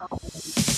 now. 0.00 0.77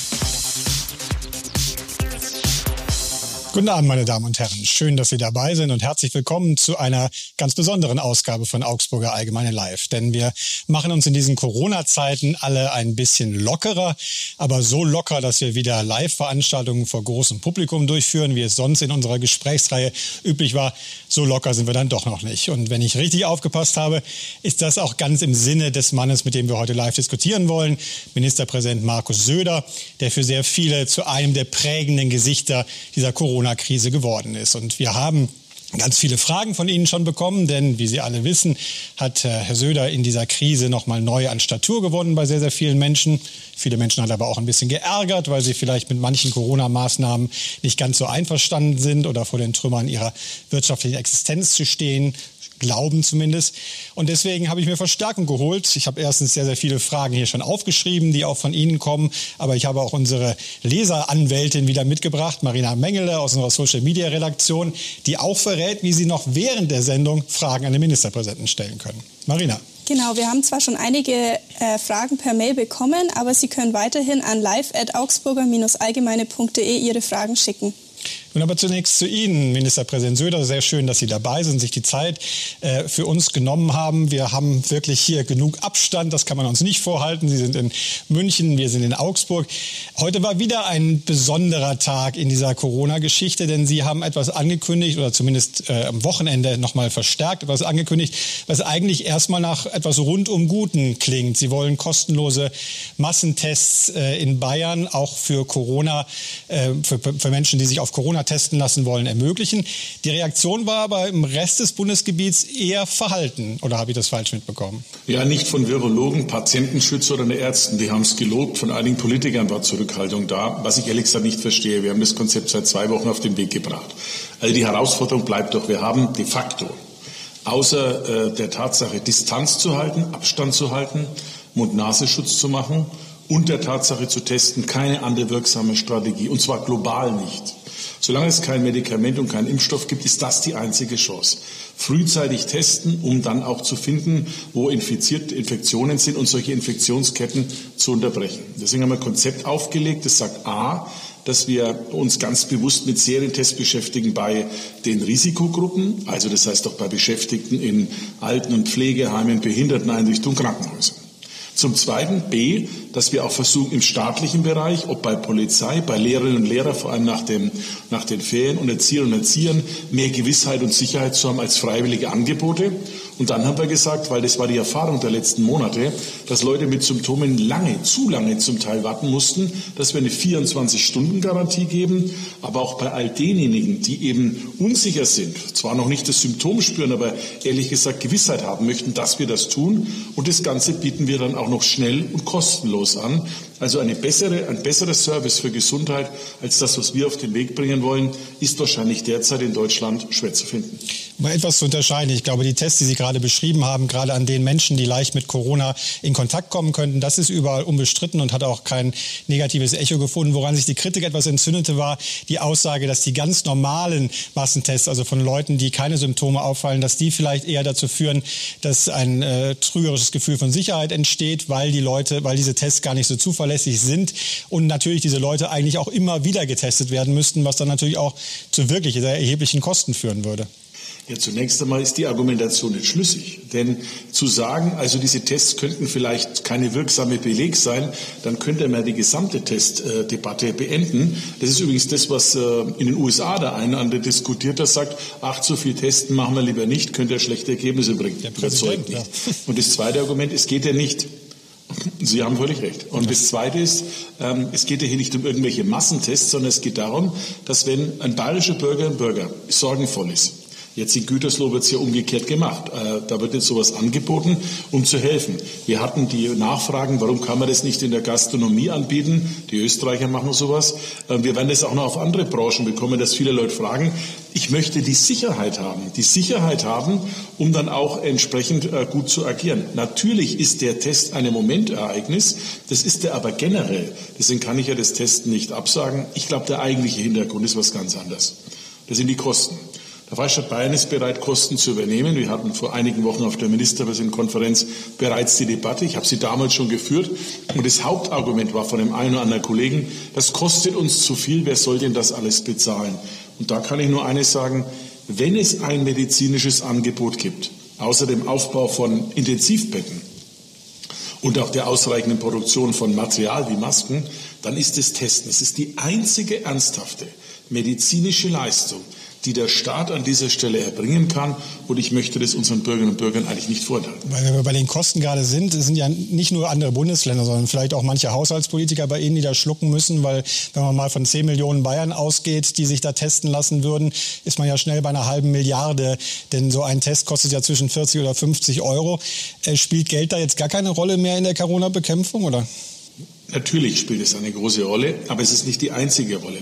Guten 3.61 3.69
Abend, 3.69 3.89
meine 3.89 4.07
Damen 4.07 4.25
und 4.25 4.39
Herren. 4.39 4.65
Schön, 4.65 4.97
dass 4.97 5.11
Sie 5.11 5.19
dabei 5.19 5.55
sind 5.55 5.71
und 5.71 5.83
herzlich 5.83 6.15
willkommen 6.15 6.57
zu 6.57 6.79
einer 6.79 7.11
ganz 7.37 7.55
besonderen 7.55 7.99
Ausgabe 7.99 8.47
von 8.47 8.63
Augsburger 8.63 9.13
Allgemeine 9.13 9.51
Live. 9.51 9.87
Denn 9.89 10.15
wir 10.15 10.33
machen 10.67 10.93
uns 10.93 11.05
in 11.05 11.13
diesen 11.13 11.37
Corona-Zeiten 11.37 12.37
alle 12.41 12.73
ein 12.73 12.95
bisschen 12.95 13.35
lockerer, 13.35 13.97
aber 14.39 14.63
so 14.63 14.83
locker, 14.83 15.21
dass 15.21 15.43
wir 15.43 15.55
wieder 15.55 15.83
Live-Veranstaltungen 15.83 16.87
vor 16.87 17.05
großem 17.05 17.41
Publikum 17.41 17.87
durchführen, 17.87 18.35
wie 18.35 18.41
es 18.41 18.57
sonst 18.57 18.81
in 18.81 18.93
unserer 18.93 19.19
Gesprächsreihe 19.19 19.93
üblich 20.25 20.55
war. 20.55 20.73
So 21.11 21.27
locker 21.27 21.53
sind 21.53 21.67
wir 21.67 21.75
dann 21.75 21.91
doch 21.91 22.07
noch 22.07 22.23
nicht. 22.23 22.49
Und 22.49 22.71
wenn 22.71 22.81
ich 22.81 22.97
richtig 22.97 23.27
aufgepasst 23.27 23.77
habe, 23.77 24.03
ist 24.43 24.63
das 24.63 24.79
auch 24.79 24.97
ganz 24.97 25.21
im 25.21 25.35
Sinne 25.35 25.71
des 25.71 25.93
Mannes, 25.93 26.25
mit 26.25 26.35
dem 26.35 26.49
wir 26.49 26.57
heute 26.57 26.73
live 26.73 26.95
diskutieren 26.95 27.49
wollen, 27.49 27.77
Ministerpräsident 28.15 28.83
Markus 28.85 29.27
Söder, 29.27 29.67
der 30.01 30.11
für 30.11 30.25
sehr 30.25 30.45
viele 30.45 30.87
zu 30.87 31.07
einem 31.07 31.35
der 31.35 31.45
prägenden 31.45 32.09
Gesichter 32.09 32.65
dieser 32.97 33.13
Corona 33.13 33.50
Corona-Krise 33.51 33.91
geworden 33.91 34.35
ist. 34.35 34.55
Und 34.55 34.79
wir 34.79 34.95
haben 34.95 35.29
ganz 35.77 35.99
viele 35.99 36.19
Fragen 36.19 36.55
von 36.55 36.69
Ihnen 36.69 36.87
schon 36.87 37.05
bekommen, 37.05 37.47
denn 37.47 37.79
wie 37.79 37.87
Sie 37.87 38.01
alle 38.01 38.25
wissen, 38.25 38.57
hat 38.97 39.25
äh, 39.25 39.29
Herr 39.29 39.55
Söder 39.55 39.89
in 39.89 40.03
dieser 40.03 40.27
Krise 40.27 40.69
nochmal 40.69 41.01
neu 41.01 41.29
an 41.29 41.39
Statur 41.39 41.81
gewonnen 41.81 42.15
bei 42.15 42.27
sehr, 42.27 42.41
sehr 42.41 42.51
vielen 42.51 42.79
Menschen. 42.79 43.21
Viele 43.57 43.77
Menschen 43.77 44.03
hat 44.03 44.11
er 44.11 44.15
aber 44.15 44.29
auch 44.29 44.39
ein 44.39 44.47
bisschen 44.47 44.69
geärgert, 44.69 45.29
weil 45.29 45.43
sie 45.43 45.55
vielleicht 45.55 45.91
mit 45.91 46.01
manchen 46.01 46.31
Corona-Maßnahmen 46.31 47.31
nicht 47.63 47.79
ganz 47.79 47.99
so 47.99 48.07
einverstanden 48.07 48.79
sind 48.79 49.07
oder 49.07 49.25
vor 49.25 49.39
den 49.39 49.53
Trümmern 49.53 49.87
ihrer 49.87 50.13
wirtschaftlichen 50.51 50.97
Existenz 50.97 51.53
zu 51.53 51.65
stehen 51.65 52.15
glauben 52.61 53.03
zumindest. 53.03 53.57
Und 53.97 54.09
deswegen 54.09 54.49
habe 54.49 54.61
ich 54.61 54.67
mir 54.67 54.77
Verstärkung 54.77 55.27
geholt. 55.27 55.75
Ich 55.75 55.89
habe 55.89 56.01
erstens 56.01 56.35
sehr, 56.35 56.45
sehr 56.45 56.57
viele 56.57 56.79
Fragen 56.79 57.15
hier 57.15 57.27
schon 57.27 57.43
aufgeschrieben, 57.43 58.13
die 58.13 58.25
auch 58.25 58.37
von 58.37 58.55
Ihnen 58.55 58.79
kommen. 58.79 59.11
Aber 59.39 59.57
ich 59.57 59.65
habe 59.65 59.81
auch 59.81 59.93
unsere 59.93 60.37
Leseranwältin 60.63 61.67
wieder 61.67 61.85
mitgebracht, 61.85 62.45
Marina 62.45 62.77
Mengele 62.77 63.19
aus 63.19 63.35
unserer 63.35 63.51
Social-Media-Redaktion, 63.51 64.73
die 65.07 65.19
auch 65.19 65.37
verrät, 65.37 65.83
wie 65.83 65.93
Sie 65.93 66.07
noch 66.07 66.23
während 66.27 66.71
der 66.71 66.83
Sendung 66.83 67.25
Fragen 67.27 67.67
an 67.67 67.73
den 67.73 67.81
Ministerpräsidenten 67.81 68.47
stellen 68.47 68.79
können. 68.79 69.03
Marina. 69.27 69.61
Genau, 69.91 70.15
wir 70.15 70.29
haben 70.29 70.45
zwar 70.45 70.61
schon 70.61 70.77
einige 70.77 71.13
äh, 71.13 71.41
Fragen 71.85 72.17
per 72.17 72.33
Mail 72.33 72.55
bekommen, 72.55 73.11
aber 73.17 73.35
Sie 73.35 73.49
können 73.49 73.73
weiterhin 73.73 74.23
an 74.23 74.41
live.augsburger-allgemeine.de 74.41 76.79
Ihre 76.79 77.03
Fragen 77.03 77.35
schicken. 77.35 77.75
Nun 78.33 78.45
aber 78.45 78.57
zunächst 78.57 78.97
zu 78.97 79.09
Ihnen, 79.09 79.51
Ministerpräsident 79.51 80.17
Söder. 80.17 80.45
Sehr 80.45 80.63
schön, 80.63 80.87
dass 80.87 81.01
Sie 81.01 81.09
dabei 81.09 81.43
sind, 81.43 81.59
sich 81.59 81.73
die 81.73 81.83
Zeit 81.83 82.21
äh, 82.61 82.87
für 82.87 83.05
uns 83.05 83.33
genommen 83.33 83.73
haben. 83.73 84.13
Wir 84.13 84.31
haben 84.31 84.63
wirklich 84.71 85.01
hier 85.01 85.25
genug 85.25 85.59
Abstand, 85.63 86.13
das 86.13 86.27
kann 86.27 86.37
man 86.37 86.47
uns 86.47 86.61
nicht 86.61 86.79
vorhalten. 86.81 87.29
Sie 87.29 87.37
sind 87.37 87.57
in 87.57 87.73
München, 88.09 88.57
wir 88.57 88.71
sind 88.71 88.85
in 88.85 88.95
Augsburg. 88.95 89.49
Heute 89.97 90.23
war 90.23 90.39
wieder 90.39 90.67
ein 90.67 91.03
besonderer 91.03 91.81
Tag 91.81 92.17
in 92.17 92.29
dieser 92.29 92.55
Corona-Geschichte, 92.55 93.49
denn 93.49 93.67
Sie 93.67 93.83
haben 93.83 94.05
etwas 94.05 94.31
angekündigt 94.31 94.97
oder 94.99 95.13
zumindest 95.13 95.69
äh, 95.69 95.87
am 95.87 96.05
Wochenende 96.05 96.57
nochmal 96.57 96.91
verstärkt 96.91 97.43
etwas 97.43 97.63
angekündigt, 97.63 98.15
was 98.47 98.61
eigentlich 98.61 99.07
erstmal 99.07 99.41
nach 99.41 99.67
etwas 99.67 99.99
rundum 99.99 100.47
Guten 100.47 101.01
klingt. 101.01 101.37
Sie 101.37 101.51
wollen 101.51 101.77
kostenlose 101.77 102.53
Massentests 102.97 103.89
äh, 103.89 104.23
in 104.23 104.39
Bayern 104.39 104.87
auch 104.87 105.17
für 105.17 105.45
Corona, 105.45 106.07
äh, 106.47 106.75
für, 106.85 107.01
für 107.01 107.31
Menschen, 107.31 107.59
die 107.59 107.67
sich 107.67 107.81
auf 107.81 107.91
Corona 107.91 108.20
Corona 108.21 108.23
testen 108.23 108.59
lassen 108.59 108.85
wollen, 108.85 109.07
ermöglichen. 109.07 109.65
Die 110.05 110.11
Reaktion 110.11 110.67
war 110.67 110.85
aber 110.85 111.09
im 111.09 111.25
Rest 111.25 111.61
des 111.61 111.73
Bundesgebiets 111.73 112.45
eher 112.45 112.87
verhalten. 112.87 113.59
Oder 113.63 113.79
habe 113.79 113.91
ich 113.91 113.95
das 113.97 114.09
falsch 114.09 114.33
mitbekommen? 114.33 114.85
Ja, 115.07 115.25
nicht 115.25 115.47
von 115.47 115.67
Virologen, 115.67 116.27
Patientenschützer 116.27 117.15
oder 117.15 117.35
Ärzten. 117.35 117.79
Die 117.79 117.91
haben 117.91 118.03
es 118.03 118.17
gelobt. 118.17 118.59
Von 118.59 118.71
einigen 118.71 118.97
Politikern 118.97 119.49
war 119.51 119.63
Zurückhaltung 119.63 120.27
da, 120.27 120.61
was 120.63 120.79
ich 120.79 120.89
ehrlich 120.89 121.05
gesagt 121.05 121.25
nicht 121.25 121.41
verstehe. 121.41 121.83
Wir 121.83 121.91
haben 121.91 122.01
das 122.01 122.15
Konzept 122.15 122.51
seit 122.51 122.67
zwei 122.67 122.89
Wochen 122.91 123.09
auf 123.09 123.21
den 123.21 123.37
Weg 123.37 123.51
gebracht. 123.51 123.95
Also 124.41 124.55
die 124.55 124.67
Herausforderung 124.67 125.25
bleibt 125.25 125.55
doch, 125.55 125.69
wir 125.69 125.81
haben 125.81 126.13
de 126.15 126.25
facto 126.25 126.69
außer 127.45 128.27
äh, 128.27 128.35
der 128.35 128.51
Tatsache, 128.51 129.01
Distanz 129.01 129.59
zu 129.59 129.79
halten, 129.79 130.05
Abstand 130.13 130.53
zu 130.53 130.73
halten, 130.73 131.07
Mund-Nasenschutz 131.55 132.39
zu 132.39 132.51
machen 132.51 132.85
und 133.31 133.49
der 133.49 133.61
Tatsache 133.63 134.09
zu 134.09 134.21
testen, 134.21 134.67
keine 134.67 135.03
andere 135.03 135.31
wirksame 135.31 135.75
Strategie, 135.75 136.29
und 136.29 136.41
zwar 136.41 136.65
global 136.65 137.13
nicht. 137.13 137.55
Solange 138.03 138.29
es 138.29 138.41
kein 138.41 138.63
Medikament 138.63 139.19
und 139.19 139.29
keinen 139.29 139.47
Impfstoff 139.47 139.87
gibt, 139.87 140.07
ist 140.07 140.23
das 140.23 140.41
die 140.41 140.55
einzige 140.55 140.97
Chance. 140.97 141.39
Frühzeitig 141.77 142.47
testen, 142.47 143.01
um 143.03 143.21
dann 143.21 143.43
auch 143.43 143.61
zu 143.61 143.77
finden, 143.77 144.27
wo 144.55 144.71
infiziert 144.71 145.33
Infektionen 145.33 145.99
sind 145.99 146.17
und 146.17 146.27
solche 146.27 146.53
Infektionsketten 146.53 147.45
zu 147.77 147.93
unterbrechen. 147.93 148.41
Deswegen 148.57 148.83
haben 148.83 148.91
wir 148.91 148.97
ein 148.97 149.03
Konzept 149.03 149.45
aufgelegt, 149.45 150.07
das 150.07 150.17
sagt 150.17 150.47
A, 150.47 150.91
dass 151.27 151.47
wir 151.47 151.79
uns 151.93 152.19
ganz 152.19 152.47
bewusst 152.47 152.87
mit 152.87 152.99
Serientests 152.99 153.55
beschäftigen 153.55 154.15
bei 154.15 154.47
den 154.87 155.03
Risikogruppen, 155.03 156.05
also 156.07 156.31
das 156.31 156.47
heißt 156.47 156.67
auch 156.67 156.75
bei 156.75 156.89
Beschäftigten 156.89 157.61
in 157.61 157.89
Alten- 158.21 158.55
und 158.55 158.69
Pflegeheimen, 158.69 159.41
Behinderteneinrichtungen, 159.41 160.39
Krankenhäusern. 160.39 160.97
Zum 161.55 161.75
Zweiten 161.75 162.31
B, 162.31 162.69
dass 162.93 163.13
wir 163.13 163.25
auch 163.25 163.31
versuchen, 163.31 163.73
im 163.73 163.83
staatlichen 163.83 164.43
Bereich, 164.43 164.89
ob 164.89 165.03
bei 165.03 165.15
Polizei, 165.15 165.81
bei 165.81 165.99
Lehrerinnen 165.99 166.39
und 166.39 166.47
Lehrern, 166.47 166.75
vor 166.75 166.93
allem 166.93 167.05
nach, 167.05 167.23
dem, 167.23 167.51
nach 167.91 168.05
den 168.05 168.21
Ferien 168.21 168.59
und 168.59 168.69
Erzieherinnen 168.69 169.15
und 169.15 169.21
Erziehern, 169.21 169.63
mehr 169.91 170.11
Gewissheit 170.11 170.63
und 170.63 170.73
Sicherheit 170.73 171.15
zu 171.15 171.29
haben 171.29 171.41
als 171.41 171.57
freiwillige 171.59 172.11
Angebote. 172.11 172.73
Und 173.21 173.29
dann 173.29 173.45
haben 173.45 173.59
wir 173.59 173.67
gesagt, 173.67 174.11
weil 174.11 174.23
das 174.23 174.39
war 174.39 174.49
die 174.49 174.57
Erfahrung 174.57 174.99
der 175.01 175.11
letzten 175.11 175.43
Monate, 175.43 175.93
dass 176.27 176.43
Leute 176.43 176.67
mit 176.67 176.83
Symptomen 176.83 177.37
lange, 177.37 177.83
zu 177.83 178.09
lange 178.09 178.39
zum 178.39 178.59
Teil 178.59 178.83
warten 178.83 179.11
mussten, 179.11 179.53
dass 179.77 179.93
wir 179.93 180.01
eine 180.01 180.09
24-Stunden-Garantie 180.09 181.67
geben, 181.67 182.11
aber 182.41 182.63
auch 182.63 182.79
bei 182.79 182.91
all 182.91 183.11
denjenigen, 183.11 183.83
die 183.83 184.09
eben 184.09 184.55
unsicher 184.59 185.05
sind, 185.05 185.37
zwar 185.55 185.75
noch 185.75 185.89
nicht 185.89 186.09
das 186.09 186.23
Symptom 186.23 186.63
spüren, 186.63 186.93
aber 186.93 187.13
ehrlich 187.45 187.69
gesagt 187.69 188.01
Gewissheit 188.01 188.43
haben 188.43 188.65
möchten, 188.65 188.95
dass 188.95 189.19
wir 189.19 189.27
das 189.27 189.49
tun. 189.49 189.87
Und 190.17 190.27
das 190.27 190.43
Ganze 190.43 190.73
bieten 190.73 191.07
wir 191.07 191.19
dann 191.19 191.35
auch 191.35 191.49
noch 191.49 191.63
schnell 191.63 192.07
und 192.11 192.25
kostenlos 192.25 192.80
an. 192.97 193.50
Also 193.61 193.79
eine 193.79 193.95
bessere, 193.95 194.49
ein 194.49 194.63
besserer 194.63 194.95
Service 194.95 195.39
für 195.39 195.51
Gesundheit 195.51 196.11
als 196.41 196.59
das, 196.59 196.79
was 196.79 196.95
wir 196.95 197.07
auf 197.07 197.19
den 197.19 197.35
Weg 197.35 197.55
bringen 197.55 197.83
wollen, 197.83 198.11
ist 198.41 198.59
wahrscheinlich 198.59 199.05
derzeit 199.05 199.43
in 199.43 199.53
Deutschland 199.53 200.07
schwer 200.09 200.33
zu 200.33 200.47
finden. 200.47 200.79
Mal 201.19 201.33
etwas 201.33 201.59
zu 201.59 201.67
unterscheiden. 201.67 202.15
Ich 202.15 202.25
glaube, 202.25 202.43
die 202.43 202.55
Tests, 202.55 202.79
die 202.79 202.87
Sie 202.87 202.95
gerade 202.95 203.21
beschrieben 203.21 203.67
haben, 203.67 203.87
gerade 203.87 204.15
an 204.15 204.25
den 204.25 204.43
Menschen, 204.43 204.79
die 204.79 204.87
leicht 204.87 205.15
mit 205.15 205.27
Corona 205.27 205.75
in 206.01 206.15
Kontakt 206.15 206.49
kommen 206.49 206.73
könnten, 206.73 207.03
das 207.03 207.19
ist 207.19 207.29
überall 207.29 207.65
unbestritten 207.65 208.23
und 208.23 208.33
hat 208.33 208.43
auch 208.43 208.65
kein 208.65 208.95
negatives 209.27 209.75
Echo 209.75 209.99
gefunden. 209.99 210.33
Woran 210.33 210.57
sich 210.57 210.65
die 210.65 210.75
Kritik 210.75 211.05
etwas 211.05 211.27
entzündete, 211.27 211.77
war 211.77 211.99
die 212.31 212.39
Aussage, 212.39 212.87
dass 212.87 213.03
die 213.03 213.13
ganz 213.13 213.45
normalen 213.45 214.09
Massentests, 214.35 214.89
also 214.89 215.05
von 215.05 215.21
Leuten, 215.21 215.59
die 215.59 215.71
keine 215.71 215.99
Symptome 215.99 216.41
auffallen, 216.41 216.81
dass 216.81 216.97
die 216.97 217.11
vielleicht 217.11 217.45
eher 217.45 217.65
dazu 217.65 217.89
führen, 217.89 218.23
dass 218.63 218.89
ein 218.89 219.21
äh, 219.21 219.55
trügerisches 219.57 220.13
Gefühl 220.13 220.39
von 220.39 220.51
Sicherheit 220.51 220.91
entsteht, 220.91 221.51
weil 221.51 221.73
die 221.73 221.81
Leute, 221.81 222.25
weil 222.25 222.39
diese 222.39 222.55
Tests 222.55 222.81
gar 222.81 222.95
nicht 222.95 223.07
so 223.07 223.17
zuverlässig 223.17 223.50
zuverlässig 223.51 223.81
sind 223.81 224.15
und 224.49 224.67
natürlich 224.67 225.03
diese 225.03 225.19
Leute 225.19 225.51
eigentlich 225.51 225.79
auch 225.79 225.89
immer 225.89 226.25
wieder 226.25 226.47
getestet 226.47 226.91
werden 226.91 227.15
müssten, 227.15 227.45
was 227.45 227.57
dann 227.57 227.69
natürlich 227.69 227.99
auch 227.99 228.15
zu 228.51 228.71
wirklich 228.71 228.95
sehr 228.95 229.15
erheblichen 229.15 229.61
Kosten 229.61 229.95
führen 229.95 230.25
würde. 230.25 230.47
Ja, 231.09 231.17
zunächst 231.17 231.61
einmal 231.61 231.83
ist 231.83 231.99
die 231.99 232.07
Argumentation 232.07 232.73
nicht 232.73 232.87
schlüssig. 232.87 233.41
Denn 233.53 233.79
zu 234.13 234.29
sagen, 234.29 234.75
also 234.79 234.99
diese 234.99 235.23
Tests 235.23 235.57
könnten 235.57 235.89
vielleicht 235.89 236.45
keine 236.45 236.73
wirksame 236.73 237.19
Beleg 237.19 237.57
sein, 237.57 237.89
dann 238.23 238.39
könnte 238.39 238.69
man 238.69 238.85
die 238.85 238.93
gesamte 238.93 239.41
Testdebatte 239.41 240.53
beenden. 240.53 241.21
Das 241.41 241.51
ist 241.51 241.59
übrigens 241.59 241.89
das, 241.89 242.11
was 242.11 242.37
äh, 242.37 242.41
in 242.79 242.87
den 242.87 242.95
USA 242.95 243.41
der 243.41 243.57
eine 243.57 243.79
andere 243.79 244.01
diskutiert, 244.01 244.61
das 244.61 244.75
sagt, 244.75 244.97
ach, 245.21 245.41
zu 245.41 245.57
viel 245.57 245.75
testen 245.75 246.15
machen 246.15 246.37
wir 246.37 246.43
lieber 246.43 246.67
nicht, 246.67 246.93
könnte 246.93 247.15
er 247.15 247.21
schlechte 247.21 247.53
Ergebnisse 247.53 247.97
bringen. 247.97 248.23
Überzeugt 248.37 248.89
nicht. 248.89 249.01
Ja. 249.01 249.33
Und 249.49 249.59
das 249.59 249.71
zweite 249.71 249.99
Argument, 249.99 250.33
es 250.33 250.47
geht 250.47 250.65
ja 250.65 250.73
nicht 250.73 251.09
Sie 252.01 252.23
haben 252.23 252.37
völlig 252.37 252.63
recht. 252.63 252.87
Und 252.91 253.11
das 253.11 253.29
Zweite 253.29 253.59
ist, 253.59 253.85
ähm, 254.21 254.49
es 254.53 254.67
geht 254.67 254.83
ja 254.83 254.89
hier 254.89 254.97
nicht 254.97 255.15
um 255.15 255.25
irgendwelche 255.25 255.65
Massentests, 255.65 256.31
sondern 256.31 256.49
es 256.49 256.61
geht 256.61 256.79
darum, 256.79 257.13
dass 257.45 257.67
wenn 257.67 258.01
ein 258.01 258.17
bayerischer 258.17 258.55
Bürger 258.55 258.87
und 258.87 258.99
Bürger 258.99 259.31
sorgenvoll 259.49 260.11
ist, 260.11 260.40
Jetzt 260.77 260.95
in 260.95 261.05
Gütersloh 261.05 261.51
wird 261.51 261.65
es 261.65 261.71
ja 261.73 261.79
umgekehrt 261.79 262.29
gemacht. 262.29 262.69
Äh, 262.69 263.01
da 263.09 263.21
wird 263.21 263.35
jetzt 263.35 263.47
sowas 263.47 263.75
angeboten, 263.75 264.37
um 264.71 264.85
zu 264.85 264.99
helfen. 264.99 265.37
Wir 265.67 265.81
hatten 265.81 266.09
die 266.09 266.29
Nachfragen, 266.29 267.01
warum 267.01 267.21
kann 267.21 267.41
man 267.41 267.49
das 267.49 267.65
nicht 267.65 267.83
in 267.83 267.91
der 267.91 268.03
Gastronomie 268.03 268.71
anbieten? 268.71 269.35
Die 269.51 269.59
Österreicher 269.59 270.07
machen 270.07 270.33
sowas. 270.33 270.75
Äh, 271.09 271.25
wir 271.25 271.35
werden 271.35 271.49
das 271.49 271.65
auch 271.65 271.75
noch 271.75 271.85
auf 271.85 271.99
andere 271.99 272.25
Branchen 272.25 272.65
bekommen, 272.65 273.01
dass 273.01 273.15
viele 273.15 273.33
Leute 273.33 273.51
fragen. 273.51 273.91
Ich 274.33 274.51
möchte 274.51 274.81
die 274.81 274.95
Sicherheit 274.95 275.59
haben, 275.59 275.91
die 275.97 276.03
Sicherheit 276.03 276.65
haben, 276.65 277.01
um 277.37 277.53
dann 277.53 277.69
auch 277.69 278.01
entsprechend 278.01 278.73
äh, 278.73 278.87
gut 278.89 279.09
zu 279.09 279.27
agieren. 279.27 279.65
Natürlich 279.75 280.39
ist 280.39 280.61
der 280.63 280.79
Test 280.79 281.15
ein 281.15 281.31
Momentereignis, 281.33 282.37
das 282.69 282.85
ist 282.85 283.05
er 283.05 283.17
aber 283.17 283.33
generell. 283.33 283.93
Deswegen 284.21 284.39
kann 284.39 284.57
ich 284.57 284.69
ja 284.69 284.77
das 284.77 284.93
Testen 284.93 285.33
nicht 285.33 285.51
absagen. 285.51 286.07
Ich 286.15 286.29
glaube, 286.29 286.47
der 286.47 286.61
eigentliche 286.61 287.01
Hintergrund 287.01 287.45
ist 287.45 287.57
was 287.57 287.73
ganz 287.73 287.97
anderes. 287.97 288.37
Das 288.87 288.99
sind 288.99 289.09
die 289.09 289.17
Kosten. 289.17 289.57
Der 290.11 290.17
Freistaat 290.17 290.51
Bayern 290.51 290.73
ist 290.73 290.91
bereit, 290.91 291.21
Kosten 291.21 291.57
zu 291.57 291.71
übernehmen. 291.71 292.17
Wir 292.17 292.31
hatten 292.31 292.53
vor 292.53 292.73
einigen 292.73 293.05
Wochen 293.05 293.23
auf 293.23 293.37
der 293.37 293.49
Ministerpräsidentenkonferenz 293.49 294.67
bereits 294.99 295.37
die 295.37 295.47
Debatte. 295.47 295.85
Ich 295.85 295.95
habe 295.95 296.05
sie 296.05 296.19
damals 296.19 296.53
schon 296.53 296.69
geführt. 296.69 297.09
Und 297.55 297.65
das 297.65 297.85
Hauptargument 297.85 298.53
war 298.53 298.65
von 298.65 298.81
dem 298.81 298.93
einen 298.93 299.15
oder 299.15 299.23
anderen 299.23 299.43
Kollegen, 299.43 299.87
das 300.17 300.33
kostet 300.33 300.75
uns 300.75 301.05
zu 301.05 301.15
viel. 301.15 301.47
Wer 301.47 301.55
soll 301.55 301.79
denn 301.79 301.95
das 301.95 302.11
alles 302.11 302.43
bezahlen? 302.43 302.97
Und 303.39 303.53
da 303.53 303.61
kann 303.61 303.79
ich 303.79 303.89
nur 303.89 304.05
eines 304.05 304.33
sagen. 304.33 304.65
Wenn 305.07 305.37
es 305.37 305.63
ein 305.63 305.85
medizinisches 305.85 306.63
Angebot 306.63 307.19
gibt, 307.19 307.51
außer 307.79 308.07
dem 308.07 308.27
Aufbau 308.27 308.67
von 308.67 309.13
Intensivbetten 309.13 310.01
und 311.23 311.39
auch 311.39 311.51
der 311.51 311.69
ausreichenden 311.69 312.19
Produktion 312.19 312.73
von 312.73 312.97
Material 312.97 313.49
wie 313.49 313.57
Masken, 313.57 314.03
dann 314.43 314.57
ist 314.57 314.77
es 314.77 314.93
Testen. 314.93 315.31
Es 315.31 315.41
ist 315.41 315.59
die 315.59 315.75
einzige 315.77 316.45
ernsthafte 316.45 317.07
medizinische 317.51 318.29
Leistung, 318.29 318.81
die 319.25 319.33
der 319.33 319.49
Staat 319.49 319.91
an 319.91 320.05
dieser 320.05 320.31
Stelle 320.31 320.59
erbringen 320.59 321.09
kann. 321.09 321.37
Und 321.69 321.79
ich 321.79 321.93
möchte 321.93 322.19
das 322.19 322.35
unseren 322.35 322.61
Bürgerinnen 322.61 322.91
und 322.91 322.99
Bürgern 322.99 323.27
eigentlich 323.27 323.49
nicht 323.49 323.65
vorenthalten. 323.65 324.11
Weil 324.11 324.35
wir 324.35 324.43
bei 324.43 324.53
den 324.53 324.67
Kosten 324.67 325.01
gerade 325.01 325.25
sind, 325.25 325.55
es 325.55 325.67
sind 325.67 325.77
ja 325.77 325.89
nicht 325.89 326.33
nur 326.33 326.51
andere 326.51 326.73
Bundesländer, 326.73 327.25
sondern 327.25 327.47
vielleicht 327.47 327.75
auch 327.75 327.83
manche 327.83 328.13
Haushaltspolitiker 328.13 328.87
bei 328.87 329.01
Ihnen, 329.01 329.17
die 329.17 329.23
da 329.23 329.35
schlucken 329.35 329.71
müssen, 329.71 330.03
weil 330.03 330.25
wenn 330.55 330.63
man 330.63 330.75
mal 330.75 330.91
von 330.91 331.05
10 331.05 331.27
Millionen 331.27 331.63
Bayern 331.63 331.93
ausgeht, 331.93 332.59
die 332.59 332.67
sich 332.67 332.81
da 332.81 332.93
testen 332.93 333.31
lassen 333.31 333.63
würden, 333.63 333.93
ist 334.25 334.39
man 334.39 334.49
ja 334.49 334.57
schnell 334.57 334.83
bei 334.83 334.89
einer 334.89 335.07
halben 335.07 335.31
Milliarde. 335.31 335.99
Denn 336.33 336.51
so 336.51 336.63
ein 336.63 336.81
Test 336.81 337.07
kostet 337.07 337.33
ja 337.33 337.43
zwischen 337.43 337.69
40 337.69 338.01
oder 338.01 338.15
50 338.15 338.63
Euro. 338.63 339.01
Äh, 339.45 339.57
spielt 339.57 339.89
Geld 339.89 340.13
da 340.13 340.19
jetzt 340.19 340.37
gar 340.37 340.49
keine 340.49 340.71
Rolle 340.71 340.97
mehr 340.97 341.19
in 341.19 341.25
der 341.25 341.35
Corona-Bekämpfung, 341.35 342.25
oder? 342.25 342.47
Natürlich 343.33 343.79
spielt 343.79 344.01
es 344.01 344.15
eine 344.15 344.33
große 344.33 344.65
Rolle, 344.65 344.95
aber 345.09 345.23
es 345.23 345.31
ist 345.31 345.47
nicht 345.47 345.63
die 345.63 345.71
einzige 345.71 346.17
Rolle. 346.17 346.39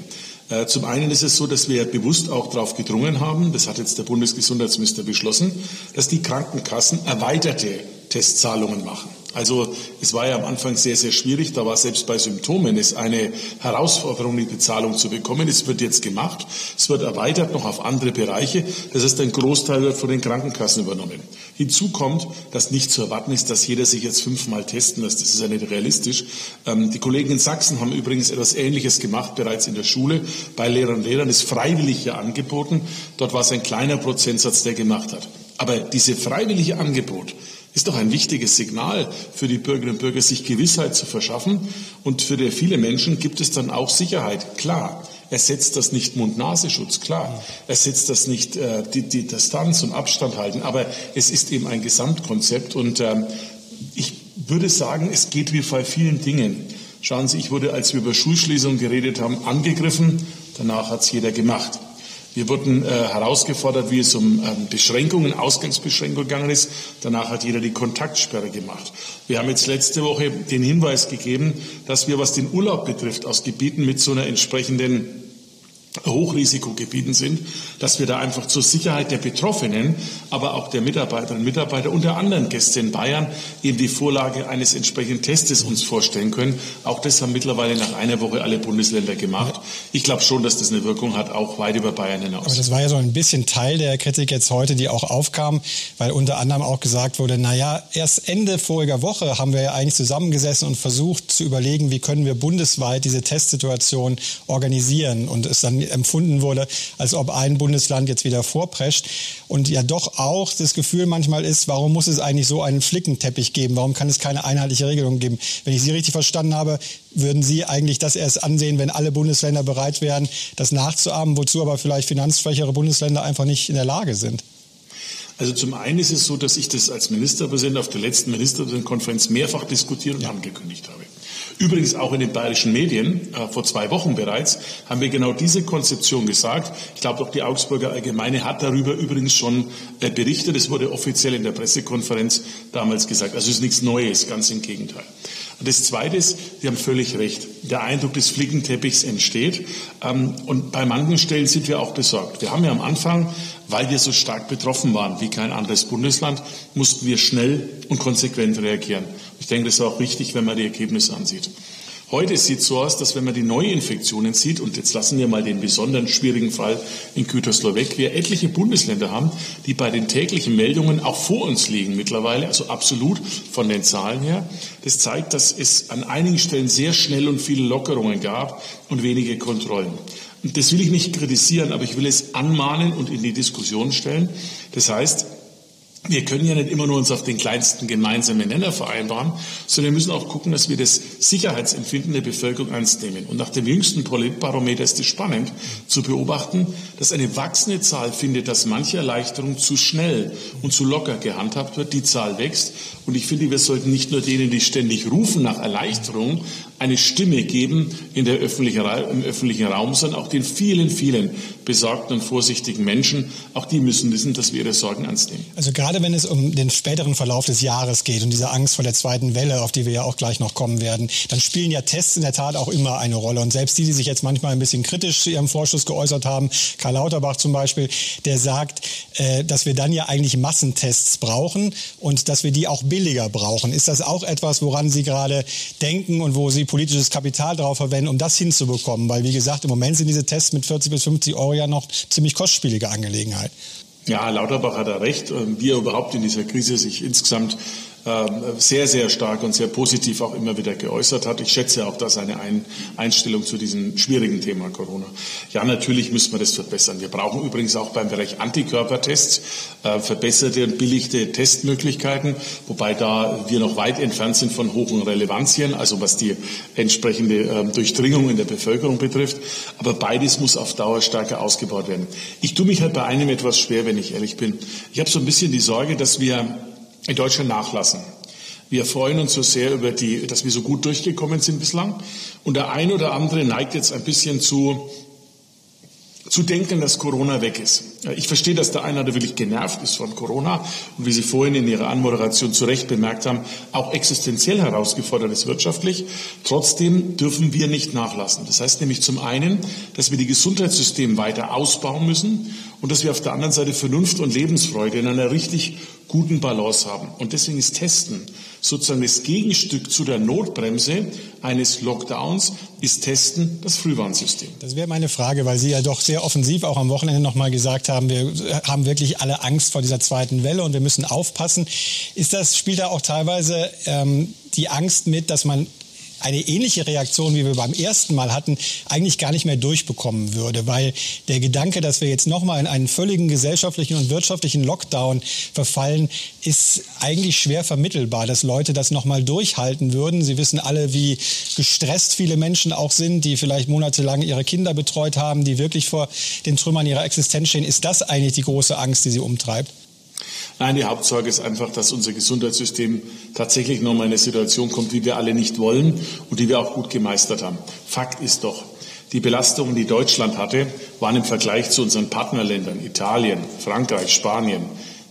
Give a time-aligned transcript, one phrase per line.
[0.51, 3.79] Äh, zum einen ist es so, dass wir bewusst auch darauf gedrungen haben, das hat
[3.79, 5.53] jetzt der Bundesgesundheitsminister beschlossen,
[5.95, 9.11] dass die Krankenkassen erweiterte Testzahlungen machen.
[9.35, 11.53] Also es war ja am Anfang sehr, sehr schwierig.
[11.53, 15.49] Da war selbst bei Symptomen es eine Herausforderung, die Bezahlung zu bekommen.
[15.49, 16.47] Es wird jetzt gemacht.
[16.77, 18.65] Es wird erweitert noch auf andere Bereiche.
[18.93, 21.21] Das heißt, ein Großteil wird von den Krankenkassen übernommen.
[21.57, 25.21] Hinzu kommt, dass nicht zu erwarten ist, dass jeder sich jetzt fünfmal testen lässt.
[25.21, 26.25] Das ist ja nicht realistisch.
[26.67, 30.23] Ähm, die Kollegen in Sachsen haben übrigens etwas Ähnliches gemacht, bereits in der Schule.
[30.57, 32.81] Bei Lehrern und Lehrern ist freiwillig ja angeboten.
[33.19, 35.29] Dort war es ein kleiner Prozentsatz, der gemacht hat.
[35.59, 37.35] Aber diese freiwillige Angebot,
[37.79, 41.61] ist doch ein wichtiges Signal für die Bürgerinnen und Bürger, sich Gewissheit zu verschaffen.
[42.03, 44.59] Und für viele Menschen gibt es dann auch Sicherheit.
[44.59, 47.41] Klar, ersetzt das nicht Mund-Nasenschutz, klar.
[47.69, 50.63] Ersetzt das nicht äh, die, die, Distanz und Abstand halten.
[50.63, 52.75] Aber es ist eben ein Gesamtkonzept.
[52.75, 53.27] Und ähm,
[53.95, 56.67] ich würde sagen, es geht wie bei vielen Dingen.
[57.01, 60.27] Schauen Sie, ich wurde, als wir über Schulschließungen geredet haben, angegriffen.
[60.57, 61.79] Danach hat es jeder gemacht.
[62.35, 66.71] Wir wurden äh, herausgefordert, wie es um ähm, Beschränkungen, Ausgangsbeschränkungen gegangen ist.
[67.01, 68.93] Danach hat jeder die Kontaktsperre gemacht.
[69.27, 71.55] Wir haben jetzt letzte Woche den Hinweis gegeben,
[71.87, 75.28] dass wir, was den Urlaub betrifft, aus Gebieten mit so einer entsprechenden
[76.07, 77.41] Hochrisikogebieten sind,
[77.79, 79.95] dass wir da einfach zur Sicherheit der Betroffenen,
[80.31, 83.27] aber auch der Mitarbeiterinnen und Mitarbeiter und der anderen Gäste in Bayern
[83.63, 86.59] eben die Vorlage eines entsprechenden Testes uns vorstellen können.
[86.85, 89.61] Auch das haben mittlerweile nach einer Woche alle Bundesländer gemacht.
[89.93, 92.47] Ich glaube schon, dass das eine Wirkung hat, auch weit über Bayern hinaus.
[92.47, 95.61] Aber das war ja so ein bisschen Teil der Kritik jetzt heute, die auch aufkam,
[95.97, 99.73] weil unter anderem auch gesagt wurde, na ja, erst Ende voriger Woche haben wir ja
[99.73, 105.61] eigentlich zusammengesessen und versucht zu überlegen, wie können wir bundesweit diese Testsituation organisieren und es
[105.61, 106.67] dann empfunden wurde,
[106.99, 109.09] als ob ein Bundesland jetzt wieder vorprescht.
[109.49, 113.53] Und ja doch auch das Gefühl manchmal ist, warum muss es eigentlich so einen Flickenteppich
[113.53, 113.77] geben?
[113.77, 115.39] Warum kann es keine einheitliche Regelung geben?
[115.65, 116.79] Wenn ich Sie richtig verstanden habe,
[117.15, 121.79] würden Sie eigentlich das erst ansehen, wenn alle Bundesländer bereit wären, das nachzuahmen, wozu aber
[121.79, 124.43] vielleicht finanzschwächere Bundesländer einfach nicht in der Lage sind?
[125.39, 129.29] Also zum einen ist es so, dass ich das als Ministerpräsident auf der letzten Ministerpräsidentenkonferenz
[129.31, 130.31] mehrfach diskutiert und ja.
[130.31, 131.05] angekündigt habe.
[131.59, 134.59] Übrigens auch in den bayerischen Medien, äh, vor zwei Wochen bereits,
[134.89, 136.73] haben wir genau diese Konzeption gesagt.
[136.95, 139.67] Ich glaube, auch die Augsburger Allgemeine hat darüber übrigens schon
[140.01, 140.55] äh, berichtet.
[140.57, 143.35] Es wurde offiziell in der Pressekonferenz damals gesagt.
[143.35, 145.05] Also es ist nichts Neues, ganz im Gegenteil.
[145.59, 149.67] Und das Zweite ist, Sie haben völlig recht, der Eindruck des Fliegenteppichs entsteht.
[150.01, 152.41] Ähm, und bei manchen Stellen sind wir auch besorgt.
[152.41, 153.35] Wir haben ja am Anfang,
[153.67, 156.41] weil wir so stark betroffen waren wie kein anderes Bundesland,
[156.75, 159.05] mussten wir schnell und konsequent reagieren.
[159.49, 161.49] Ich denke, das ist auch richtig, wenn man die Ergebnisse ansieht.
[162.11, 165.27] Heute sieht es so aus, dass wenn man die Neuinfektionen sieht, und jetzt lassen wir
[165.27, 166.79] mal den besonderen schwierigen Fall
[167.15, 169.31] in Gütersloh weg, wir etliche Bundesländer haben,
[169.65, 173.19] die bei den täglichen Meldungen auch vor uns liegen mittlerweile, also absolut
[173.51, 174.47] von den Zahlen her.
[174.85, 179.39] Das zeigt, dass es an einigen Stellen sehr schnell und viele Lockerungen gab und wenige
[179.39, 179.93] Kontrollen.
[180.45, 183.93] Und das will ich nicht kritisieren, aber ich will es anmahnen und in die Diskussion
[183.93, 184.29] stellen.
[184.73, 185.25] Das heißt,
[186.07, 189.33] wir können ja nicht immer nur uns auf den kleinsten gemeinsamen Nenner vereinbaren,
[189.67, 193.27] sondern wir müssen auch gucken, dass wir das Sicherheitsempfinden der Bevölkerung ernst nehmen.
[193.27, 195.53] Und nach dem jüngsten Politbarometer ist es spannend
[195.87, 196.67] zu beobachten,
[196.99, 201.93] dass eine wachsende Zahl findet, dass manche Erleichterung zu schnell und zu locker gehandhabt wird.
[201.93, 202.73] Die Zahl wächst.
[203.07, 206.45] Und ich finde, wir sollten nicht nur denen, die ständig rufen nach Erleichterung,
[206.79, 211.31] eine Stimme geben in der öffentlichen, im öffentlichen Raum, sondern auch den vielen, vielen
[211.65, 213.31] besorgten und vorsichtigen Menschen.
[213.53, 215.45] Auch die müssen wissen, dass wir ihre Sorgen ernst nehmen.
[215.57, 218.85] Also gerade wenn es um den späteren Verlauf des Jahres geht und diese Angst vor
[218.85, 221.83] der zweiten Welle, auf die wir ja auch gleich noch kommen werden, dann spielen ja
[221.83, 223.41] Tests in der Tat auch immer eine Rolle.
[223.41, 226.49] Und selbst die, die sich jetzt manchmal ein bisschen kritisch zu ihrem Vorschuss geäußert haben,
[226.79, 227.89] Karl Lauterbach zum Beispiel,
[228.25, 228.83] der sagt,
[229.17, 233.73] äh, dass wir dann ja eigentlich Massentests brauchen und dass wir die auch billiger brauchen.
[233.73, 235.45] Ist das auch etwas, woran Sie gerade
[235.83, 239.09] denken und wo Sie politisches Kapital darauf verwenden, um das hinzubekommen?
[239.09, 241.89] Weil, wie gesagt, im Moment sind diese Tests mit 40 bis 50 Euro ja noch
[241.89, 243.51] ziemlich kostspielige Angelegenheit.
[244.07, 245.33] Ja, Lauterbach hat da recht.
[245.59, 247.59] Wie er überhaupt in dieser Krise sich insgesamt ähm,
[248.59, 251.41] sehr, sehr stark und sehr positiv auch immer wieder geäußert hat.
[251.41, 252.37] Ich schätze auch da seine
[252.97, 255.07] Einstellung zu diesem schwierigen Thema Corona.
[255.53, 257.01] Ja, natürlich müssen wir das verbessern.
[257.01, 259.41] Wir brauchen übrigens auch beim Bereich Antikörpertests
[259.83, 262.35] äh, verbesserte und billigte Testmöglichkeiten,
[262.67, 266.37] wobei da wir noch weit entfernt sind von hohen Relevanzien, also was die
[266.77, 269.37] entsprechende ähm, Durchdringung in der Bevölkerung betrifft.
[269.79, 272.07] Aber beides muss auf Dauer stärker ausgebaut werden.
[272.41, 274.59] Ich tue mich halt bei einem etwas schwer, wenn ich ehrlich bin.
[274.93, 276.59] Ich habe so ein bisschen die Sorge, dass wir
[277.09, 278.01] in Deutschland nachlassen.
[278.71, 281.95] Wir freuen uns so sehr über die, dass wir so gut durchgekommen sind bislang.
[282.45, 284.91] Und der ein oder andere neigt jetzt ein bisschen zu,
[286.29, 287.85] zu denken, dass Corona weg ist.
[288.15, 290.63] Ich verstehe, dass der eine oder wirklich genervt ist von Corona
[290.99, 293.41] und wie Sie vorhin in Ihrer Anmoderation zu Recht bemerkt haben,
[293.73, 296.05] auch existenziell herausgefordert ist wirtschaftlich.
[296.45, 298.45] Trotzdem dürfen wir nicht nachlassen.
[298.47, 299.61] Das heißt nämlich zum einen,
[299.95, 304.21] dass wir die Gesundheitssysteme weiter ausbauen müssen und dass wir auf der anderen Seite Vernunft
[304.21, 307.09] und Lebensfreude in einer richtig guten Balance haben.
[307.19, 308.27] Und deswegen ist Testen
[308.61, 311.07] sozusagen das Gegenstück zu der Notbremse
[311.43, 314.49] eines Lockdowns, ist Testen das Frühwarnsystem.
[314.59, 317.89] Das wäre meine Frage, weil Sie ja doch sehr offensiv auch am Wochenende nochmal gesagt
[317.89, 318.33] haben, wir
[318.65, 321.67] haben wirklich alle Angst vor dieser zweiten Welle und wir müssen aufpassen.
[322.15, 325.67] Ist das, spielt da auch teilweise ähm, die Angst mit, dass man
[326.21, 330.67] eine ähnliche Reaktion, wie wir beim ersten Mal hatten, eigentlich gar nicht mehr durchbekommen würde,
[330.67, 330.93] weil
[331.29, 335.23] der Gedanke, dass wir jetzt nochmal in einen völligen gesellschaftlichen und wirtschaftlichen Lockdown
[335.53, 336.09] verfallen,
[336.43, 340.23] ist eigentlich schwer vermittelbar, dass Leute das nochmal durchhalten würden.
[340.23, 341.19] Sie wissen alle, wie
[341.57, 346.09] gestresst viele Menschen auch sind, die vielleicht monatelang ihre Kinder betreut haben, die wirklich vor
[346.47, 347.65] den Trümmern ihrer Existenz stehen.
[347.65, 349.73] Ist das eigentlich die große Angst, die sie umtreibt?
[350.61, 353.01] Nein, die Hauptsorge ist einfach, dass unser Gesundheitssystem
[353.35, 356.01] tatsächlich nochmal in eine Situation kommt, wie wir alle nicht wollen
[356.31, 357.59] und die wir auch gut gemeistert haben.
[357.87, 358.65] Fakt ist doch,
[359.13, 360.67] die Belastungen, die Deutschland hatte,
[360.99, 364.63] waren im Vergleich zu unseren Partnerländern Italien, Frankreich, Spanien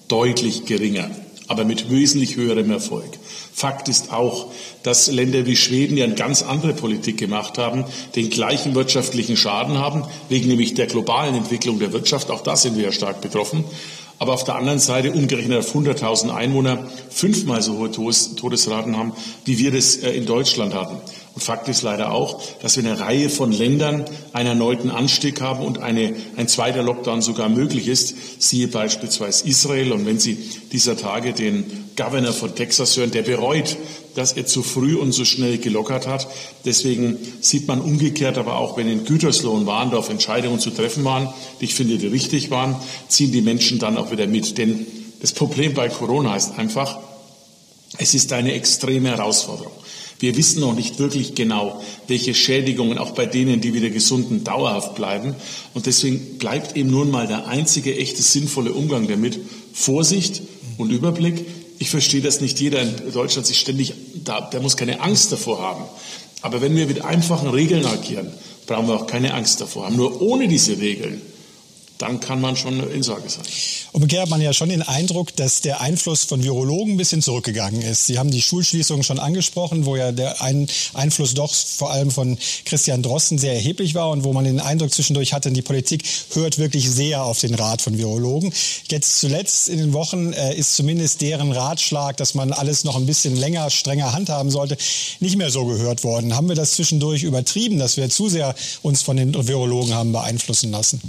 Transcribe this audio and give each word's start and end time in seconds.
deutlich 0.10 0.66
geringer, 0.66 1.10
aber 1.48 1.64
mit 1.64 1.90
wesentlich 1.90 2.36
höherem 2.36 2.70
Erfolg. 2.70 3.18
Fakt 3.54 3.88
ist 3.88 4.12
auch, 4.12 4.52
dass 4.84 5.08
Länder 5.08 5.46
wie 5.46 5.56
Schweden, 5.56 5.96
die 5.96 6.04
eine 6.04 6.16
ganz 6.16 6.44
andere 6.44 6.74
Politik 6.74 7.18
gemacht 7.18 7.58
haben, 7.58 7.86
den 8.16 8.30
gleichen 8.30 8.76
wirtschaftlichen 8.76 9.38
Schaden 9.38 9.78
haben, 9.78 10.04
wegen 10.28 10.50
nämlich 10.50 10.74
der 10.74 10.88
globalen 10.88 11.36
Entwicklung 11.36 11.80
der 11.80 11.94
Wirtschaft. 11.94 12.30
Auch 12.32 12.42
da 12.42 12.58
sind 12.58 12.76
wir 12.76 12.84
ja 12.84 12.92
stark 12.92 13.22
betroffen 13.22 13.64
aber 14.20 14.34
auf 14.34 14.44
der 14.44 14.56
anderen 14.56 14.80
Seite 14.80 15.12
umgerechnet 15.12 15.60
auf 15.60 15.76
100.000 15.76 16.34
Einwohner 16.34 16.90
fünfmal 17.10 17.62
so 17.62 17.78
hohe 17.78 17.92
Todesraten 17.92 18.98
haben, 18.98 19.14
wie 19.46 19.58
wir 19.60 19.72
das 19.72 19.98
äh, 19.98 20.12
in 20.12 20.26
Deutschland 20.26 20.74
hatten. 20.74 20.98
Und 21.38 21.44
Fakt 21.44 21.68
ist 21.68 21.84
leider 21.84 22.12
auch, 22.14 22.42
dass 22.64 22.78
wir 22.78 22.84
eine 22.84 23.00
Reihe 23.00 23.30
von 23.30 23.52
Ländern 23.52 24.06
einen 24.34 24.50
erneuten 24.50 24.90
Anstieg 24.90 25.40
haben 25.40 25.64
und 25.64 25.78
eine, 25.78 26.16
ein 26.36 26.48
zweiter 26.48 26.82
Lockdown 26.82 27.22
sogar 27.22 27.48
möglich 27.48 27.88
ist. 27.88 28.16
Siehe 28.42 28.68
beispielsweise 28.68 29.48
Israel. 29.48 29.92
Und 29.92 30.08
wenn 30.08 30.18
Sie 30.18 30.36
dieser 30.72 30.98
Tage 30.98 31.34
den 31.34 31.92
Governor 31.96 32.34
von 32.34 32.56
Texas 32.56 32.98
hören, 32.98 33.12
der 33.12 33.22
bereut, 33.22 33.78
dass 34.18 34.34
er 34.34 34.48
zu 34.48 34.64
früh 34.64 34.96
und 34.96 35.12
so 35.12 35.26
schnell 35.26 35.60
gelockert 35.60 36.08
hat. 36.08 36.28
Deswegen 36.66 37.18
sieht 37.40 37.68
man 37.68 37.80
umgekehrt 37.80 38.40
aber 38.40 38.58
auch, 38.58 38.76
wenn 38.76 38.90
in 38.90 39.06
Gütersloh 39.06 39.52
und 39.52 39.68
Warndorf 39.68 40.10
Entscheidungen 40.10 40.60
zu 40.60 40.72
treffen 40.72 41.04
waren, 41.04 41.30
die 41.62 41.66
ich 41.66 41.76
finde, 41.76 42.00
die 42.00 42.08
richtig 42.08 42.50
waren, 42.50 42.76
ziehen 43.08 43.32
die 43.32 43.44
Menschen 43.44 43.78
dann 43.78 43.96
auch 43.96 44.12
wieder 44.12 44.26
mit. 44.26 44.58
Denn 44.58 44.88
das 45.22 45.34
Problem 45.34 45.76
bei 45.76 45.90
Corona 45.90 46.36
ist 46.36 46.58
einfach, 46.58 46.98
es 48.00 48.16
ist 48.16 48.34
eine 48.34 48.54
extreme 48.54 49.10
Herausforderung. 49.10 49.72
Wir 50.20 50.36
wissen 50.36 50.62
noch 50.62 50.74
nicht 50.74 50.98
wirklich 50.98 51.36
genau, 51.36 51.80
welche 52.08 52.34
Schädigungen 52.34 52.98
auch 52.98 53.12
bei 53.12 53.28
denen, 53.28 53.62
die 53.62 53.76
wieder 53.76 53.92
gesunden, 53.92 54.44
dauerhaft 54.44 54.96
bleiben. 54.96 55.36
Und 55.76 55.86
deswegen 55.86 56.40
bleibt 56.40 56.76
eben 56.76 56.90
nun 56.90 57.12
mal 57.12 57.28
der 57.28 57.48
einzige 57.48 57.96
echte 57.96 58.24
sinnvolle 58.24 58.74
Umgang 58.74 59.08
damit 59.08 59.40
Vorsicht 59.74 60.42
und 60.80 60.90
Überblick. 60.90 61.46
Ich 61.80 61.90
verstehe, 61.90 62.22
dass 62.22 62.42
nicht 62.42 62.60
jeder 62.60 62.82
in 62.82 63.12
Deutschland 63.14 63.46
sich 63.46 63.60
ständig, 63.60 63.94
da, 64.24 64.42
der 64.42 64.62
muss 64.62 64.78
keine 64.78 65.02
Angst 65.02 65.32
davor 65.32 65.60
haben. 65.62 65.84
Aber 66.42 66.62
wenn 66.62 66.76
wir 66.76 66.88
mit 66.88 67.04
einfachen 67.04 67.50
Regeln 67.50 67.86
agieren, 67.86 68.32
brauchen 68.66 68.88
wir 68.88 68.96
auch 68.96 69.08
keine 69.08 69.34
Angst 69.34 69.62
davor 69.62 69.86
haben. 69.86 69.96
Nur 69.96 70.22
ohne 70.22 70.48
diese 70.48 70.80
Regeln 70.80 71.22
dann 71.98 72.20
kann 72.20 72.42
man 72.42 72.56
schon 72.56 72.80
in 72.92 73.04
Sorge 73.04 73.30
sein. 73.30 73.44
Umgekehrt 73.92 74.24
hat 74.24 74.30
man 74.30 74.42
ja 74.42 74.54
schon 74.54 74.70
den 74.70 74.82
Eindruck, 74.82 75.36
dass 75.36 75.62
der 75.62 75.82
Einfluss 75.82 76.24
von 76.24 76.44
Virologen 76.44 76.94
ein 76.94 76.98
bisschen 76.98 77.22
zurückgegangen 77.22 77.82
ist. 77.82 78.06
Sie 78.06 78.20
haben 78.20 78.32
die 78.32 78.42
Schulschließungen 78.42 79.04
schon 79.04 79.20
angesprochen, 79.20 79.86
wo 79.86 79.96
ja 79.96 80.12
der 80.12 80.42
ein 80.42 80.68
Einfluss 80.94 81.34
doch 81.34 81.54
vor 81.54 81.92
allem 81.92 82.12
von 82.12 82.38
Christian 82.66 83.02
Drosten 83.02 83.38
sehr 83.38 83.54
erheblich 83.54 83.96
war 83.96 84.10
und 84.12 84.24
wo 84.24 84.34
man 84.34 84.46
den 84.46 84.60
Eindruck 84.60 84.94
zwischendurch 84.94 85.34
hatte, 85.34 85.52
die 85.52 85.62
Politik 85.62 86.04
hört 86.34 86.58
wirklich 86.58 86.90
sehr 86.90 87.24
auf 87.24 87.40
den 87.40 87.56
Rat 87.56 87.82
von 87.82 87.98
Virologen. 87.98 88.54
Jetzt 88.90 89.20
zuletzt 89.20 89.70
in 89.70 89.80
den 89.80 89.94
Wochen 89.94 90.34
äh, 90.34 90.56
ist 90.56 90.76
zumindest 90.76 91.22
deren 91.22 91.52
Ratschlag, 91.52 92.18
dass 92.18 92.36
man 92.36 92.54
alles 92.54 92.84
noch 92.84 92.96
ein 92.96 93.06
bisschen 93.06 93.36
länger, 93.36 93.70
strenger 93.70 94.14
handhaben 94.14 94.52
sollte, 94.52 94.78
nicht 95.20 95.38
mehr 95.38 95.50
so 95.50 95.66
gehört 95.66 96.04
worden. 96.04 96.36
Haben 96.36 96.50
wir 96.50 96.56
das 96.56 96.72
zwischendurch 96.72 97.24
übertrieben, 97.24 97.80
dass 97.80 97.98
wir 97.98 98.10
zu 98.10 98.30
sehr 98.30 98.56
uns 98.82 99.02
von 99.02 99.18
den 99.18 99.34
Virologen 99.48 99.94
haben 99.94 100.12
beeinflussen 100.12 100.72
lassen? 100.72 101.02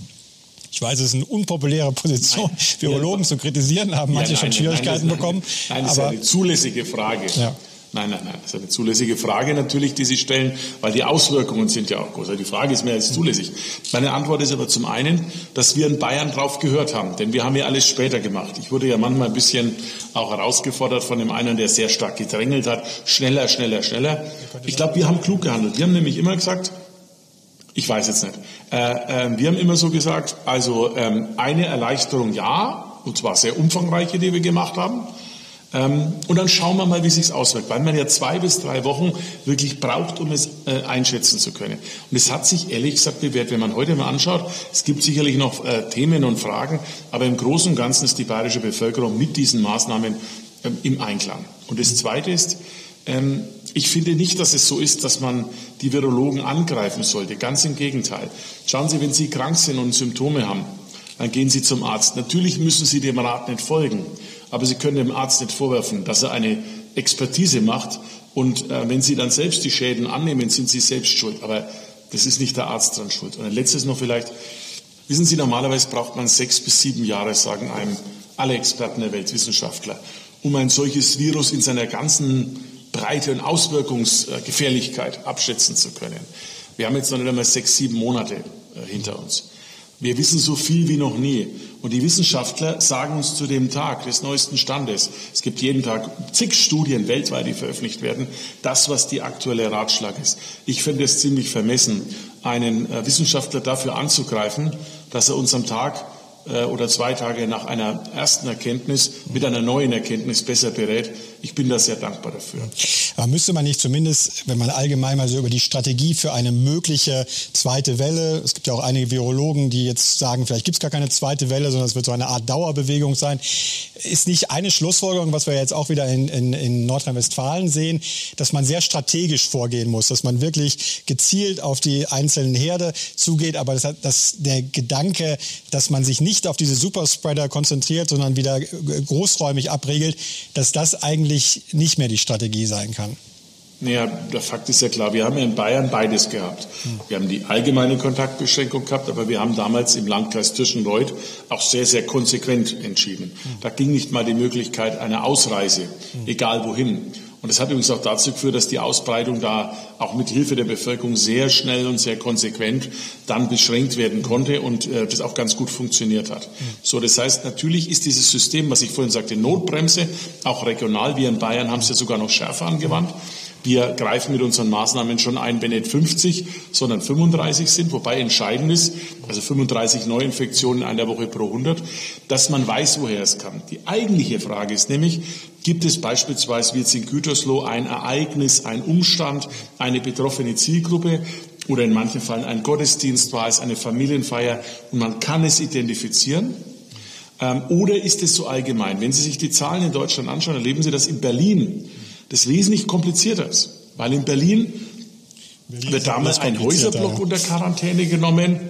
Ich 0.70 0.82
weiß, 0.82 1.00
es 1.00 1.06
ist 1.06 1.14
eine 1.14 1.24
unpopuläre 1.24 1.92
Position, 1.92 2.50
nein. 2.50 2.66
Virologen 2.80 3.22
ja, 3.22 3.28
zu 3.28 3.36
kritisieren, 3.36 3.96
haben 3.96 4.12
manche 4.12 4.32
ja, 4.34 4.38
nein, 4.38 4.52
schon 4.52 4.64
Schwierigkeiten 4.64 5.06
nein, 5.06 5.16
bekommen. 5.16 5.42
Nein, 5.68 5.84
das 5.84 5.92
ist 5.92 5.98
eine 5.98 6.20
zulässige 6.20 6.84
Frage. 6.84 7.26
Ja. 7.36 7.54
Nein, 7.92 8.10
nein, 8.10 8.20
nein. 8.22 8.34
Das 8.42 8.52
ist 8.52 8.60
eine 8.60 8.68
zulässige 8.68 9.16
Frage 9.16 9.54
natürlich, 9.54 9.94
die 9.94 10.04
Sie 10.04 10.18
stellen, 10.18 10.58
weil 10.82 10.92
die 10.92 11.04
Auswirkungen 11.04 11.68
sind 11.68 11.88
ja 11.88 12.00
auch 12.00 12.12
groß. 12.12 12.28
Also 12.28 12.38
die 12.38 12.44
Frage 12.44 12.74
ist 12.74 12.84
mehr 12.84 12.94
als 12.94 13.12
zulässig. 13.12 13.50
Meine 13.92 14.12
Antwort 14.12 14.42
ist 14.42 14.52
aber 14.52 14.68
zum 14.68 14.84
einen, 14.84 15.24
dass 15.54 15.74
wir 15.74 15.86
in 15.86 15.98
Bayern 15.98 16.30
drauf 16.30 16.58
gehört 16.58 16.94
haben, 16.94 17.16
denn 17.16 17.32
wir 17.32 17.44
haben 17.44 17.56
ja 17.56 17.64
alles 17.64 17.88
später 17.88 18.20
gemacht. 18.20 18.56
Ich 18.60 18.70
wurde 18.70 18.86
ja 18.86 18.98
manchmal 18.98 19.28
ein 19.28 19.34
bisschen 19.34 19.74
auch 20.12 20.30
herausgefordert 20.30 21.02
von 21.02 21.18
dem 21.18 21.30
einen, 21.30 21.56
der 21.56 21.70
sehr 21.70 21.88
stark 21.88 22.16
gedrängelt 22.16 22.66
hat. 22.66 22.84
Schneller, 23.06 23.48
schneller, 23.48 23.82
schneller. 23.82 24.22
Ich 24.66 24.76
glaube, 24.76 24.96
wir 24.96 25.08
haben 25.08 25.22
klug 25.22 25.40
gehandelt. 25.40 25.78
Wir 25.78 25.86
haben 25.86 25.94
nämlich 25.94 26.18
immer 26.18 26.36
gesagt, 26.36 26.70
ich 27.78 27.88
weiß 27.88 28.08
jetzt 28.08 28.24
nicht. 28.24 28.34
Äh, 28.72 29.26
äh, 29.26 29.38
wir 29.38 29.46
haben 29.46 29.56
immer 29.56 29.76
so 29.76 29.90
gesagt, 29.90 30.34
also 30.46 30.96
ähm, 30.96 31.28
eine 31.36 31.64
Erleichterung 31.66 32.32
ja, 32.32 32.92
und 33.04 33.16
zwar 33.16 33.36
sehr 33.36 33.56
umfangreiche, 33.56 34.18
die 34.18 34.32
wir 34.32 34.40
gemacht 34.40 34.76
haben. 34.76 35.06
Ähm, 35.72 36.14
und 36.26 36.36
dann 36.36 36.48
schauen 36.48 36.76
wir 36.76 36.86
mal, 36.86 37.04
wie 37.04 37.10
sich's 37.10 37.30
auswirkt, 37.30 37.70
weil 37.70 37.78
man 37.78 37.96
ja 37.96 38.08
zwei 38.08 38.40
bis 38.40 38.58
drei 38.58 38.82
Wochen 38.82 39.12
wirklich 39.44 39.78
braucht, 39.78 40.18
um 40.18 40.32
es 40.32 40.48
äh, 40.66 40.82
einschätzen 40.88 41.38
zu 41.38 41.52
können. 41.52 41.78
Und 42.10 42.16
es 42.16 42.32
hat 42.32 42.48
sich 42.48 42.72
ehrlich 42.72 42.96
gesagt 42.96 43.20
bewährt, 43.20 43.52
wenn 43.52 43.60
man 43.60 43.76
heute 43.76 43.94
mal 43.94 44.08
anschaut, 44.08 44.50
es 44.72 44.82
gibt 44.82 45.04
sicherlich 45.04 45.36
noch 45.36 45.64
äh, 45.64 45.88
Themen 45.88 46.24
und 46.24 46.40
Fragen, 46.40 46.80
aber 47.12 47.26
im 47.26 47.36
Großen 47.36 47.70
und 47.70 47.76
Ganzen 47.76 48.06
ist 48.06 48.18
die 48.18 48.24
bayerische 48.24 48.58
Bevölkerung 48.58 49.16
mit 49.16 49.36
diesen 49.36 49.62
Maßnahmen 49.62 50.16
ähm, 50.64 50.78
im 50.82 51.00
Einklang. 51.00 51.44
Und 51.68 51.78
das 51.78 51.94
Zweite 51.94 52.32
ist, 52.32 52.56
ähm, 53.08 53.42
ich 53.74 53.88
finde 53.88 54.12
nicht, 54.12 54.38
dass 54.38 54.54
es 54.54 54.68
so 54.68 54.78
ist, 54.78 55.04
dass 55.04 55.20
man 55.20 55.44
die 55.82 55.92
Virologen 55.92 56.40
angreifen 56.40 57.02
sollte. 57.02 57.36
Ganz 57.36 57.64
im 57.64 57.76
Gegenteil. 57.76 58.30
Schauen 58.66 58.88
Sie, 58.88 59.00
wenn 59.00 59.12
Sie 59.12 59.28
krank 59.28 59.56
sind 59.56 59.78
und 59.78 59.94
Symptome 59.94 60.48
haben, 60.48 60.64
dann 61.18 61.32
gehen 61.32 61.50
Sie 61.50 61.62
zum 61.62 61.82
Arzt. 61.82 62.16
Natürlich 62.16 62.58
müssen 62.58 62.86
Sie 62.86 63.00
dem 63.00 63.18
Rat 63.18 63.48
nicht 63.48 63.60
folgen. 63.60 64.04
Aber 64.50 64.64
Sie 64.66 64.76
können 64.76 64.96
dem 64.96 65.10
Arzt 65.10 65.40
nicht 65.40 65.52
vorwerfen, 65.52 66.04
dass 66.04 66.22
er 66.22 66.30
eine 66.30 66.62
Expertise 66.94 67.60
macht. 67.60 68.00
Und 68.34 68.70
äh, 68.70 68.88
wenn 68.88 69.02
Sie 69.02 69.16
dann 69.16 69.30
selbst 69.30 69.64
die 69.64 69.70
Schäden 69.70 70.06
annehmen, 70.06 70.48
sind 70.50 70.68
Sie 70.68 70.80
selbst 70.80 71.18
schuld. 71.18 71.42
Aber 71.42 71.68
das 72.10 72.24
ist 72.24 72.40
nicht 72.40 72.56
der 72.56 72.68
Arzt 72.68 72.96
dran 72.96 73.10
schuld. 73.10 73.36
Und 73.36 73.44
ein 73.44 73.52
letztes 73.52 73.84
noch 73.84 73.98
vielleicht. 73.98 74.28
Wissen 75.08 75.24
Sie, 75.24 75.36
normalerweise 75.36 75.88
braucht 75.88 76.16
man 76.16 76.28
sechs 76.28 76.60
bis 76.60 76.82
sieben 76.82 77.04
Jahre, 77.04 77.34
sagen 77.34 77.70
einem 77.70 77.96
alle 78.36 78.54
Experten 78.54 79.00
der 79.00 79.12
Welt, 79.12 79.32
Wissenschaftler, 79.32 79.98
um 80.42 80.54
ein 80.56 80.68
solches 80.68 81.18
Virus 81.18 81.50
in 81.50 81.60
seiner 81.60 81.86
ganzen 81.86 82.56
Breite 82.98 83.32
und 83.32 83.40
Auswirkungsgefährlichkeit 83.40 85.26
abschätzen 85.26 85.76
zu 85.76 85.90
können. 85.90 86.20
Wir 86.76 86.86
haben 86.86 86.96
jetzt 86.96 87.10
noch 87.10 87.18
nicht 87.18 87.28
einmal 87.28 87.44
sechs, 87.44 87.76
sieben 87.76 87.96
Monate 87.96 88.34
äh, 88.34 88.86
hinter 88.86 89.18
uns. 89.18 89.50
Wir 90.00 90.16
wissen 90.16 90.38
so 90.38 90.54
viel 90.54 90.88
wie 90.88 90.96
noch 90.96 91.18
nie. 91.18 91.48
Und 91.82 91.92
die 91.92 92.02
Wissenschaftler 92.02 92.80
sagen 92.80 93.16
uns 93.16 93.34
zu 93.34 93.46
dem 93.46 93.70
Tag 93.70 94.04
des 94.04 94.22
neuesten 94.22 94.56
Standes, 94.56 95.10
es 95.32 95.42
gibt 95.42 95.60
jeden 95.60 95.82
Tag 95.82 96.08
zig 96.32 96.54
Studien 96.54 97.08
weltweit, 97.08 97.46
die 97.46 97.52
veröffentlicht 97.52 98.02
werden, 98.02 98.28
das, 98.62 98.88
was 98.88 99.08
die 99.08 99.22
aktuelle 99.22 99.70
Ratschlag 99.70 100.14
ist. 100.20 100.38
Ich 100.66 100.82
finde 100.84 101.04
es 101.04 101.20
ziemlich 101.20 101.50
vermessen, 101.50 102.02
einen 102.42 102.90
äh, 102.90 103.06
Wissenschaftler 103.06 103.60
dafür 103.60 103.96
anzugreifen, 103.96 104.72
dass 105.10 105.28
er 105.28 105.36
uns 105.36 105.54
am 105.54 105.66
Tag 105.66 106.04
äh, 106.48 106.64
oder 106.64 106.88
zwei 106.88 107.14
Tage 107.14 107.46
nach 107.48 107.66
einer 107.66 108.02
ersten 108.14 108.46
Erkenntnis 108.48 109.10
mit 109.32 109.44
einer 109.44 109.62
neuen 109.62 109.92
Erkenntnis 109.92 110.42
besser 110.42 110.70
berät. 110.70 111.10
Ich 111.40 111.54
bin 111.54 111.68
da 111.68 111.78
sehr 111.78 111.94
dankbar 111.94 112.32
dafür. 112.32 112.68
Aber 113.16 113.28
müsste 113.28 113.52
man 113.52 113.64
nicht 113.64 113.80
zumindest, 113.80 114.44
wenn 114.46 114.58
man 114.58 114.70
allgemein 114.70 115.16
mal 115.16 115.28
so 115.28 115.38
über 115.38 115.50
die 115.50 115.60
Strategie 115.60 116.14
für 116.14 116.32
eine 116.32 116.50
mögliche 116.50 117.26
zweite 117.52 118.00
Welle, 118.00 118.38
es 118.38 118.54
gibt 118.54 118.66
ja 118.66 118.72
auch 118.72 118.82
einige 118.82 119.12
Virologen, 119.12 119.70
die 119.70 119.84
jetzt 119.84 120.18
sagen, 120.18 120.46
vielleicht 120.46 120.64
gibt 120.64 120.76
es 120.76 120.80
gar 120.80 120.90
keine 120.90 121.08
zweite 121.08 121.48
Welle, 121.48 121.70
sondern 121.70 121.86
es 121.86 121.94
wird 121.94 122.06
so 122.06 122.12
eine 122.12 122.26
Art 122.26 122.48
Dauerbewegung 122.50 123.14
sein, 123.14 123.38
ist 124.02 124.26
nicht 124.26 124.50
eine 124.50 124.72
Schlussfolgerung, 124.72 125.32
was 125.32 125.46
wir 125.46 125.54
jetzt 125.54 125.72
auch 125.72 125.88
wieder 125.88 126.08
in, 126.08 126.26
in, 126.28 126.52
in 126.52 126.86
Nordrhein-Westfalen 126.86 127.68
sehen, 127.68 128.00
dass 128.36 128.52
man 128.52 128.64
sehr 128.64 128.80
strategisch 128.80 129.48
vorgehen 129.48 129.90
muss, 129.90 130.08
dass 130.08 130.24
man 130.24 130.40
wirklich 130.40 131.04
gezielt 131.06 131.60
auf 131.60 131.80
die 131.80 132.06
einzelnen 132.08 132.56
Herde 132.56 132.92
zugeht, 133.14 133.56
aber 133.56 133.74
das, 133.74 133.86
das, 134.02 134.34
der 134.38 134.62
Gedanke, 134.62 135.38
dass 135.70 135.90
man 135.90 136.04
sich 136.04 136.20
nicht 136.20 136.48
auf 136.48 136.56
diese 136.56 136.74
Superspreader 136.74 137.48
konzentriert, 137.48 138.08
sondern 138.08 138.34
wieder 138.34 138.58
großräumig 138.60 139.70
abregelt, 139.70 140.16
dass 140.54 140.72
das 140.72 141.02
eigentlich 141.02 141.27
nicht 141.28 141.98
mehr 141.98 142.08
die 142.08 142.18
Strategie 142.18 142.66
sein 142.66 142.92
kann. 142.92 143.16
Naja, 143.80 144.06
der 144.06 144.40
Fakt 144.40 144.68
ist 144.68 144.82
ja 144.82 144.88
klar, 144.88 145.12
wir 145.12 145.24
haben 145.24 145.38
in 145.38 145.54
Bayern 145.54 145.88
beides 145.88 146.30
gehabt. 146.30 146.66
Wir 147.06 147.16
haben 147.16 147.28
die 147.28 147.44
allgemeine 147.44 147.96
Kontaktbeschränkung 147.96 148.84
gehabt, 148.84 149.08
aber 149.08 149.28
wir 149.28 149.38
haben 149.38 149.54
damals 149.54 149.94
im 149.94 150.08
Landkreis 150.08 150.52
Tirschenreuth 150.52 151.14
auch 151.48 151.62
sehr, 151.62 151.86
sehr 151.86 152.04
konsequent 152.04 152.74
entschieden. 152.82 153.30
Da 153.60 153.68
ging 153.68 153.92
nicht 153.92 154.10
mal 154.10 154.24
die 154.24 154.34
Möglichkeit 154.34 154.98
einer 154.98 155.22
Ausreise, 155.22 155.88
egal 156.26 156.64
wohin. 156.64 157.12
Und 157.40 157.50
das 157.50 157.60
hat 157.60 157.68
übrigens 157.68 157.90
auch 157.90 158.02
dazu 158.02 158.32
geführt, 158.32 158.56
dass 158.56 158.66
die 158.66 158.80
Ausbreitung 158.80 159.40
da 159.40 159.76
auch 159.98 160.14
mit 160.14 160.28
Hilfe 160.28 160.56
der 160.56 160.64
Bevölkerung 160.64 161.14
sehr 161.14 161.48
schnell 161.50 161.86
und 161.86 161.98
sehr 161.98 162.18
konsequent 162.18 162.88
dann 163.26 163.48
beschränkt 163.48 163.96
werden 163.96 164.22
konnte 164.22 164.60
und 164.60 164.86
äh, 164.86 165.06
das 165.06 165.20
auch 165.20 165.34
ganz 165.34 165.56
gut 165.56 165.70
funktioniert 165.70 166.30
hat. 166.30 166.48
So, 166.82 166.98
das 166.98 167.16
heißt, 167.16 167.44
natürlich 167.44 167.90
ist 167.90 168.06
dieses 168.06 168.30
System, 168.30 168.70
was 168.70 168.82
ich 168.82 168.90
vorhin 168.90 169.12
sagte, 169.12 169.36
Notbremse, 169.36 170.08
auch 170.44 170.66
regional, 170.66 171.16
wir 171.16 171.28
in 171.28 171.38
Bayern 171.38 171.70
haben 171.70 171.80
es 171.80 171.88
ja 171.88 171.94
sogar 171.94 172.18
noch 172.18 172.30
schärfer 172.30 172.66
angewandt. 172.66 173.14
Wir 173.64 173.88
greifen 173.88 174.32
mit 174.32 174.40
unseren 174.40 174.70
Maßnahmen 174.70 175.18
schon 175.18 175.36
ein, 175.36 175.60
wenn 175.60 175.70
nicht 175.70 175.88
50, 175.88 176.46
sondern 176.70 177.00
35 177.00 177.68
sind, 177.68 177.92
wobei 177.92 178.20
entscheidend 178.20 178.70
ist, 178.70 178.94
also 179.28 179.40
35 179.40 180.06
Neuinfektionen 180.06 180.82
in 180.82 180.88
einer 180.88 181.08
Woche 181.08 181.26
pro 181.26 181.46
100, 181.46 181.82
dass 182.28 182.50
man 182.50 182.66
weiß, 182.66 183.00
woher 183.00 183.20
es 183.20 183.38
kam. 183.38 183.62
Die 183.70 183.80
eigentliche 183.84 184.38
Frage 184.38 184.74
ist 184.74 184.90
nämlich, 184.90 185.20
gibt 185.62 185.84
es 185.84 186.00
beispielsweise 186.00 186.74
wie 186.74 186.78
jetzt 186.78 186.94
in 186.94 187.06
Gütersloh 187.06 187.62
ein 187.62 187.86
Ereignis, 187.86 188.64
ein 188.64 188.82
Umstand, 188.82 189.48
eine 189.78 190.00
betroffene 190.00 190.54
Zielgruppe 190.54 191.20
oder 191.68 191.84
in 191.84 191.92
manchen 191.92 192.20
Fällen 192.20 192.44
ein 192.44 192.62
Gottesdienst 192.62 193.32
war 193.32 193.48
es, 193.48 193.60
eine 193.60 193.76
Familienfeier 193.76 194.62
und 194.90 194.98
man 194.98 195.20
kann 195.20 195.44
es 195.44 195.60
identifizieren? 195.60 196.54
Ähm, 197.40 197.62
oder 197.68 198.02
ist 198.02 198.22
es 198.22 198.34
so 198.34 198.46
allgemein? 198.46 199.00
Wenn 199.00 199.12
Sie 199.12 199.22
sich 199.22 199.38
die 199.38 199.50
Zahlen 199.50 199.84
in 199.84 199.92
Deutschland 199.92 200.28
anschauen, 200.28 200.56
erleben 200.56 200.82
Sie, 200.82 200.90
dass 200.90 201.06
in 201.06 201.20
Berlin 201.20 201.88
das 202.30 202.48
wesentlich 202.48 202.86
komplizierter 202.86 203.48
ist. 203.48 203.70
Weil 203.96 204.12
in 204.12 204.24
Berlin, 204.24 204.72
Berlin 205.68 205.92
wird 205.92 206.06
damals 206.06 206.38
ein 206.38 206.58
Häuserblock 206.58 207.18
unter 207.18 207.38
Quarantäne 207.38 208.06
genommen. 208.06 208.60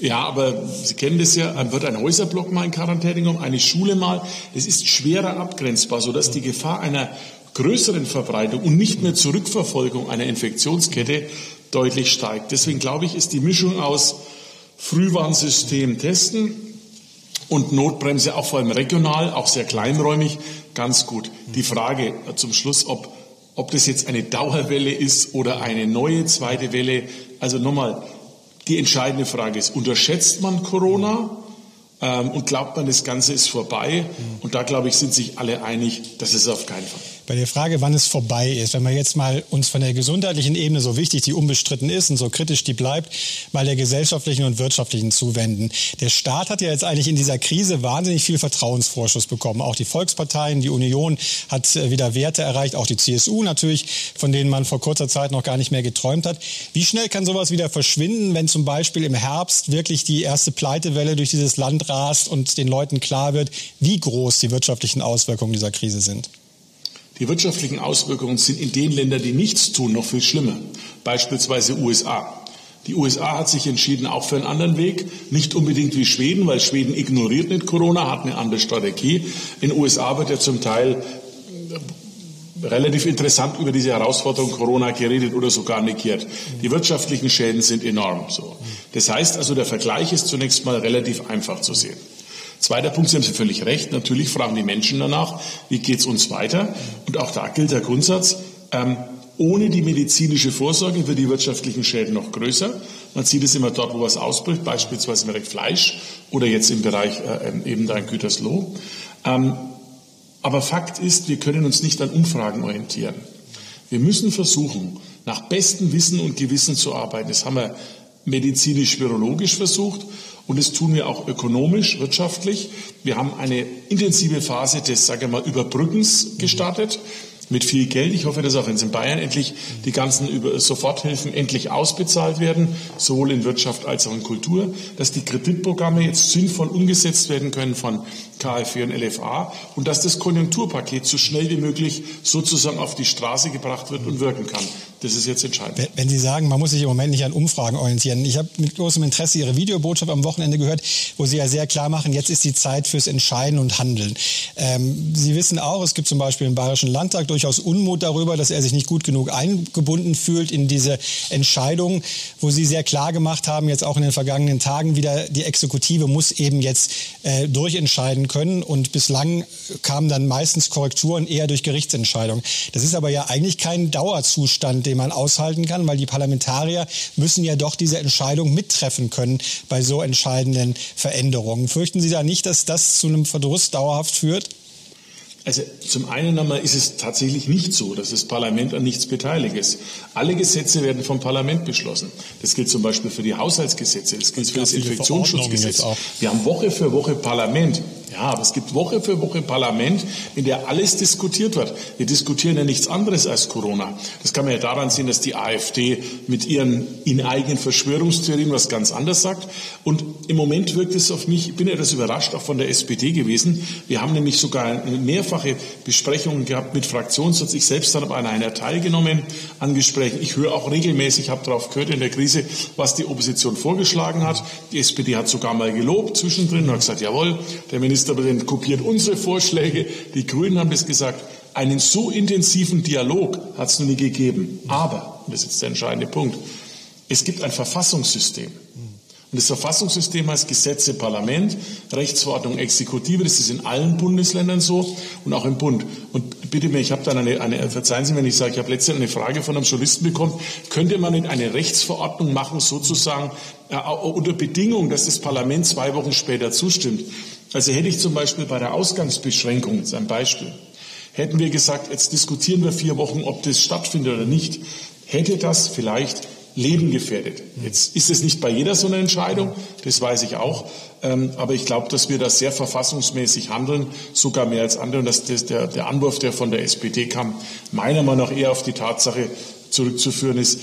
Ja, 0.00 0.20
aber 0.20 0.64
Sie 0.66 0.94
kennen 0.94 1.18
das 1.18 1.34
ja, 1.34 1.72
wird 1.72 1.84
ein 1.84 2.00
Häuserblock 2.00 2.52
mal 2.52 2.64
in 2.64 2.70
Quarantäne 2.70 3.14
genommen, 3.14 3.40
eine 3.42 3.58
Schule 3.58 3.96
mal. 3.96 4.22
Es 4.54 4.66
ist 4.66 4.86
schwerer 4.86 5.36
abgrenzbar, 5.38 6.00
sodass 6.00 6.30
die 6.30 6.40
Gefahr 6.40 6.80
einer 6.80 7.10
größeren 7.54 8.06
Verbreitung 8.06 8.62
und 8.62 8.76
nicht 8.76 9.02
mehr 9.02 9.14
Zurückverfolgung 9.14 10.08
einer 10.08 10.24
Infektionskette 10.24 11.26
deutlich 11.72 12.12
steigt. 12.12 12.52
Deswegen 12.52 12.78
glaube 12.78 13.06
ich, 13.06 13.16
ist 13.16 13.32
die 13.32 13.40
Mischung 13.40 13.80
aus 13.80 14.14
Frühwarnsystem 14.76 15.98
testen 15.98 16.54
und 17.48 17.72
Notbremse 17.72 18.36
auch 18.36 18.46
vor 18.46 18.60
allem 18.60 18.70
regional, 18.70 19.32
auch 19.32 19.48
sehr 19.48 19.64
kleinräumig, 19.64 20.38
ganz 20.74 21.06
gut. 21.06 21.30
Die 21.46 21.64
Frage 21.64 22.14
zum 22.36 22.52
Schluss, 22.52 22.86
ob, 22.86 23.12
ob 23.56 23.72
das 23.72 23.86
jetzt 23.86 24.06
eine 24.06 24.22
Dauerwelle 24.22 24.92
ist 24.92 25.34
oder 25.34 25.60
eine 25.60 25.88
neue 25.88 26.24
zweite 26.26 26.72
Welle. 26.72 27.04
Also 27.40 27.58
nochmal, 27.58 28.04
die 28.68 28.78
entscheidende 28.78 29.26
Frage 29.26 29.58
ist, 29.58 29.74
unterschätzt 29.74 30.42
man 30.42 30.62
Corona? 30.62 31.30
Ähm, 32.00 32.30
und 32.30 32.46
glaubt 32.46 32.76
man, 32.76 32.86
das 32.86 33.02
Ganze 33.02 33.32
ist 33.32 33.48
vorbei? 33.48 34.04
Und 34.40 34.54
da, 34.54 34.62
glaube 34.62 34.88
ich, 34.88 34.96
sind 34.96 35.12
sich 35.12 35.38
alle 35.38 35.64
einig, 35.64 36.18
das 36.18 36.34
ist 36.34 36.46
auf 36.46 36.66
keinen 36.66 36.86
Fall 36.86 37.07
bei 37.28 37.34
der 37.34 37.46
Frage, 37.46 37.82
wann 37.82 37.92
es 37.92 38.06
vorbei 38.06 38.50
ist, 38.50 38.72
wenn 38.72 38.82
wir 38.84 38.90
jetzt 38.90 39.14
mal 39.14 39.44
uns 39.50 39.68
von 39.68 39.82
der 39.82 39.92
gesundheitlichen 39.92 40.54
Ebene, 40.54 40.80
so 40.80 40.96
wichtig 40.96 41.20
die 41.22 41.34
unbestritten 41.34 41.90
ist 41.90 42.08
und 42.08 42.16
so 42.16 42.30
kritisch 42.30 42.64
die 42.64 42.72
bleibt, 42.72 43.12
mal 43.52 43.66
der 43.66 43.76
gesellschaftlichen 43.76 44.44
und 44.44 44.58
wirtschaftlichen 44.58 45.10
zuwenden. 45.10 45.70
Der 46.00 46.08
Staat 46.08 46.48
hat 46.48 46.62
ja 46.62 46.70
jetzt 46.70 46.84
eigentlich 46.84 47.06
in 47.06 47.16
dieser 47.16 47.38
Krise 47.38 47.82
wahnsinnig 47.82 48.24
viel 48.24 48.38
Vertrauensvorschuss 48.38 49.26
bekommen. 49.26 49.60
Auch 49.60 49.76
die 49.76 49.84
Volksparteien, 49.84 50.62
die 50.62 50.70
Union 50.70 51.18
hat 51.50 51.76
äh, 51.76 51.90
wieder 51.90 52.14
Werte 52.14 52.40
erreicht, 52.40 52.74
auch 52.74 52.86
die 52.86 52.96
CSU 52.96 53.42
natürlich, 53.42 53.84
von 54.16 54.32
denen 54.32 54.48
man 54.48 54.64
vor 54.64 54.80
kurzer 54.80 55.06
Zeit 55.06 55.30
noch 55.30 55.42
gar 55.42 55.58
nicht 55.58 55.70
mehr 55.70 55.82
geträumt 55.82 56.24
hat. 56.24 56.40
Wie 56.72 56.84
schnell 56.84 57.10
kann 57.10 57.26
sowas 57.26 57.50
wieder 57.50 57.68
verschwinden, 57.68 58.32
wenn 58.32 58.48
zum 58.48 58.64
Beispiel 58.64 59.04
im 59.04 59.14
Herbst 59.14 59.70
wirklich 59.70 60.02
die 60.02 60.22
erste 60.22 60.50
Pleitewelle 60.50 61.14
durch 61.14 61.28
dieses 61.28 61.58
Land 61.58 61.90
rast 61.90 62.28
und 62.28 62.56
den 62.56 62.68
Leuten 62.68 63.00
klar 63.00 63.34
wird, 63.34 63.50
wie 63.80 64.00
groß 64.00 64.38
die 64.38 64.50
wirtschaftlichen 64.50 65.02
Auswirkungen 65.02 65.52
dieser 65.52 65.70
Krise 65.70 66.00
sind? 66.00 66.30
Die 67.18 67.28
wirtschaftlichen 67.28 67.78
Auswirkungen 67.78 68.38
sind 68.38 68.60
in 68.60 68.72
den 68.72 68.92
Ländern, 68.92 69.22
die 69.22 69.32
nichts 69.32 69.72
tun, 69.72 69.92
noch 69.92 70.04
viel 70.04 70.20
schlimmer. 70.20 70.56
Beispielsweise 71.04 71.78
USA. 71.78 72.38
Die 72.86 72.94
USA 72.94 73.38
hat 73.38 73.48
sich 73.48 73.66
entschieden, 73.66 74.06
auch 74.06 74.24
für 74.24 74.36
einen 74.36 74.46
anderen 74.46 74.76
Weg. 74.78 75.06
Nicht 75.30 75.54
unbedingt 75.54 75.94
wie 75.96 76.06
Schweden, 76.06 76.46
weil 76.46 76.58
Schweden 76.58 76.94
ignoriert 76.94 77.50
nicht 77.50 77.66
Corona, 77.66 78.10
hat 78.10 78.22
eine 78.22 78.36
andere 78.38 78.60
Strategie. 78.60 79.26
In 79.60 79.70
den 79.70 79.78
USA 79.78 80.16
wird 80.16 80.30
ja 80.30 80.38
zum 80.38 80.60
Teil 80.62 81.02
äh, 82.62 82.66
relativ 82.66 83.04
interessant 83.04 83.58
über 83.60 83.72
diese 83.72 83.90
Herausforderung 83.90 84.52
Corona 84.52 84.92
geredet 84.92 85.34
oder 85.34 85.50
sogar 85.50 85.82
negiert. 85.82 86.26
Die 86.62 86.70
wirtschaftlichen 86.70 87.28
Schäden 87.28 87.60
sind 87.60 87.84
enorm. 87.84 88.26
So. 88.30 88.56
Das 88.92 89.10
heißt 89.10 89.36
also, 89.36 89.54
der 89.54 89.66
Vergleich 89.66 90.12
ist 90.14 90.28
zunächst 90.28 90.64
mal 90.64 90.76
relativ 90.76 91.28
einfach 91.28 91.60
zu 91.60 91.74
sehen. 91.74 91.96
Zweiter 92.60 92.90
Punkt, 92.90 93.10
Sie 93.10 93.16
haben 93.16 93.22
Sie 93.22 93.32
völlig 93.32 93.64
recht, 93.64 93.92
natürlich 93.92 94.28
fragen 94.28 94.54
die 94.54 94.62
Menschen 94.62 94.98
danach, 94.98 95.40
wie 95.68 95.78
geht 95.78 96.00
es 96.00 96.06
uns 96.06 96.30
weiter? 96.30 96.74
Und 97.06 97.16
auch 97.18 97.30
da 97.30 97.48
gilt 97.48 97.70
der 97.70 97.80
Grundsatz, 97.80 98.36
ähm, 98.72 98.96
ohne 99.38 99.70
die 99.70 99.82
medizinische 99.82 100.50
Vorsorge 100.50 101.06
wird 101.06 101.18
die 101.18 101.28
wirtschaftlichen 101.28 101.84
Schäden 101.84 102.14
noch 102.14 102.32
größer. 102.32 102.80
Man 103.14 103.24
sieht 103.24 103.44
es 103.44 103.54
immer 103.54 103.70
dort, 103.70 103.94
wo 103.94 104.00
was 104.00 104.16
ausbricht, 104.16 104.64
beispielsweise 104.64 105.26
im 105.26 105.32
Bereich 105.32 105.48
Fleisch 105.48 105.98
oder 106.32 106.46
jetzt 106.46 106.70
im 106.70 106.82
Bereich 106.82 107.20
äh, 107.20 107.48
ähm, 107.48 107.62
eben 107.64 107.86
da 107.86 107.96
in 107.96 108.06
Gütersloh. 108.06 108.74
Ähm, 109.24 109.56
aber 110.42 110.60
Fakt 110.60 110.98
ist, 110.98 111.28
wir 111.28 111.36
können 111.36 111.64
uns 111.64 111.82
nicht 111.82 112.00
an 112.02 112.10
Umfragen 112.10 112.64
orientieren. 112.64 113.14
Wir 113.90 114.00
müssen 114.00 114.32
versuchen, 114.32 114.98
nach 115.24 115.48
bestem 115.48 115.92
Wissen 115.92 116.18
und 116.20 116.36
Gewissen 116.36 116.74
zu 116.74 116.94
arbeiten. 116.94 117.28
Das 117.28 117.44
haben 117.44 117.56
wir 117.56 117.76
medizinisch-virologisch 118.24 119.56
versucht 119.56 120.00
Und 120.48 120.58
das 120.58 120.72
tun 120.72 120.94
wir 120.94 121.06
auch 121.06 121.28
ökonomisch, 121.28 122.00
wirtschaftlich. 122.00 122.70
Wir 123.04 123.16
haben 123.16 123.32
eine 123.38 123.66
intensive 123.90 124.40
Phase 124.40 124.80
des, 124.80 125.06
sage 125.06 125.26
ich 125.26 125.30
mal, 125.30 125.42
Überbrückens 125.42 126.38
gestartet 126.38 126.98
mit 127.50 127.64
viel 127.64 127.86
Geld. 127.86 128.14
Ich 128.14 128.24
hoffe, 128.24 128.40
dass 128.40 128.56
auch 128.56 128.66
in 128.66 128.90
Bayern 128.90 129.18
endlich 129.18 129.54
die 129.84 129.92
ganzen 129.92 130.58
Soforthilfen 130.58 131.34
endlich 131.34 131.70
ausbezahlt 131.70 132.40
werden, 132.40 132.68
sowohl 132.96 133.30
in 133.32 133.44
Wirtschaft 133.44 133.86
als 133.86 134.06
auch 134.06 134.12
in 134.12 134.22
Kultur, 134.22 134.74
dass 134.96 135.12
die 135.12 135.24
Kreditprogramme 135.24 136.02
jetzt 136.02 136.30
sinnvoll 136.30 136.68
umgesetzt 136.68 137.28
werden 137.28 137.50
können 137.50 137.74
von 137.74 138.00
KfW 138.38 138.84
und 138.84 138.92
LFA 138.96 139.52
und 139.76 139.86
dass 139.86 140.02
das 140.02 140.18
Konjunkturpaket 140.18 141.04
so 141.04 141.18
schnell 141.18 141.48
wie 141.50 141.56
möglich 141.56 142.02
sozusagen 142.22 142.78
auf 142.78 142.94
die 142.94 143.04
Straße 143.04 143.50
gebracht 143.50 143.90
wird 143.90 144.06
und 144.06 144.20
wirken 144.20 144.46
kann. 144.46 144.64
Das 145.00 145.14
ist 145.14 145.26
jetzt 145.26 145.44
entscheidend. 145.44 145.88
Wenn 145.94 146.08
Sie 146.08 146.18
sagen, 146.18 146.48
man 146.48 146.58
muss 146.58 146.70
sich 146.70 146.82
im 146.82 146.88
Moment 146.88 147.12
nicht 147.12 147.24
an 147.24 147.32
Umfragen 147.32 147.76
orientieren. 147.76 148.24
Ich 148.24 148.36
habe 148.36 148.48
mit 148.56 148.74
großem 148.74 149.02
Interesse 149.04 149.38
Ihre 149.38 149.54
Videobotschaft 149.54 150.10
am 150.10 150.24
Wochenende 150.24 150.58
gehört, 150.58 150.82
wo 151.16 151.24
Sie 151.24 151.36
ja 151.36 151.46
sehr 151.46 151.68
klar 151.68 151.88
machen, 151.88 152.12
jetzt 152.12 152.30
ist 152.30 152.42
die 152.42 152.52
Zeit 152.52 152.88
fürs 152.88 153.06
Entscheiden 153.06 153.60
und 153.60 153.78
Handeln. 153.78 154.14
Ähm, 154.56 155.14
Sie 155.14 155.36
wissen 155.36 155.60
auch, 155.60 155.82
es 155.82 155.94
gibt 155.94 156.08
zum 156.08 156.18
Beispiel 156.18 156.48
im 156.48 156.56
Bayerischen 156.56 156.88
Landtag 156.88 157.28
durchaus 157.28 157.60
Unmut 157.60 158.02
darüber, 158.02 158.36
dass 158.36 158.50
er 158.50 158.60
sich 158.60 158.72
nicht 158.72 158.88
gut 158.88 159.04
genug 159.04 159.32
eingebunden 159.32 160.16
fühlt 160.16 160.50
in 160.50 160.66
diese 160.66 160.98
Entscheidung, 161.30 162.02
wo 162.40 162.50
Sie 162.50 162.64
sehr 162.64 162.82
klar 162.82 163.12
gemacht 163.12 163.46
haben, 163.46 163.68
jetzt 163.68 163.84
auch 163.84 163.96
in 163.96 164.02
den 164.02 164.12
vergangenen 164.12 164.58
Tagen 164.58 164.96
wieder, 164.96 165.28
die 165.28 165.44
Exekutive 165.44 166.08
muss 166.08 166.32
eben 166.32 166.60
jetzt 166.60 166.90
äh, 167.22 167.46
durchentscheiden 167.46 168.26
können. 168.26 168.64
Und 168.64 168.90
bislang 168.90 169.44
kamen 169.82 170.08
dann 170.08 170.26
meistens 170.26 170.70
Korrekturen 170.70 171.28
eher 171.28 171.46
durch 171.46 171.62
Gerichtsentscheidungen. 171.62 172.42
Das 172.72 172.82
ist 172.82 172.96
aber 172.96 173.10
ja 173.10 173.26
eigentlich 173.26 173.58
kein 173.58 173.92
Dauerzustand, 173.92 174.87
den 174.88 174.96
man 174.96 175.12
aushalten 175.12 175.66
kann, 175.66 175.86
weil 175.86 175.96
die 175.96 176.06
Parlamentarier 176.06 176.86
müssen 177.16 177.44
ja 177.44 177.56
doch 177.56 177.76
diese 177.76 177.98
Entscheidung 177.98 178.54
mittreffen 178.54 179.10
können 179.10 179.38
bei 179.68 179.82
so 179.82 180.02
entscheidenden 180.02 180.74
Veränderungen. 180.96 181.68
Fürchten 181.68 182.00
Sie 182.00 182.10
da 182.10 182.22
nicht, 182.22 182.46
dass 182.46 182.64
das 182.64 182.98
zu 182.98 183.06
einem 183.06 183.24
Verdruss 183.24 183.70
dauerhaft 183.70 184.14
führt? 184.14 184.48
Also 185.48 185.62
zum 185.80 186.10
einen 186.10 186.38
einmal 186.38 186.58
ist 186.58 186.74
es 186.74 186.98
tatsächlich 186.98 187.48
nicht 187.48 187.72
so, 187.72 187.94
dass 187.94 188.10
das 188.10 188.26
Parlament 188.26 188.74
an 188.74 188.82
nichts 188.82 189.06
beteiligt 189.06 189.56
ist. 189.56 189.78
Alle 190.12 190.34
Gesetze 190.34 190.82
werden 190.82 191.02
vom 191.02 191.20
Parlament 191.20 191.64
beschlossen. 191.64 192.12
Das 192.42 192.54
gilt 192.54 192.68
zum 192.68 192.82
Beispiel 192.82 193.10
für 193.10 193.22
die 193.22 193.34
Haushaltsgesetze, 193.34 194.18
das 194.18 194.34
gilt 194.34 194.50
für 194.50 194.60
das 194.60 194.74
Infektionsschutzgesetz. 194.74 195.82
Wir 196.20 196.28
haben 196.28 196.44
Woche 196.44 196.70
für 196.70 196.92
Woche 196.92 197.14
Parlament. 197.14 197.80
Ja, 198.12 198.20
aber 198.20 198.42
es 198.42 198.52
gibt 198.52 198.74
Woche 198.74 199.00
für 199.00 199.20
Woche 199.20 199.42
Parlament, 199.42 200.04
in 200.34 200.44
der 200.44 200.68
alles 200.68 200.96
diskutiert 200.96 201.56
wird. 201.56 201.74
Wir 201.98 202.06
diskutieren 202.06 202.56
ja 202.56 202.64
nichts 202.64 202.88
anderes 202.88 203.26
als 203.26 203.48
Corona. 203.48 203.98
Das 204.22 204.32
kann 204.32 204.46
man 204.46 204.54
ja 204.54 204.60
daran 204.60 204.88
sehen, 204.88 205.06
dass 205.06 205.20
die 205.20 205.34
AfD 205.34 206.02
mit 206.26 206.46
ihren 206.46 206.86
in 207.04 207.20
eigenen 207.20 207.58
Verschwörungstheorien 207.58 208.50
was 208.50 208.68
ganz 208.68 208.92
anderes 208.92 209.20
sagt. 209.20 209.48
Und 209.84 210.02
im 210.28 210.36
Moment 210.36 210.74
wirkt 210.74 210.94
es 210.94 211.10
auf 211.10 211.28
mich, 211.28 211.48
ich 211.48 211.56
bin 211.56 211.68
etwas 211.68 211.92
überrascht, 211.92 212.34
auch 212.34 212.40
von 212.40 212.56
der 212.56 212.68
SPD 212.70 213.12
gewesen. 213.12 213.66
Wir 213.88 214.00
haben 214.00 214.14
nämlich 214.14 214.38
sogar 214.38 214.84
mehrfache 214.84 215.56
Besprechungen 215.84 216.46
gehabt 216.46 216.74
mit 216.74 216.86
Fraktionssitz. 216.86 217.52
Ich 217.54 217.66
selbst 217.66 217.94
habe 217.94 218.14
an 218.14 218.26
einer 218.26 218.54
teilgenommen 218.54 219.22
an 219.58 219.74
Gesprächen. 219.74 220.18
Ich 220.22 220.36
höre 220.36 220.54
auch 220.54 220.70
regelmäßig, 220.70 221.28
habe 221.28 221.44
darauf 221.44 221.70
gehört 221.70 221.90
in 221.90 222.00
der 222.00 222.10
Krise, 222.10 222.44
was 222.76 222.94
die 222.94 223.04
Opposition 223.04 223.56
vorgeschlagen 223.56 224.22
hat. 224.22 224.42
Die 224.72 224.78
SPD 224.78 225.16
hat 225.16 225.28
sogar 225.28 225.52
mal 225.52 225.72
gelobt 225.72 226.16
zwischendrin 226.16 226.64
und 226.64 226.70
hat 226.70 226.80
gesagt, 226.80 227.00
jawohl, 227.00 227.38
der 227.70 227.80
Minister 227.80 227.97
Ministerpräsident 227.98 228.46
kopiert 228.46 228.80
unsere 228.80 229.16
Vorschläge. 229.16 229.86
Die 230.14 230.26
Grünen 230.26 230.58
haben 230.58 230.70
das 230.70 230.86
gesagt. 230.86 231.20
Einen 231.54 231.80
so 231.80 232.10
intensiven 232.10 232.84
Dialog 232.84 233.38
hat 233.56 233.70
es 233.70 233.80
noch 233.80 233.86
nie 233.86 233.96
gegeben. 233.96 234.60
Aber, 234.68 235.24
das 235.26 235.40
ist 235.40 235.46
jetzt 235.46 235.62
der 235.62 235.70
entscheidende 235.70 236.06
Punkt, 236.06 236.38
es 237.08 237.24
gibt 237.24 237.42
ein 237.42 237.50
Verfassungssystem. 237.50 238.52
Und 239.30 239.36
das 239.36 239.46
Verfassungssystem 239.46 240.30
heißt 240.30 240.46
Gesetze, 240.46 240.94
Parlament, 240.94 241.56
Rechtsverordnung, 241.92 242.58
Exekutive. 242.58 243.24
Das 243.24 243.40
ist 243.40 243.50
in 243.50 243.66
allen 243.66 243.96
Bundesländern 243.96 244.60
so 244.60 244.96
und 245.24 245.32
auch 245.34 245.44
im 245.44 245.58
Bund. 245.58 245.84
Und 246.12 246.50
bitte 246.50 246.68
mir, 246.68 246.78
ich 246.78 246.92
habe 246.92 247.02
dann 247.02 247.18
eine, 247.18 247.40
eine, 247.40 247.68
verzeihen 247.68 248.04
Sie, 248.04 248.14
wenn 248.14 248.24
ich 248.24 248.36
sage, 248.36 248.52
ich 248.52 248.58
habe 248.58 248.70
letztens 248.70 248.96
eine 248.96 249.08
Frage 249.08 249.42
von 249.42 249.56
einem 249.56 249.64
Journalisten 249.64 250.04
bekommen, 250.04 250.32
könnte 250.70 250.96
man 250.96 251.12
nicht 251.12 251.26
eine 251.26 251.52
Rechtsverordnung 251.52 252.32
machen, 252.32 252.60
sozusagen 252.60 253.32
unter 253.68 254.32
Bedingung, 254.32 254.90
dass 254.90 255.04
das 255.04 255.18
Parlament 255.18 255.66
zwei 255.66 255.94
Wochen 255.94 256.12
später 256.12 256.50
zustimmt? 256.50 257.04
Also 257.52 257.72
hätte 257.72 257.88
ich 257.88 257.98
zum 257.98 258.14
Beispiel 258.14 258.44
bei 258.44 258.58
der 258.58 258.74
Ausgangsbeschränkung, 258.74 259.78
jetzt 259.78 259.94
ein 259.94 260.06
Beispiel, 260.06 260.52
hätten 261.12 261.38
wir 261.38 261.50
gesagt, 261.50 261.90
jetzt 261.90 262.12
diskutieren 262.12 262.62
wir 262.62 262.72
vier 262.72 262.96
Wochen, 262.96 263.24
ob 263.24 263.42
das 263.42 263.60
stattfindet 263.60 264.14
oder 264.14 264.24
nicht, 264.24 264.60
hätte 265.06 265.36
das 265.36 265.68
vielleicht 265.68 266.28
Leben 266.54 266.90
gefährdet. 266.90 267.42
Jetzt 267.62 267.94
ist 267.94 268.10
es 268.10 268.22
nicht 268.22 268.40
bei 268.40 268.50
jeder 268.50 268.74
so 268.74 268.88
eine 268.88 268.96
Entscheidung, 268.96 269.52
das 269.84 270.00
weiß 270.00 270.24
ich 270.24 270.36
auch, 270.36 270.64
ähm, 271.02 271.30
aber 271.36 271.54
ich 271.54 271.64
glaube, 271.66 271.88
dass 271.88 272.08
wir 272.08 272.18
da 272.18 272.28
sehr 272.28 272.50
verfassungsmäßig 272.50 273.50
handeln, 273.50 273.86
sogar 274.12 274.44
mehr 274.44 274.62
als 274.62 274.76
andere. 274.76 274.98
Und 275.00 275.04
dass 275.04 275.24
das, 275.24 275.46
der, 275.46 275.68
der 275.68 275.86
Anwurf, 275.86 276.18
der 276.18 276.32
von 276.32 276.50
der 276.50 276.62
SPD 276.62 277.06
kam, 277.06 277.34
meiner 277.70 278.02
Meinung 278.02 278.26
nach 278.26 278.36
eher 278.36 278.50
auf 278.50 278.64
die 278.64 278.72
Tatsache 278.72 279.30
zurückzuführen 279.70 280.38
ist, 280.38 280.58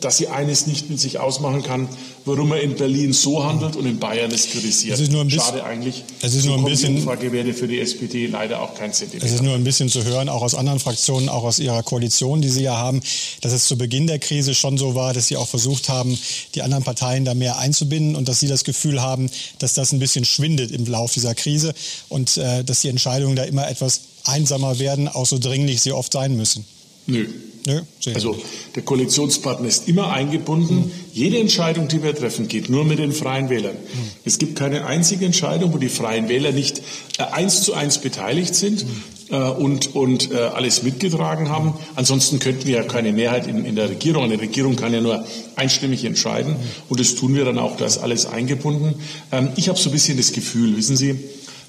dass 0.00 0.16
sie 0.18 0.28
eines 0.28 0.66
nicht 0.66 0.90
mit 0.90 1.00
sich 1.00 1.18
ausmachen 1.18 1.62
kann, 1.62 1.88
warum 2.24 2.52
er 2.52 2.60
in 2.60 2.76
Berlin 2.76 3.12
so 3.12 3.44
handelt 3.44 3.76
und 3.76 3.86
in 3.86 3.98
Bayern 3.98 4.30
es 4.30 4.50
kritisiert. 4.50 4.94
Es 4.94 5.00
ist 5.00 5.10
nur 5.10 5.22
ein 5.22 5.28
bisschen, 5.28 5.42
Schade 5.42 5.64
eigentlich. 5.64 6.04
Es 6.20 6.34
ist 6.34 6.44
nur 6.44 6.58
ein 6.58 6.64
bisschen, 6.64 6.96
Umfragewerte 6.96 7.54
für 7.54 7.66
die 7.66 7.80
SPD 7.80 8.26
leider 8.26 8.60
auch 8.60 8.74
kein 8.74 8.92
Zentimeter. 8.92 9.26
Es 9.26 9.32
ist 9.32 9.42
nur 9.42 9.54
ein 9.54 9.64
bisschen 9.64 9.88
zu 9.88 10.04
hören, 10.04 10.28
auch 10.28 10.42
aus 10.42 10.54
anderen 10.54 10.78
Fraktionen, 10.78 11.28
auch 11.28 11.44
aus 11.44 11.58
Ihrer 11.58 11.82
Koalition, 11.82 12.42
die 12.42 12.48
Sie 12.48 12.62
ja 12.62 12.76
haben, 12.76 13.00
dass 13.40 13.52
es 13.52 13.64
zu 13.64 13.76
Beginn 13.76 14.06
der 14.06 14.18
Krise 14.18 14.54
schon 14.54 14.78
so 14.78 14.94
war, 14.94 15.14
dass 15.14 15.26
Sie 15.26 15.36
auch 15.36 15.48
versucht 15.48 15.88
haben, 15.88 16.18
die 16.54 16.62
anderen 16.62 16.84
Parteien 16.84 17.24
da 17.24 17.34
mehr 17.34 17.58
einzubinden 17.58 18.16
und 18.16 18.28
dass 18.28 18.40
Sie 18.40 18.48
das 18.48 18.64
Gefühl 18.64 19.00
haben, 19.00 19.30
dass 19.58 19.74
das 19.74 19.92
ein 19.92 19.98
bisschen 19.98 20.24
schwindet 20.24 20.70
im 20.70 20.84
Lauf 20.86 21.12
dieser 21.12 21.34
Krise 21.34 21.74
und 22.08 22.36
äh, 22.36 22.64
dass 22.64 22.80
die 22.80 22.88
Entscheidungen 22.88 23.36
da 23.36 23.44
immer 23.44 23.68
etwas 23.68 24.02
einsamer 24.24 24.78
werden, 24.78 25.08
auch 25.08 25.26
so 25.26 25.38
dringlich 25.38 25.80
sie 25.80 25.92
oft 25.92 26.12
sein 26.12 26.36
müssen. 26.36 26.64
Nö, 27.06 27.26
Nö, 27.66 27.80
also 28.14 28.38
der 28.74 28.82
Koalitionspartner 28.82 29.68
ist 29.68 29.86
immer 29.86 30.12
eingebunden. 30.12 30.76
Mhm. 30.76 30.90
Jede 31.12 31.38
Entscheidung, 31.38 31.88
die 31.88 32.02
wir 32.02 32.14
treffen, 32.14 32.48
geht 32.48 32.70
nur 32.70 32.84
mit 32.84 32.98
den 32.98 33.12
Freien 33.12 33.50
Wählern. 33.50 33.74
Mhm. 33.74 34.10
Es 34.24 34.38
gibt 34.38 34.58
keine 34.58 34.86
einzige 34.86 35.26
Entscheidung, 35.26 35.72
wo 35.74 35.78
die 35.78 35.90
Freien 35.90 36.28
Wähler 36.28 36.52
nicht 36.52 36.80
äh, 37.18 37.24
eins 37.24 37.62
zu 37.62 37.74
eins 37.74 37.98
beteiligt 37.98 38.54
sind 38.54 38.86
mhm. 38.86 39.34
äh, 39.34 39.50
und, 39.50 39.94
und 39.94 40.32
äh, 40.32 40.36
alles 40.36 40.82
mitgetragen 40.82 41.50
haben. 41.50 41.74
Ansonsten 41.96 42.38
könnten 42.38 42.66
wir 42.66 42.76
ja 42.76 42.82
keine 42.82 43.12
Mehrheit 43.12 43.46
in, 43.46 43.66
in 43.66 43.76
der 43.76 43.90
Regierung. 43.90 44.24
Eine 44.24 44.40
Regierung 44.40 44.76
kann 44.76 44.94
ja 44.94 45.02
nur 45.02 45.26
einstimmig 45.56 46.04
entscheiden. 46.04 46.56
Und 46.88 46.98
das 46.98 47.14
tun 47.14 47.34
wir 47.34 47.44
dann 47.44 47.58
auch, 47.58 47.76
da 47.76 47.84
ist 47.84 47.98
alles 47.98 48.24
eingebunden. 48.24 48.94
Ähm, 49.32 49.50
ich 49.56 49.68
habe 49.68 49.78
so 49.78 49.90
ein 49.90 49.92
bisschen 49.92 50.16
das 50.16 50.32
Gefühl, 50.32 50.78
wissen 50.78 50.96
Sie, 50.96 51.18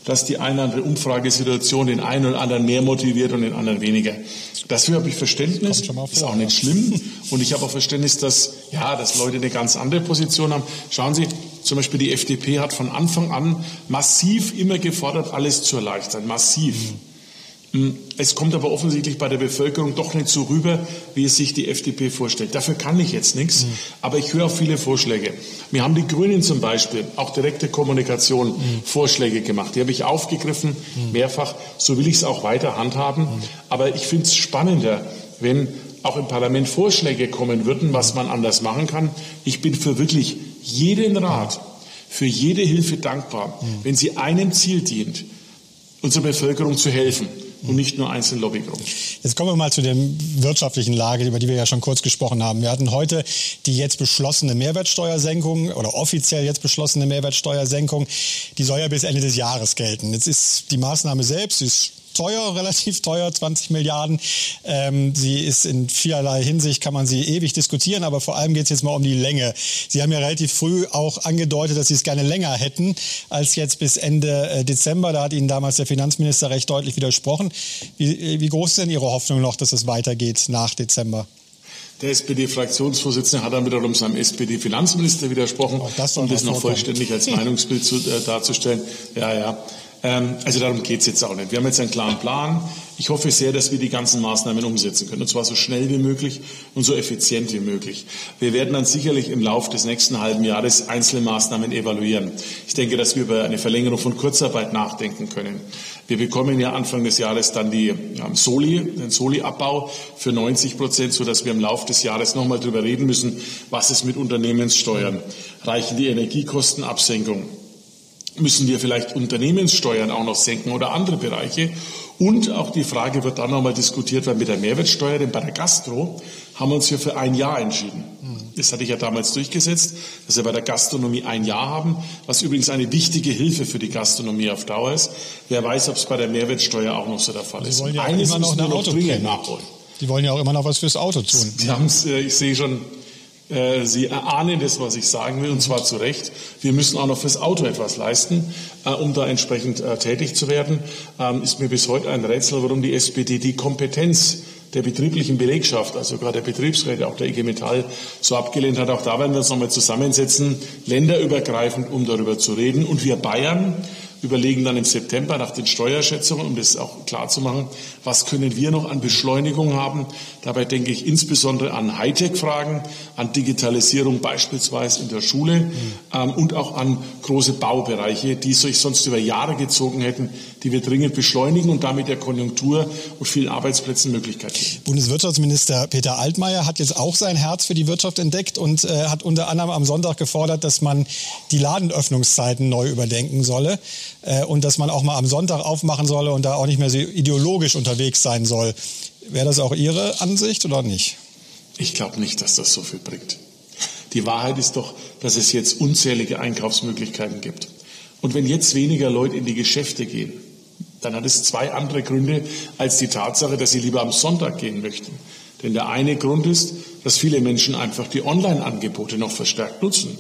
dass 0.05 0.25
die 0.25 0.37
eine 0.37 0.55
oder 0.55 0.63
andere 0.63 0.81
Umfragesituation 0.83 1.87
den 1.87 1.99
einen 1.99 2.25
oder 2.25 2.41
anderen 2.41 2.65
mehr 2.65 2.81
motiviert 2.81 3.31
und 3.33 3.41
den 3.41 3.53
anderen 3.53 3.81
weniger. 3.81 4.15
Dafür 4.67 4.95
habe 4.95 5.09
ich 5.09 5.15
Verständnis. 5.15 5.85
Vor, 5.85 6.09
ist 6.11 6.23
auch 6.23 6.35
nicht 6.35 6.57
schlimm. 6.57 6.99
Und 7.29 7.41
ich 7.41 7.53
habe 7.53 7.63
auch 7.65 7.69
Verständnis, 7.69 8.17
dass, 8.17 8.53
ja, 8.71 8.95
dass 8.95 9.17
Leute 9.17 9.37
eine 9.37 9.49
ganz 9.49 9.75
andere 9.75 10.01
Position 10.01 10.53
haben. 10.53 10.63
Schauen 10.89 11.13
Sie, 11.13 11.27
zum 11.61 11.77
Beispiel 11.77 11.99
die 11.99 12.11
FDP 12.11 12.59
hat 12.59 12.73
von 12.73 12.89
Anfang 12.89 13.31
an 13.31 13.63
massiv 13.89 14.57
immer 14.57 14.79
gefordert, 14.79 15.33
alles 15.33 15.63
zu 15.63 15.75
erleichtern. 15.75 16.25
Massiv. 16.25 16.75
Mhm. 16.75 17.10
Hm, 17.73 17.97
es 18.17 18.35
kommt 18.35 18.53
aber 18.53 18.69
offensichtlich 18.69 19.17
bei 19.17 19.29
der 19.29 19.37
Bevölkerung 19.37 19.95
doch 19.95 20.13
nicht 20.13 20.27
so 20.27 20.43
rüber, 20.43 20.85
wie 21.15 21.23
es 21.23 21.37
sich 21.37 21.53
die 21.53 21.69
FDP 21.69 22.09
vorstellt. 22.09 22.53
Dafür 22.53 22.75
kann 22.75 22.99
ich 22.99 23.13
jetzt 23.13 23.37
nichts, 23.37 23.63
mhm. 23.63 23.69
aber 24.01 24.17
ich 24.17 24.33
höre 24.33 24.47
auch 24.47 24.51
viele 24.51 24.77
Vorschläge. 24.77 25.33
Mir 25.71 25.83
haben 25.83 25.95
die 25.95 26.05
Grünen 26.05 26.41
zum 26.43 26.59
Beispiel 26.59 27.05
auch 27.15 27.29
direkte 27.31 27.69
Kommunikation 27.69 28.49
mhm. 28.49 28.81
Vorschläge 28.83 29.41
gemacht. 29.41 29.75
Die 29.75 29.79
habe 29.79 29.91
ich 29.91 30.03
aufgegriffen, 30.03 30.75
mhm. 30.95 31.11
mehrfach. 31.13 31.55
So 31.77 31.97
will 31.97 32.07
ich 32.07 32.15
es 32.15 32.23
auch 32.25 32.43
weiter 32.43 32.77
handhaben. 32.77 33.27
Aber 33.69 33.95
ich 33.95 34.05
finde 34.05 34.25
es 34.25 34.35
spannender, 34.35 35.05
wenn 35.39 35.69
auch 36.03 36.17
im 36.17 36.27
Parlament 36.27 36.67
Vorschläge 36.67 37.29
kommen 37.29 37.65
würden, 37.65 37.93
was 37.93 38.15
man 38.15 38.27
anders 38.27 38.61
machen 38.61 38.87
kann. 38.87 39.11
Ich 39.45 39.61
bin 39.61 39.75
für 39.75 39.97
wirklich 39.97 40.35
jeden 40.61 41.15
Rat, 41.15 41.61
für 42.09 42.25
jede 42.25 42.63
Hilfe 42.63 42.97
dankbar, 42.97 43.59
wenn 43.83 43.95
sie 43.95 44.17
einem 44.17 44.51
Ziel 44.51 44.81
dient, 44.81 45.23
unserer 46.01 46.23
Bevölkerung 46.23 46.75
zu 46.75 46.89
helfen 46.89 47.27
und 47.63 47.75
nicht 47.75 47.97
nur 47.97 48.09
einzelne 48.09 48.41
Lobbygruppen. 48.41 48.85
Jetzt 49.23 49.35
kommen 49.35 49.49
wir 49.49 49.55
mal 49.55 49.71
zu 49.71 49.81
der 49.81 49.95
wirtschaftlichen 49.95 50.93
Lage, 50.93 51.25
über 51.25 51.39
die 51.39 51.47
wir 51.47 51.55
ja 51.55 51.65
schon 51.65 51.81
kurz 51.81 52.01
gesprochen 52.01 52.43
haben. 52.43 52.61
Wir 52.61 52.71
hatten 52.71 52.91
heute 52.91 53.23
die 53.65 53.77
jetzt 53.77 53.97
beschlossene 53.97 54.55
Mehrwertsteuersenkung 54.55 55.71
oder 55.71 55.93
offiziell 55.93 56.43
jetzt 56.43 56.61
beschlossene 56.61 57.05
Mehrwertsteuersenkung. 57.05 58.07
Die 58.57 58.63
soll 58.63 58.79
ja 58.79 58.87
bis 58.87 59.03
Ende 59.03 59.21
des 59.21 59.35
Jahres 59.35 59.75
gelten. 59.75 60.13
Jetzt 60.13 60.27
ist 60.27 60.71
die 60.71 60.77
Maßnahme 60.77 61.23
selbst, 61.23 61.61
ist 61.61 61.93
teuer, 62.13 62.55
relativ 62.55 63.01
teuer, 63.01 63.31
20 63.31 63.69
Milliarden. 63.71 64.19
Ähm, 64.63 65.15
sie 65.15 65.39
ist 65.39 65.65
in 65.65 65.89
vielerlei 65.89 66.43
Hinsicht, 66.43 66.81
kann 66.81 66.93
man 66.93 67.07
sie 67.07 67.21
ewig 67.23 67.53
diskutieren, 67.53 68.03
aber 68.03 68.21
vor 68.21 68.35
allem 68.37 68.53
geht 68.53 68.63
es 68.63 68.69
jetzt 68.69 68.83
mal 68.83 68.95
um 68.95 69.03
die 69.03 69.13
Länge. 69.13 69.53
Sie 69.87 70.01
haben 70.01 70.11
ja 70.11 70.19
relativ 70.19 70.51
früh 70.51 70.85
auch 70.91 71.25
angedeutet, 71.25 71.77
dass 71.77 71.87
Sie 71.87 71.93
es 71.93 72.03
gerne 72.03 72.23
länger 72.23 72.53
hätten 72.53 72.95
als 73.29 73.55
jetzt 73.55 73.79
bis 73.79 73.97
Ende 73.97 74.49
äh, 74.49 74.65
Dezember. 74.65 75.13
Da 75.13 75.23
hat 75.23 75.33
Ihnen 75.33 75.47
damals 75.47 75.77
der 75.77 75.85
Finanzminister 75.85 76.49
recht 76.49 76.69
deutlich 76.69 76.95
widersprochen. 76.95 77.51
Wie, 77.97 78.39
wie 78.39 78.49
groß 78.49 78.71
ist 78.71 78.77
denn 78.77 78.89
Ihre 78.89 79.05
Hoffnung 79.05 79.41
noch, 79.41 79.55
dass 79.55 79.71
es 79.71 79.87
weitergeht 79.87 80.45
nach 80.47 80.73
Dezember? 80.73 81.27
Der 82.01 82.09
SPD-Fraktionsvorsitzende 82.09 83.45
hat 83.45 83.53
dann 83.53 83.65
wiederum 83.65 83.93
seinem 83.93 84.15
SPD-Finanzminister 84.15 85.29
widersprochen, 85.29 85.81
das 85.97 86.17
um 86.17 86.27
das 86.27 86.43
noch 86.43 86.59
vollständig 86.59 87.11
als 87.11 87.29
Meinungsbild 87.29 87.85
zu, 87.85 87.97
äh, 87.97 88.21
darzustellen. 88.25 88.81
Ja, 89.15 89.33
ja. 89.33 89.57
Ähm, 90.03 90.35
also 90.45 90.59
darum 90.59 90.83
geht 90.83 91.01
es 91.01 91.05
jetzt 91.05 91.23
auch 91.23 91.35
nicht. 91.35 91.51
Wir 91.51 91.59
haben 91.59 91.65
jetzt 91.65 91.79
einen 91.79 91.91
klaren 91.91 92.19
Plan. 92.19 92.61
Ich 92.97 93.09
hoffe 93.09 93.31
sehr, 93.31 93.51
dass 93.51 93.71
wir 93.71 93.79
die 93.79 93.89
ganzen 93.89 94.21
Maßnahmen 94.21 94.63
umsetzen 94.63 95.09
können, 95.09 95.23
und 95.23 95.27
zwar 95.27 95.43
so 95.43 95.55
schnell 95.55 95.89
wie 95.89 95.97
möglich 95.97 96.41
und 96.75 96.83
so 96.83 96.93
effizient 96.93 97.51
wie 97.51 97.59
möglich. 97.59 98.05
Wir 98.39 98.53
werden 98.53 98.73
dann 98.73 98.85
sicherlich 98.85 99.29
im 99.29 99.41
Laufe 99.41 99.71
des 99.71 99.85
nächsten 99.85 100.19
halben 100.19 100.43
Jahres 100.43 100.87
einzelne 100.87 101.21
Maßnahmen 101.23 101.71
evaluieren. 101.71 102.31
Ich 102.67 102.75
denke, 102.75 102.97
dass 102.97 103.15
wir 103.15 103.23
über 103.23 103.43
eine 103.43 103.57
Verlängerung 103.57 103.97
von 103.97 104.17
Kurzarbeit 104.17 104.73
nachdenken 104.73 105.29
können. 105.29 105.61
Wir 106.07 106.17
bekommen 106.17 106.59
ja 106.59 106.73
Anfang 106.73 107.03
des 107.03 107.17
Jahres 107.17 107.53
dann 107.53 107.71
die 107.71 107.93
Soli, 108.33 108.83
den 108.83 109.09
Soli-Abbau 109.09 109.89
für 110.17 110.31
90 110.31 110.77
Prozent, 110.77 111.13
sodass 111.13 111.45
wir 111.45 111.53
im 111.53 111.59
Laufe 111.59 111.87
des 111.87 112.03
Jahres 112.03 112.35
nochmal 112.35 112.59
darüber 112.59 112.83
reden 112.83 113.05
müssen, 113.05 113.41
was 113.69 113.89
es 113.89 114.03
mit 114.03 114.17
Unternehmenssteuern, 114.17 115.21
reichen 115.63 115.97
die 115.97 116.07
Energiekostenabsenkung, 116.09 117.45
müssen 118.37 118.67
wir 118.67 118.79
vielleicht 118.79 119.15
Unternehmenssteuern 119.15 120.11
auch 120.11 120.23
noch 120.23 120.35
senken 120.35 120.71
oder 120.71 120.93
andere 120.93 121.17
Bereiche. 121.17 121.69
Und 122.19 122.51
auch 122.51 122.71
die 122.71 122.83
Frage 122.83 123.23
wird 123.23 123.39
dann 123.39 123.51
nochmal 123.51 123.73
diskutiert, 123.73 124.27
weil 124.27 124.35
mit 124.35 124.47
der 124.47 124.57
Mehrwertsteuer, 124.57 125.17
denn 125.19 125.31
bei 125.31 125.41
der 125.41 125.51
Gastro 125.51 126.21
haben 126.55 126.69
wir 126.69 126.75
uns 126.75 126.87
hier 126.87 126.99
für 126.99 127.17
ein 127.17 127.33
Jahr 127.33 127.59
entschieden. 127.59 128.03
Das 128.55 128.71
hatte 128.73 128.83
ich 128.83 128.89
ja 128.89 128.97
damals 128.97 129.33
durchgesetzt, 129.33 129.95
dass 130.27 130.35
wir 130.35 130.43
bei 130.43 130.51
der 130.51 130.61
Gastronomie 130.61 131.23
ein 131.23 131.45
Jahr 131.45 131.67
haben, 131.67 131.97
was 132.25 132.41
übrigens 132.41 132.69
eine 132.69 132.91
wichtige 132.91 133.31
Hilfe 133.31 133.65
für 133.65 133.79
die 133.79 133.89
Gastronomie 133.89 134.49
auf 134.49 134.65
Dauer 134.65 134.93
ist. 134.93 135.11
Wer 135.49 135.63
weiß, 135.63 135.89
ob 135.89 135.95
es 135.95 136.05
bei 136.05 136.17
der 136.17 136.27
Mehrwertsteuer 136.27 136.93
auch 136.93 137.07
noch 137.07 137.19
so 137.19 137.31
der 137.31 137.43
Fall 137.43 137.65
ist. 137.65 137.77
Sie 137.77 137.83
wollen 137.83 137.95
ja 137.95 138.03
Eines 138.03 138.29
immer 138.29 138.39
noch 138.39 138.71
Autoprämie 138.71 139.19
nachholen. 139.19 139.63
Die 140.01 140.09
wollen 140.09 140.25
ja 140.25 140.33
auch 140.33 140.39
immer 140.39 140.53
noch 140.53 140.65
was 140.65 140.79
fürs 140.79 140.95
Auto 140.95 141.21
tun. 141.21 141.53
Sie 141.57 141.69
haben 141.69 141.85
es, 141.85 142.05
äh, 142.05 142.19
ich 142.19 142.35
sehe 142.35 142.55
schon, 142.55 142.81
Sie 143.83 144.07
erahnen 144.07 144.59
das, 144.59 144.79
was 144.79 144.95
ich 144.95 145.07
sagen 145.07 145.41
will, 145.43 145.49
und 145.49 145.61
zwar 145.61 145.83
zu 145.83 145.97
Recht. 145.97 146.31
Wir 146.61 146.73
müssen 146.73 146.97
auch 146.97 147.07
noch 147.07 147.17
fürs 147.17 147.37
Auto 147.37 147.65
etwas 147.65 147.97
leisten, 147.97 148.53
äh, 148.85 148.89
um 148.89 149.13
da 149.13 149.27
entsprechend 149.27 149.79
äh, 149.79 149.97
tätig 149.97 150.35
zu 150.35 150.47
werden. 150.47 150.79
Ähm, 151.19 151.43
ist 151.43 151.59
mir 151.59 151.69
bis 151.69 151.87
heute 151.87 152.09
ein 152.09 152.25
Rätsel, 152.25 152.63
warum 152.63 152.81
die 152.81 152.93
SPD 152.93 153.39
die 153.39 153.55
Kompetenz 153.55 154.43
der 154.73 154.83
betrieblichen 154.83 155.37
Belegschaft, 155.37 155.97
also 155.97 156.17
gerade 156.17 156.41
der 156.41 156.51
Betriebsräte, 156.51 157.05
auch 157.05 157.17
der 157.17 157.27
IG 157.27 157.43
Metall, 157.43 157.83
so 158.21 158.37
abgelehnt 158.37 158.79
hat. 158.79 158.89
Auch 158.89 159.01
da 159.01 159.19
werden 159.19 159.33
wir 159.33 159.39
uns 159.39 159.49
nochmal 159.49 159.69
zusammensetzen, 159.69 160.55
länderübergreifend, 160.85 161.91
um 161.91 162.05
darüber 162.05 162.37
zu 162.37 162.53
reden. 162.53 162.85
Und 162.85 163.03
wir 163.03 163.17
Bayern 163.17 163.75
überlegen 164.21 164.63
dann 164.63 164.77
im 164.77 164.85
September 164.85 165.37
nach 165.37 165.51
den 165.51 165.65
Steuerschätzungen, 165.65 166.45
um 166.45 166.55
das 166.55 166.77
auch 166.77 167.05
klar 167.05 167.27
zu 167.29 167.41
machen, 167.41 167.67
was 168.03 168.25
können 168.25 168.55
wir 168.55 168.71
noch 168.71 168.89
an 168.89 169.01
Beschleunigung 169.01 169.73
haben. 169.73 170.05
Dabei 170.43 170.65
denke 170.65 170.91
ich 170.91 171.07
insbesondere 171.07 171.73
an 171.73 171.97
Hightech-Fragen, 171.97 172.83
an 173.15 173.33
Digitalisierung 173.33 174.21
beispielsweise 174.21 175.01
in 175.01 175.09
der 175.09 175.21
Schule 175.21 175.61
mhm. 175.61 175.71
ähm, 176.13 176.31
und 176.31 176.53
auch 176.53 176.75
an 176.75 176.97
große 177.23 177.53
Baubereiche, 177.53 178.35
die 178.35 178.53
sich 178.53 178.77
sonst 178.77 179.05
über 179.07 179.17
Jahre 179.17 179.55
gezogen 179.55 180.01
hätten, 180.01 180.29
die 180.63 180.71
wir 180.71 180.81
dringend 180.81 181.15
beschleunigen 181.15 181.71
und 181.71 181.83
damit 181.83 182.07
der 182.07 182.17
Konjunktur 182.17 182.89
und 183.19 183.25
vielen 183.25 183.49
Arbeitsplätzen 183.49 184.11
Möglichkeit 184.11 184.53
geben. 184.53 184.81
Bundeswirtschaftsminister 184.85 185.87
Peter 185.87 186.19
Altmaier 186.19 186.65
hat 186.65 186.79
jetzt 186.79 186.95
auch 186.95 187.15
sein 187.15 187.35
Herz 187.35 187.65
für 187.65 187.73
die 187.73 187.87
Wirtschaft 187.87 188.19
entdeckt 188.19 188.57
und 188.57 188.83
äh, 188.83 189.07
hat 189.07 189.23
unter 189.23 189.47
anderem 189.47 189.71
am 189.71 189.85
Sonntag 189.85 190.17
gefordert, 190.17 190.63
dass 190.63 190.81
man 190.81 191.07
die 191.51 191.57
Ladenöffnungszeiten 191.57 192.69
neu 192.69 192.87
überdenken 192.87 193.43
solle 193.43 193.79
äh, 194.21 194.43
und 194.43 194.63
dass 194.63 194.77
man 194.77 194.89
auch 194.89 195.03
mal 195.03 195.17
am 195.17 195.25
Sonntag 195.25 195.61
aufmachen 195.61 196.07
solle 196.07 196.31
und 196.31 196.43
da 196.43 196.55
auch 196.55 196.67
nicht 196.67 196.79
mehr 196.79 196.89
so 196.89 196.97
ideologisch 196.97 197.75
unterwegs 197.75 198.21
sein 198.21 198.45
soll. 198.45 198.73
Wäre 199.29 199.45
das 199.45 199.59
auch 199.59 199.73
Ihre 199.73 200.19
Ansicht 200.21 200.65
oder 200.65 200.81
nicht? 200.81 201.17
Ich 201.77 201.93
glaube 201.93 202.19
nicht, 202.19 202.41
dass 202.41 202.55
das 202.55 202.73
so 202.73 202.81
viel 202.81 202.99
bringt. 202.99 203.37
Die 204.13 204.25
Wahrheit 204.25 204.57
ist 204.57 204.75
doch, 204.75 204.93
dass 205.21 205.37
es 205.37 205.51
jetzt 205.53 205.79
unzählige 205.79 206.39
Einkaufsmöglichkeiten 206.39 207.41
gibt. 207.41 207.67
Und 208.21 208.33
wenn 208.33 208.45
jetzt 208.45 208.75
weniger 208.75 209.09
Leute 209.09 209.37
in 209.37 209.45
die 209.45 209.55
Geschäfte 209.55 210.05
gehen, 210.05 210.33
dann 211.01 211.15
hat 211.15 211.25
es 211.25 211.43
zwei 211.43 211.71
andere 211.71 212.03
Gründe 212.03 212.43
als 212.77 212.97
die 212.97 213.07
Tatsache, 213.07 213.57
dass 213.57 213.71
sie 213.71 213.79
lieber 213.79 214.01
am 214.01 214.11
Sonntag 214.11 214.59
gehen 214.59 214.81
möchten. 214.81 215.11
Denn 215.63 215.73
der 215.73 215.87
eine 215.87 216.15
Grund 216.15 216.45
ist, 216.45 216.73
dass 217.03 217.17
viele 217.17 217.41
Menschen 217.41 217.73
einfach 217.73 218.07
die 218.07 218.23
Online-Angebote 218.23 219.17
noch 219.17 219.31
verstärkt 219.31 219.81
nutzen 219.81 220.17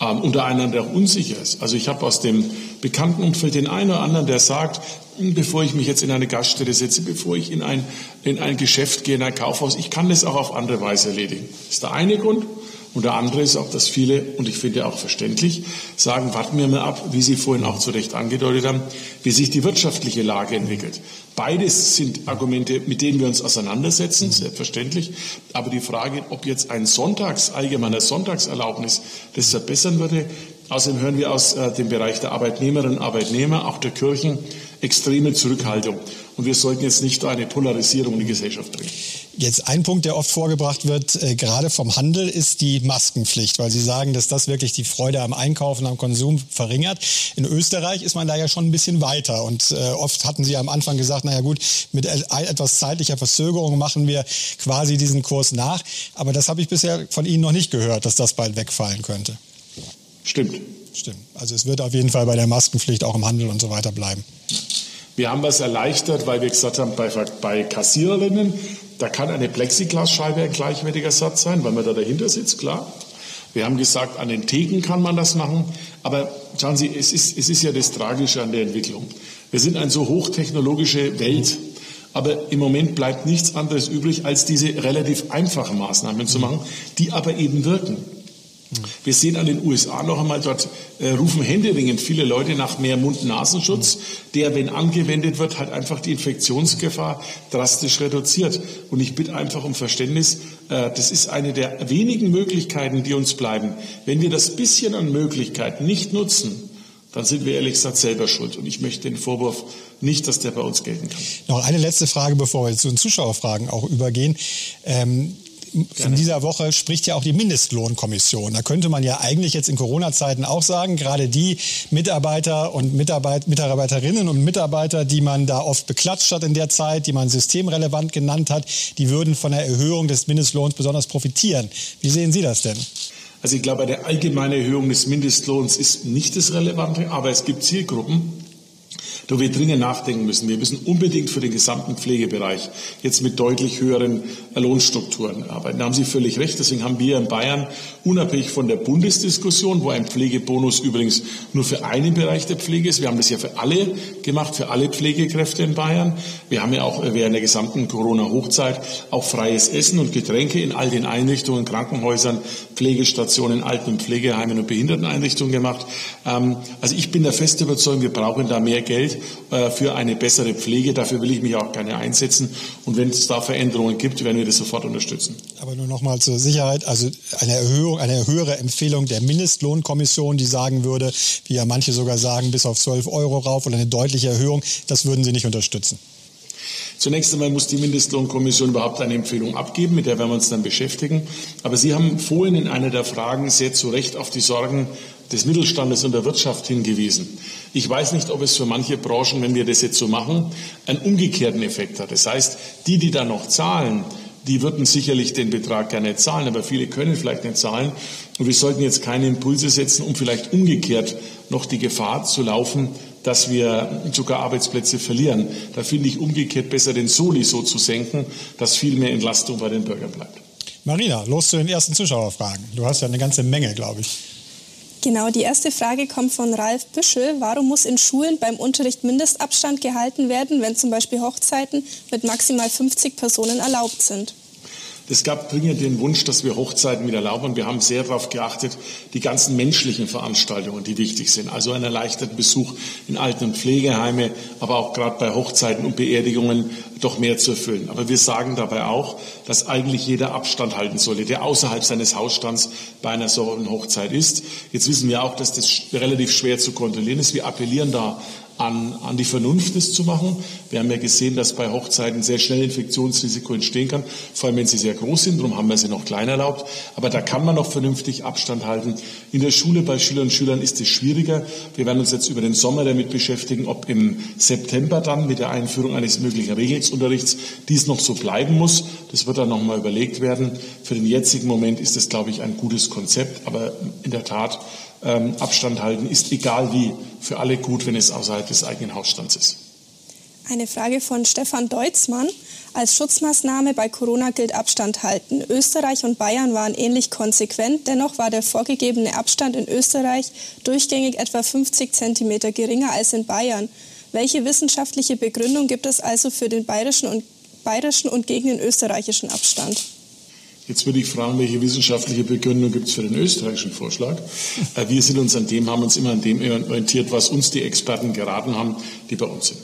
ähm, 0.00 0.20
und 0.20 0.34
der 0.34 0.44
eine 0.44 0.68
der 0.68 0.82
auch 0.82 0.92
unsicher 0.92 1.40
ist. 1.40 1.62
Also 1.62 1.76
ich 1.76 1.88
habe 1.88 2.04
aus 2.04 2.20
dem 2.20 2.50
bekannten 2.80 3.22
Umfeld 3.22 3.54
den 3.54 3.66
einen 3.66 3.90
oder 3.90 4.00
anderen, 4.00 4.26
der 4.26 4.38
sagt, 4.38 4.80
hm, 5.18 5.34
bevor 5.34 5.62
ich 5.62 5.74
mich 5.74 5.86
jetzt 5.86 6.02
in 6.02 6.10
eine 6.10 6.26
Gaststätte 6.26 6.72
setze, 6.74 7.02
bevor 7.02 7.36
ich 7.36 7.52
in 7.52 7.62
ein, 7.62 7.84
in 8.24 8.38
ein 8.38 8.56
Geschäft 8.56 9.04
gehe, 9.04 9.16
in 9.16 9.22
ein 9.22 9.34
Kaufhaus, 9.34 9.76
ich 9.76 9.90
kann 9.90 10.08
das 10.08 10.24
auch 10.24 10.36
auf 10.36 10.54
andere 10.54 10.80
Weise 10.80 11.10
erledigen. 11.10 11.48
Das 11.48 11.74
ist 11.74 11.82
der 11.82 11.92
eine 11.92 12.16
Grund. 12.18 12.46
Und 12.92 13.04
der 13.04 13.14
andere 13.14 13.40
ist 13.40 13.56
auch, 13.56 13.70
dass 13.70 13.86
viele, 13.86 14.22
und 14.36 14.48
ich 14.48 14.58
finde 14.58 14.84
auch 14.84 14.98
verständlich, 14.98 15.62
sagen, 15.96 16.34
warten 16.34 16.58
wir 16.58 16.66
mal 16.66 16.80
ab, 16.80 17.12
wie 17.12 17.22
Sie 17.22 17.36
vorhin 17.36 17.64
auch 17.64 17.78
zu 17.78 17.90
Recht 17.92 18.14
angedeutet 18.14 18.66
haben, 18.66 18.82
wie 19.22 19.30
sich 19.30 19.50
die 19.50 19.62
wirtschaftliche 19.62 20.22
Lage 20.22 20.56
entwickelt. 20.56 21.00
Beides 21.36 21.94
sind 21.94 22.26
Argumente, 22.26 22.80
mit 22.80 23.00
denen 23.00 23.20
wir 23.20 23.28
uns 23.28 23.42
auseinandersetzen, 23.42 24.32
selbstverständlich. 24.32 25.12
Aber 25.52 25.70
die 25.70 25.80
Frage, 25.80 26.24
ob 26.30 26.46
jetzt 26.46 26.72
ein 26.72 26.84
Sonntags, 26.84 27.52
allgemeiner 27.52 28.00
Sonntagserlaubnis 28.00 29.02
das 29.36 29.50
verbessern 29.50 30.00
würde, 30.00 30.26
außerdem 30.68 31.00
hören 31.00 31.18
wir 31.18 31.32
aus 31.32 31.54
äh, 31.54 31.72
dem 31.72 31.88
Bereich 31.88 32.18
der 32.18 32.32
Arbeitnehmerinnen 32.32 32.98
und 32.98 33.04
Arbeitnehmer, 33.04 33.68
auch 33.68 33.78
der 33.78 33.92
Kirchen, 33.92 34.38
extreme 34.80 35.32
Zurückhaltung. 35.32 35.98
Und 36.36 36.44
wir 36.46 36.54
sollten 36.54 36.82
jetzt 36.82 37.02
nicht 37.02 37.24
eine 37.24 37.46
Polarisierung 37.46 38.14
in 38.14 38.20
die 38.20 38.26
Gesellschaft 38.26 38.72
bringen. 38.72 38.90
Jetzt 39.36 39.68
ein 39.68 39.82
Punkt, 39.82 40.04
der 40.04 40.16
oft 40.16 40.30
vorgebracht 40.30 40.86
wird, 40.86 41.22
äh, 41.22 41.34
gerade 41.34 41.70
vom 41.70 41.96
Handel, 41.96 42.28
ist 42.28 42.60
die 42.60 42.80
Maskenpflicht, 42.80 43.58
weil 43.58 43.70
Sie 43.70 43.80
sagen, 43.80 44.12
dass 44.12 44.28
das 44.28 44.48
wirklich 44.48 44.72
die 44.72 44.84
Freude 44.84 45.22
am 45.22 45.32
Einkaufen, 45.32 45.86
am 45.86 45.96
Konsum 45.96 46.38
verringert. 46.38 46.98
In 47.36 47.44
Österreich 47.44 48.02
ist 48.02 48.14
man 48.14 48.26
da 48.26 48.36
ja 48.36 48.48
schon 48.48 48.66
ein 48.66 48.70
bisschen 48.70 49.00
weiter 49.00 49.44
und 49.44 49.70
äh, 49.70 49.92
oft 49.92 50.24
hatten 50.24 50.44
Sie 50.44 50.56
am 50.56 50.68
Anfang 50.68 50.96
gesagt, 50.96 51.24
naja 51.24 51.40
gut, 51.40 51.58
mit 51.92 52.06
etwas 52.06 52.78
zeitlicher 52.78 53.16
Verzögerung 53.16 53.78
machen 53.78 54.06
wir 54.06 54.24
quasi 54.58 54.96
diesen 54.96 55.22
Kurs 55.22 55.52
nach. 55.52 55.82
Aber 56.14 56.32
das 56.32 56.48
habe 56.48 56.60
ich 56.60 56.68
bisher 56.68 57.06
von 57.10 57.24
Ihnen 57.24 57.40
noch 57.42 57.52
nicht 57.52 57.70
gehört, 57.70 58.04
dass 58.04 58.16
das 58.16 58.34
bald 58.34 58.56
wegfallen 58.56 59.02
könnte. 59.02 59.36
Stimmt. 60.24 60.60
Stimmt. 60.92 61.18
Also 61.34 61.54
es 61.54 61.66
wird 61.66 61.80
auf 61.80 61.94
jeden 61.94 62.10
Fall 62.10 62.26
bei 62.26 62.36
der 62.36 62.46
Maskenpflicht 62.46 63.04
auch 63.04 63.14
im 63.14 63.24
Handel 63.24 63.48
und 63.48 63.60
so 63.60 63.70
weiter 63.70 63.92
bleiben. 63.92 64.24
Wir 65.20 65.30
haben 65.30 65.42
was 65.42 65.60
erleichtert, 65.60 66.26
weil 66.26 66.40
wir 66.40 66.48
gesagt 66.48 66.78
haben, 66.78 66.96
bei, 66.96 67.10
bei 67.42 67.62
Kassiererinnen, 67.62 68.54
da 68.96 69.10
kann 69.10 69.28
eine 69.28 69.50
Plexiglasscheibe 69.50 70.40
ein 70.40 70.50
gleichwertiger 70.50 71.10
Satz 71.10 71.42
sein, 71.42 71.62
weil 71.62 71.72
man 71.72 71.84
da 71.84 71.92
dahinter 71.92 72.30
sitzt, 72.30 72.56
klar. 72.56 72.90
Wir 73.52 73.66
haben 73.66 73.76
gesagt, 73.76 74.18
an 74.18 74.30
den 74.30 74.46
Theken 74.46 74.80
kann 74.80 75.02
man 75.02 75.16
das 75.16 75.34
machen. 75.34 75.66
Aber 76.02 76.32
schauen 76.58 76.78
Sie, 76.78 76.90
es 76.96 77.12
ist, 77.12 77.36
es 77.36 77.50
ist 77.50 77.60
ja 77.60 77.70
das 77.70 77.92
Tragische 77.92 78.40
an 78.40 78.50
der 78.50 78.62
Entwicklung. 78.62 79.06
Wir 79.50 79.60
sind 79.60 79.76
eine 79.76 79.90
so 79.90 80.08
hochtechnologische 80.08 81.20
Welt. 81.20 81.58
Aber 82.14 82.50
im 82.50 82.58
Moment 82.58 82.94
bleibt 82.94 83.26
nichts 83.26 83.54
anderes 83.54 83.88
übrig, 83.88 84.24
als 84.24 84.46
diese 84.46 84.68
relativ 84.82 85.30
einfachen 85.32 85.78
Maßnahmen 85.78 86.26
zu 86.28 86.38
machen, 86.38 86.60
die 86.96 87.12
aber 87.12 87.36
eben 87.36 87.66
wirken. 87.66 87.98
Wir 89.04 89.14
sehen 89.14 89.36
an 89.36 89.46
den 89.46 89.64
USA 89.64 90.02
noch 90.02 90.20
einmal, 90.20 90.40
dort 90.40 90.68
äh, 90.98 91.10
rufen 91.10 91.42
händeringend 91.42 92.00
viele 92.00 92.24
Leute 92.24 92.54
nach 92.54 92.78
mehr 92.78 92.96
Mund-Nasenschutz, 92.98 93.98
der, 94.34 94.54
wenn 94.54 94.68
angewendet 94.68 95.38
wird, 95.38 95.58
halt 95.58 95.70
einfach 95.70 96.00
die 96.00 96.12
Infektionsgefahr 96.12 97.22
drastisch 97.50 98.00
reduziert. 98.00 98.60
Und 98.90 99.00
ich 99.00 99.14
bitte 99.14 99.34
einfach 99.34 99.64
um 99.64 99.74
Verständnis, 99.74 100.34
äh, 100.68 100.90
das 100.90 101.10
ist 101.10 101.30
eine 101.30 101.52
der 101.54 101.88
wenigen 101.88 102.30
Möglichkeiten, 102.30 103.02
die 103.02 103.14
uns 103.14 103.34
bleiben. 103.34 103.72
Wenn 104.04 104.20
wir 104.20 104.28
das 104.28 104.56
bisschen 104.56 104.94
an 104.94 105.10
Möglichkeiten 105.10 105.86
nicht 105.86 106.12
nutzen, 106.12 106.68
dann 107.12 107.24
sind 107.24 107.44
wir 107.44 107.54
ehrlich 107.54 107.74
gesagt 107.74 107.96
selber 107.96 108.28
schuld. 108.28 108.56
Und 108.56 108.66
ich 108.66 108.80
möchte 108.80 109.08
den 109.08 109.16
Vorwurf 109.16 109.64
nicht, 110.00 110.28
dass 110.28 110.38
der 110.38 110.52
bei 110.52 110.60
uns 110.60 110.84
gelten 110.84 111.08
kann. 111.08 111.20
Noch 111.48 111.64
eine 111.64 111.78
letzte 111.78 112.06
Frage, 112.06 112.36
bevor 112.36 112.68
wir 112.68 112.76
zu 112.76 112.88
den 112.88 112.96
Zuschauerfragen 112.96 113.68
auch 113.68 113.88
übergehen. 113.88 114.36
Ähm, 114.84 115.36
in 115.72 116.14
dieser 116.16 116.42
Woche 116.42 116.72
spricht 116.72 117.06
ja 117.06 117.14
auch 117.14 117.22
die 117.22 117.32
Mindestlohnkommission. 117.32 118.52
Da 118.52 118.62
könnte 118.62 118.88
man 118.88 119.02
ja 119.02 119.20
eigentlich 119.20 119.54
jetzt 119.54 119.68
in 119.68 119.76
Corona-Zeiten 119.76 120.44
auch 120.44 120.62
sagen, 120.62 120.96
gerade 120.96 121.28
die 121.28 121.58
Mitarbeiter 121.90 122.74
und 122.74 122.94
Mitarbeit 122.94 123.48
Mitarbeiterinnen 123.48 124.28
und 124.28 124.42
Mitarbeiter, 124.42 125.04
die 125.04 125.20
man 125.20 125.46
da 125.46 125.60
oft 125.60 125.86
beklatscht 125.86 126.32
hat 126.32 126.44
in 126.44 126.54
der 126.54 126.68
Zeit, 126.68 127.06
die 127.06 127.12
man 127.12 127.28
systemrelevant 127.28 128.12
genannt 128.12 128.50
hat, 128.50 128.66
die 128.98 129.10
würden 129.10 129.34
von 129.34 129.52
der 129.52 129.66
Erhöhung 129.66 130.08
des 130.08 130.26
Mindestlohns 130.26 130.74
besonders 130.74 131.06
profitieren. 131.06 131.70
Wie 132.00 132.10
sehen 132.10 132.32
Sie 132.32 132.42
das 132.42 132.62
denn? 132.62 132.76
Also 133.42 133.56
ich 133.56 133.62
glaube, 133.62 133.84
eine 133.84 134.04
allgemeine 134.04 134.56
Erhöhung 134.56 134.88
des 134.88 135.06
Mindestlohns 135.06 135.76
ist 135.76 136.04
nicht 136.04 136.36
das 136.36 136.52
Relevante, 136.52 137.10
aber 137.10 137.30
es 137.30 137.44
gibt 137.44 137.62
Zielgruppen, 137.62 138.39
da 139.30 139.38
wir 139.38 139.48
dringend 139.48 139.78
nachdenken 139.78 140.26
müssen. 140.26 140.48
Wir 140.48 140.58
müssen 140.58 140.78
unbedingt 140.86 141.30
für 141.30 141.38
den 141.38 141.52
gesamten 141.52 141.96
Pflegebereich 141.96 142.68
jetzt 143.04 143.22
mit 143.22 143.38
deutlich 143.38 143.80
höheren 143.80 144.24
Lohnstrukturen 144.56 145.48
arbeiten. 145.48 145.78
Da 145.78 145.84
haben 145.84 145.94
Sie 145.94 146.04
völlig 146.04 146.40
recht. 146.40 146.58
Deswegen 146.58 146.82
haben 146.82 146.98
wir 146.98 147.16
in 147.16 147.28
Bayern 147.28 147.68
unabhängig 148.04 148.50
von 148.50 148.66
der 148.66 148.74
Bundesdiskussion, 148.74 149.82
wo 149.82 149.90
ein 149.90 150.04
Pflegebonus 150.06 150.80
übrigens 150.80 151.22
nur 151.52 151.62
für 151.62 151.84
einen 151.84 152.14
Bereich 152.14 152.46
der 152.46 152.56
Pflege 152.56 152.88
ist, 152.88 153.00
wir 153.00 153.06
haben 153.06 153.18
das 153.18 153.30
ja 153.30 153.38
für 153.38 153.56
alle 153.56 153.94
gemacht, 154.22 154.56
für 154.56 154.68
alle 154.68 154.88
Pflegekräfte 154.88 155.62
in 155.62 155.74
Bayern. 155.74 156.14
Wir 156.50 156.62
haben 156.62 156.72
ja 156.72 156.82
auch 156.82 157.00
während 157.02 157.32
der 157.32 157.40
gesamten 157.40 157.86
Corona-Hochzeit 157.86 158.80
auch 159.12 159.22
freies 159.22 159.68
Essen 159.68 160.00
und 160.00 160.12
Getränke 160.12 160.60
in 160.60 160.72
all 160.72 160.90
den 160.90 161.06
Einrichtungen, 161.06 161.64
Krankenhäusern, 161.64 162.38
Pflegestationen, 162.74 163.62
Alten- 163.62 163.90
und 163.90 164.02
Pflegeheimen 164.02 164.58
und 164.58 164.66
Behinderteneinrichtungen 164.66 165.52
gemacht. 165.52 165.86
Ähm, 166.26 166.56
also 166.80 166.96
ich 166.96 167.12
bin 167.12 167.22
der 167.22 167.32
festen 167.32 167.62
Überzeugung, 167.62 168.02
wir 168.02 168.12
brauchen 168.12 168.48
da 168.48 168.58
mehr 168.58 168.82
Geld 168.82 169.18
äh, 169.52 169.70
für 169.70 169.94
eine 169.94 170.16
bessere 170.16 170.52
Pflege. 170.52 170.92
Dafür 170.92 171.22
will 171.22 171.30
ich 171.30 171.40
mich 171.40 171.54
auch 171.54 171.70
gerne 171.70 171.96
einsetzen. 171.96 172.50
Und 172.84 172.96
wenn 172.96 173.10
es 173.10 173.28
da 173.28 173.40
Veränderungen 173.40 173.96
gibt, 173.96 174.24
werden 174.24 174.38
wir 174.38 174.44
das 174.44 174.56
sofort 174.56 174.84
unterstützen. 174.84 175.36
Aber 175.60 175.76
nur 175.76 175.86
noch 175.86 176.02
mal 176.02 176.18
zur 176.18 176.40
Sicherheit, 176.40 176.84
also 176.84 177.08
eine 177.38 177.52
Erhöhung, 177.52 178.00
eine 178.00 178.26
höhere 178.26 178.58
Empfehlung 178.58 179.06
der 179.06 179.20
Mindestlohnkommission, 179.20 180.36
die 180.36 180.46
sagen 180.46 180.82
würde, 180.82 181.12
wie 181.46 181.54
ja 181.54 181.64
manche 181.64 181.92
sogar 181.92 182.18
sagen, 182.18 182.50
bis 182.50 182.66
auf 182.66 182.76
12 182.76 183.06
Euro 183.06 183.38
rauf 183.38 183.66
oder 183.66 183.76
eine 183.76 183.86
deutliche 183.86 184.30
Erhöhung, 184.30 184.62
das 184.88 185.06
würden 185.06 185.22
Sie 185.22 185.30
nicht 185.30 185.46
unterstützen. 185.46 185.96
Zunächst 187.00 187.32
einmal 187.32 187.48
muss 187.48 187.66
die 187.66 187.78
Mindestlohnkommission 187.78 188.68
überhaupt 188.68 189.00
eine 189.00 189.14
Empfehlung 189.14 189.56
abgeben, 189.56 189.94
mit 189.94 190.04
der 190.04 190.18
werden 190.18 190.28
wir 190.28 190.34
uns 190.34 190.50
dann 190.50 190.62
beschäftigen. 190.62 191.26
Aber 191.62 191.78
Sie 191.78 191.94
haben 191.94 192.18
vorhin 192.18 192.54
in 192.54 192.68
einer 192.68 192.90
der 192.90 193.04
Fragen 193.04 193.48
sehr 193.48 193.72
zu 193.72 193.88
Recht 193.88 194.16
auf 194.16 194.28
die 194.28 194.40
Sorgen 194.40 194.86
des 195.32 195.46
Mittelstandes 195.46 196.04
und 196.04 196.12
der 196.12 196.26
Wirtschaft 196.26 196.66
hingewiesen. 196.66 197.38
Ich 197.72 197.88
weiß 197.88 198.12
nicht, 198.12 198.28
ob 198.28 198.42
es 198.42 198.54
für 198.54 198.66
manche 198.66 198.98
Branchen, 198.98 199.40
wenn 199.40 199.54
wir 199.54 199.64
das 199.64 199.80
jetzt 199.80 199.96
so 199.96 200.08
machen, 200.08 200.52
einen 200.84 200.98
umgekehrten 200.98 201.62
Effekt 201.62 202.00
hat. 202.00 202.12
Das 202.12 202.26
heißt, 202.26 202.58
die, 202.86 202.98
die 202.98 203.10
da 203.10 203.24
noch 203.24 203.48
zahlen, 203.48 204.04
die 204.46 204.60
würden 204.60 204.84
sicherlich 204.84 205.32
den 205.32 205.48
Betrag 205.48 205.88
gerne 205.88 206.16
zahlen, 206.16 206.48
aber 206.48 206.62
viele 206.62 206.86
können 206.86 207.16
vielleicht 207.16 207.44
nicht 207.44 207.56
zahlen. 207.56 207.92
Und 208.38 208.44
wir 208.44 208.52
sollten 208.52 208.82
jetzt 208.82 209.00
keine 209.00 209.26
Impulse 209.26 209.70
setzen, 209.70 210.02
um 210.02 210.14
vielleicht 210.14 210.52
umgekehrt 210.52 211.16
noch 211.48 211.64
die 211.64 211.78
Gefahr 211.78 212.24
zu 212.26 212.42
laufen, 212.42 212.88
dass 213.22 213.50
wir 213.50 214.02
sogar 214.12 214.40
Arbeitsplätze 214.40 214.98
verlieren. 214.98 215.48
Da 215.74 215.82
finde 215.82 216.08
ich 216.08 216.18
umgekehrt 216.18 216.70
besser, 216.70 216.92
den 216.92 217.08
Soli 217.08 217.44
so 217.44 217.62
zu 217.62 217.78
senken, 217.78 218.26
dass 218.58 218.76
viel 218.76 218.96
mehr 218.96 219.10
Entlastung 219.10 219.58
bei 219.58 219.68
den 219.68 219.84
Bürgern 219.84 220.10
bleibt. 220.10 220.38
Marina, 220.84 221.22
los 221.24 221.48
zu 221.48 221.58
den 221.58 221.68
ersten 221.68 221.94
Zuschauerfragen. 221.94 222.64
Du 222.74 222.86
hast 222.86 223.02
ja 223.02 223.08
eine 223.08 223.18
ganze 223.18 223.42
Menge, 223.42 223.74
glaube 223.74 224.00
ich. 224.00 224.18
Genau, 225.02 225.30
die 225.30 225.40
erste 225.40 225.70
Frage 225.70 226.06
kommt 226.06 226.32
von 226.32 226.52
Ralf 226.52 226.84
Büschel. 226.86 227.36
Warum 227.38 227.68
muss 227.68 227.86
in 227.86 227.96
Schulen 227.96 228.38
beim 228.38 228.56
Unterricht 228.56 229.02
Mindestabstand 229.02 229.80
gehalten 229.80 230.28
werden, 230.28 230.60
wenn 230.60 230.76
zum 230.76 230.90
Beispiel 230.90 231.20
Hochzeiten 231.20 231.86
mit 232.10 232.24
maximal 232.24 232.68
50 232.68 233.16
Personen 233.16 233.60
erlaubt 233.60 234.02
sind? 234.02 234.34
Es 235.10 235.24
gab 235.24 235.50
dringend 235.50 235.80
den 235.80 235.98
Wunsch, 235.98 236.22
dass 236.22 236.44
wir 236.44 236.54
Hochzeiten 236.54 237.04
wieder 237.04 237.18
erlauben. 237.18 237.46
Und 237.46 237.56
wir 237.56 237.66
haben 237.66 237.80
sehr 237.80 238.04
darauf 238.04 238.28
geachtet, 238.28 238.78
die 239.12 239.18
ganzen 239.18 239.56
menschlichen 239.56 240.06
Veranstaltungen, 240.06 240.84
die 240.84 240.96
wichtig 240.98 241.32
sind. 241.32 241.52
Also 241.52 241.72
einen 241.72 241.82
erleichterten 241.82 242.36
Besuch 242.36 242.74
in 243.08 243.18
Alten- 243.18 243.46
und 243.46 243.56
Pflegeheime, 243.56 244.30
aber 244.60 244.76
auch 244.76 244.92
gerade 244.92 245.16
bei 245.18 245.34
Hochzeiten 245.34 245.84
und 245.84 245.96
Beerdigungen 245.96 246.70
doch 247.00 247.18
mehr 247.18 247.38
zu 247.38 247.52
erfüllen. 247.52 247.88
Aber 247.90 248.08
wir 248.08 248.18
sagen 248.18 248.54
dabei 248.54 248.84
auch, 248.84 249.16
dass 249.46 249.66
eigentlich 249.66 250.06
jeder 250.06 250.32
Abstand 250.32 250.76
halten 250.76 250.98
sollte, 250.98 251.24
der 251.24 251.42
außerhalb 251.42 251.82
seines 251.82 252.14
Hausstands 252.14 252.70
bei 253.02 253.10
einer 253.10 253.28
solchen 253.28 253.68
Hochzeit 253.68 254.12
ist. 254.12 254.44
Jetzt 254.70 254.88
wissen 254.88 255.08
wir 255.08 255.24
auch, 255.24 255.34
dass 255.34 255.52
das 255.52 255.68
relativ 255.92 256.30
schwer 256.30 256.58
zu 256.58 256.70
kontrollieren 256.70 257.18
ist. 257.18 257.34
Wir 257.34 257.46
appellieren 257.46 257.90
da 257.90 258.20
an, 258.60 258.94
an 259.02 259.16
die 259.16 259.24
Vernunft, 259.24 259.74
das 259.74 259.92
zu 259.92 260.04
machen. 260.04 260.36
Wir 260.68 260.80
haben 260.80 260.90
ja 260.90 260.98
gesehen, 260.98 261.34
dass 261.34 261.54
bei 261.54 261.70
Hochzeiten 261.70 262.22
sehr 262.22 262.38
schnell 262.38 262.62
Infektionsrisiko 262.62 263.54
entstehen 263.54 263.88
kann, 263.88 264.04
vor 264.34 264.48
allem 264.48 264.56
wenn 264.56 264.66
sie 264.66 264.76
sehr 264.76 264.94
groß 264.94 265.24
sind. 265.24 265.38
Darum 265.38 265.56
haben 265.56 265.68
wir 265.68 265.78
sie 265.78 265.88
noch 265.88 266.04
klein 266.04 266.28
erlaubt. 266.28 266.64
Aber 266.94 267.08
da 267.08 267.22
kann 267.22 267.44
man 267.44 267.54
noch 267.54 267.70
vernünftig 267.70 268.24
Abstand 268.24 268.66
halten. 268.66 268.94
In 269.32 269.40
der 269.40 269.50
Schule 269.50 269.82
bei 269.82 269.98
Schülern 269.98 270.24
und 270.24 270.30
Schülern 270.30 270.60
ist 270.60 270.80
es 270.80 270.88
schwieriger. 270.88 271.44
Wir 271.74 271.86
werden 271.86 271.98
uns 271.98 272.12
jetzt 272.12 272.28
über 272.28 272.42
den 272.42 272.54
Sommer 272.54 272.84
damit 272.84 273.10
beschäftigen, 273.10 273.66
ob 273.66 273.88
im 273.88 274.18
September 274.36 275.00
dann 275.00 275.26
mit 275.26 275.38
der 275.38 275.50
Einführung 275.50 275.96
eines 275.96 276.20
möglichen 276.20 276.52
Regelungsunterrichts 276.52 277.36
dies 277.68 277.86
noch 277.86 277.98
so 277.98 278.14
bleiben 278.14 278.58
muss. 278.58 278.84
Das 279.10 279.26
wird 279.26 279.38
dann 279.38 279.48
nochmal 279.48 279.78
überlegt 279.78 280.20
werden. 280.20 280.52
Für 280.82 280.94
den 280.94 281.06
jetzigen 281.06 281.48
Moment 281.48 281.80
ist 281.80 281.96
das, 281.96 282.08
glaube 282.10 282.30
ich, 282.30 282.42
ein 282.42 282.56
gutes 282.58 282.90
Konzept. 282.90 283.46
Aber 283.46 283.72
in 284.02 284.10
der 284.10 284.24
Tat 284.24 284.58
ähm, 285.02 285.34
Abstand 285.40 285.82
halten 285.82 286.08
ist 286.08 286.30
egal 286.32 286.72
wie 286.72 286.92
für 287.20 287.38
alle 287.38 287.56
gut, 287.56 287.86
wenn 287.86 287.96
es 287.96 288.10
außerhalb 288.10 288.46
des 288.46 288.64
eigenen 288.64 288.94
Hausstands 288.94 289.36
ist. 289.36 289.56
Eine 290.50 290.66
Frage 290.66 291.00
von 291.00 291.24
Stefan 291.24 291.68
Deutzmann. 291.68 292.28
Als 292.72 292.96
Schutzmaßnahme 292.96 293.74
bei 293.74 293.88
Corona 293.88 294.30
gilt 294.30 294.54
Abstand 294.54 295.02
halten. 295.02 295.42
Österreich 295.48 296.04
und 296.04 296.18
Bayern 296.18 296.54
waren 296.54 296.74
ähnlich 296.74 297.10
konsequent. 297.10 297.86
Dennoch 297.86 298.18
war 298.18 298.30
der 298.30 298.42
vorgegebene 298.42 299.14
Abstand 299.16 299.56
in 299.56 299.68
Österreich 299.68 300.30
durchgängig 300.64 301.18
etwa 301.18 301.42
50 301.42 301.92
Zentimeter 301.92 302.52
geringer 302.52 302.92
als 302.92 303.12
in 303.12 303.26
Bayern. 303.26 303.68
Welche 304.12 304.44
wissenschaftliche 304.44 305.16
Begründung 305.16 305.66
gibt 305.66 305.86
es 305.86 306.00
also 306.00 306.30
für 306.30 306.48
den 306.48 306.64
bayerischen 306.64 307.08
und, 307.08 307.24
bayerischen 307.64 308.08
und 308.08 308.26
gegen 308.26 308.48
den 308.48 308.60
österreichischen 308.60 309.30
Abstand? 309.30 309.80
Jetzt 310.70 310.86
würde 310.86 311.00
ich 311.00 311.06
fragen, 311.06 311.36
welche 311.36 311.60
wissenschaftliche 311.60 312.22
Begründung 312.22 312.70
gibt 312.70 312.86
es 312.86 312.94
für 312.94 313.02
den 313.02 313.16
österreichischen 313.16 313.72
Vorschlag? 313.72 314.16
Äh, 314.76 314.88
wir 314.88 315.02
sind 315.02 315.18
uns 315.18 315.34
an 315.34 315.48
dem, 315.48 315.68
haben 315.68 315.82
uns 315.82 315.96
immer 315.96 316.10
an 316.10 316.22
dem 316.22 316.40
orientiert, 316.40 317.10
was 317.10 317.28
uns 317.28 317.50
die 317.50 317.62
Experten 317.62 318.12
geraten 318.12 318.54
haben, 318.54 318.76
die 319.10 319.16
bei 319.16 319.26
uns 319.26 319.48
sind. 319.48 319.58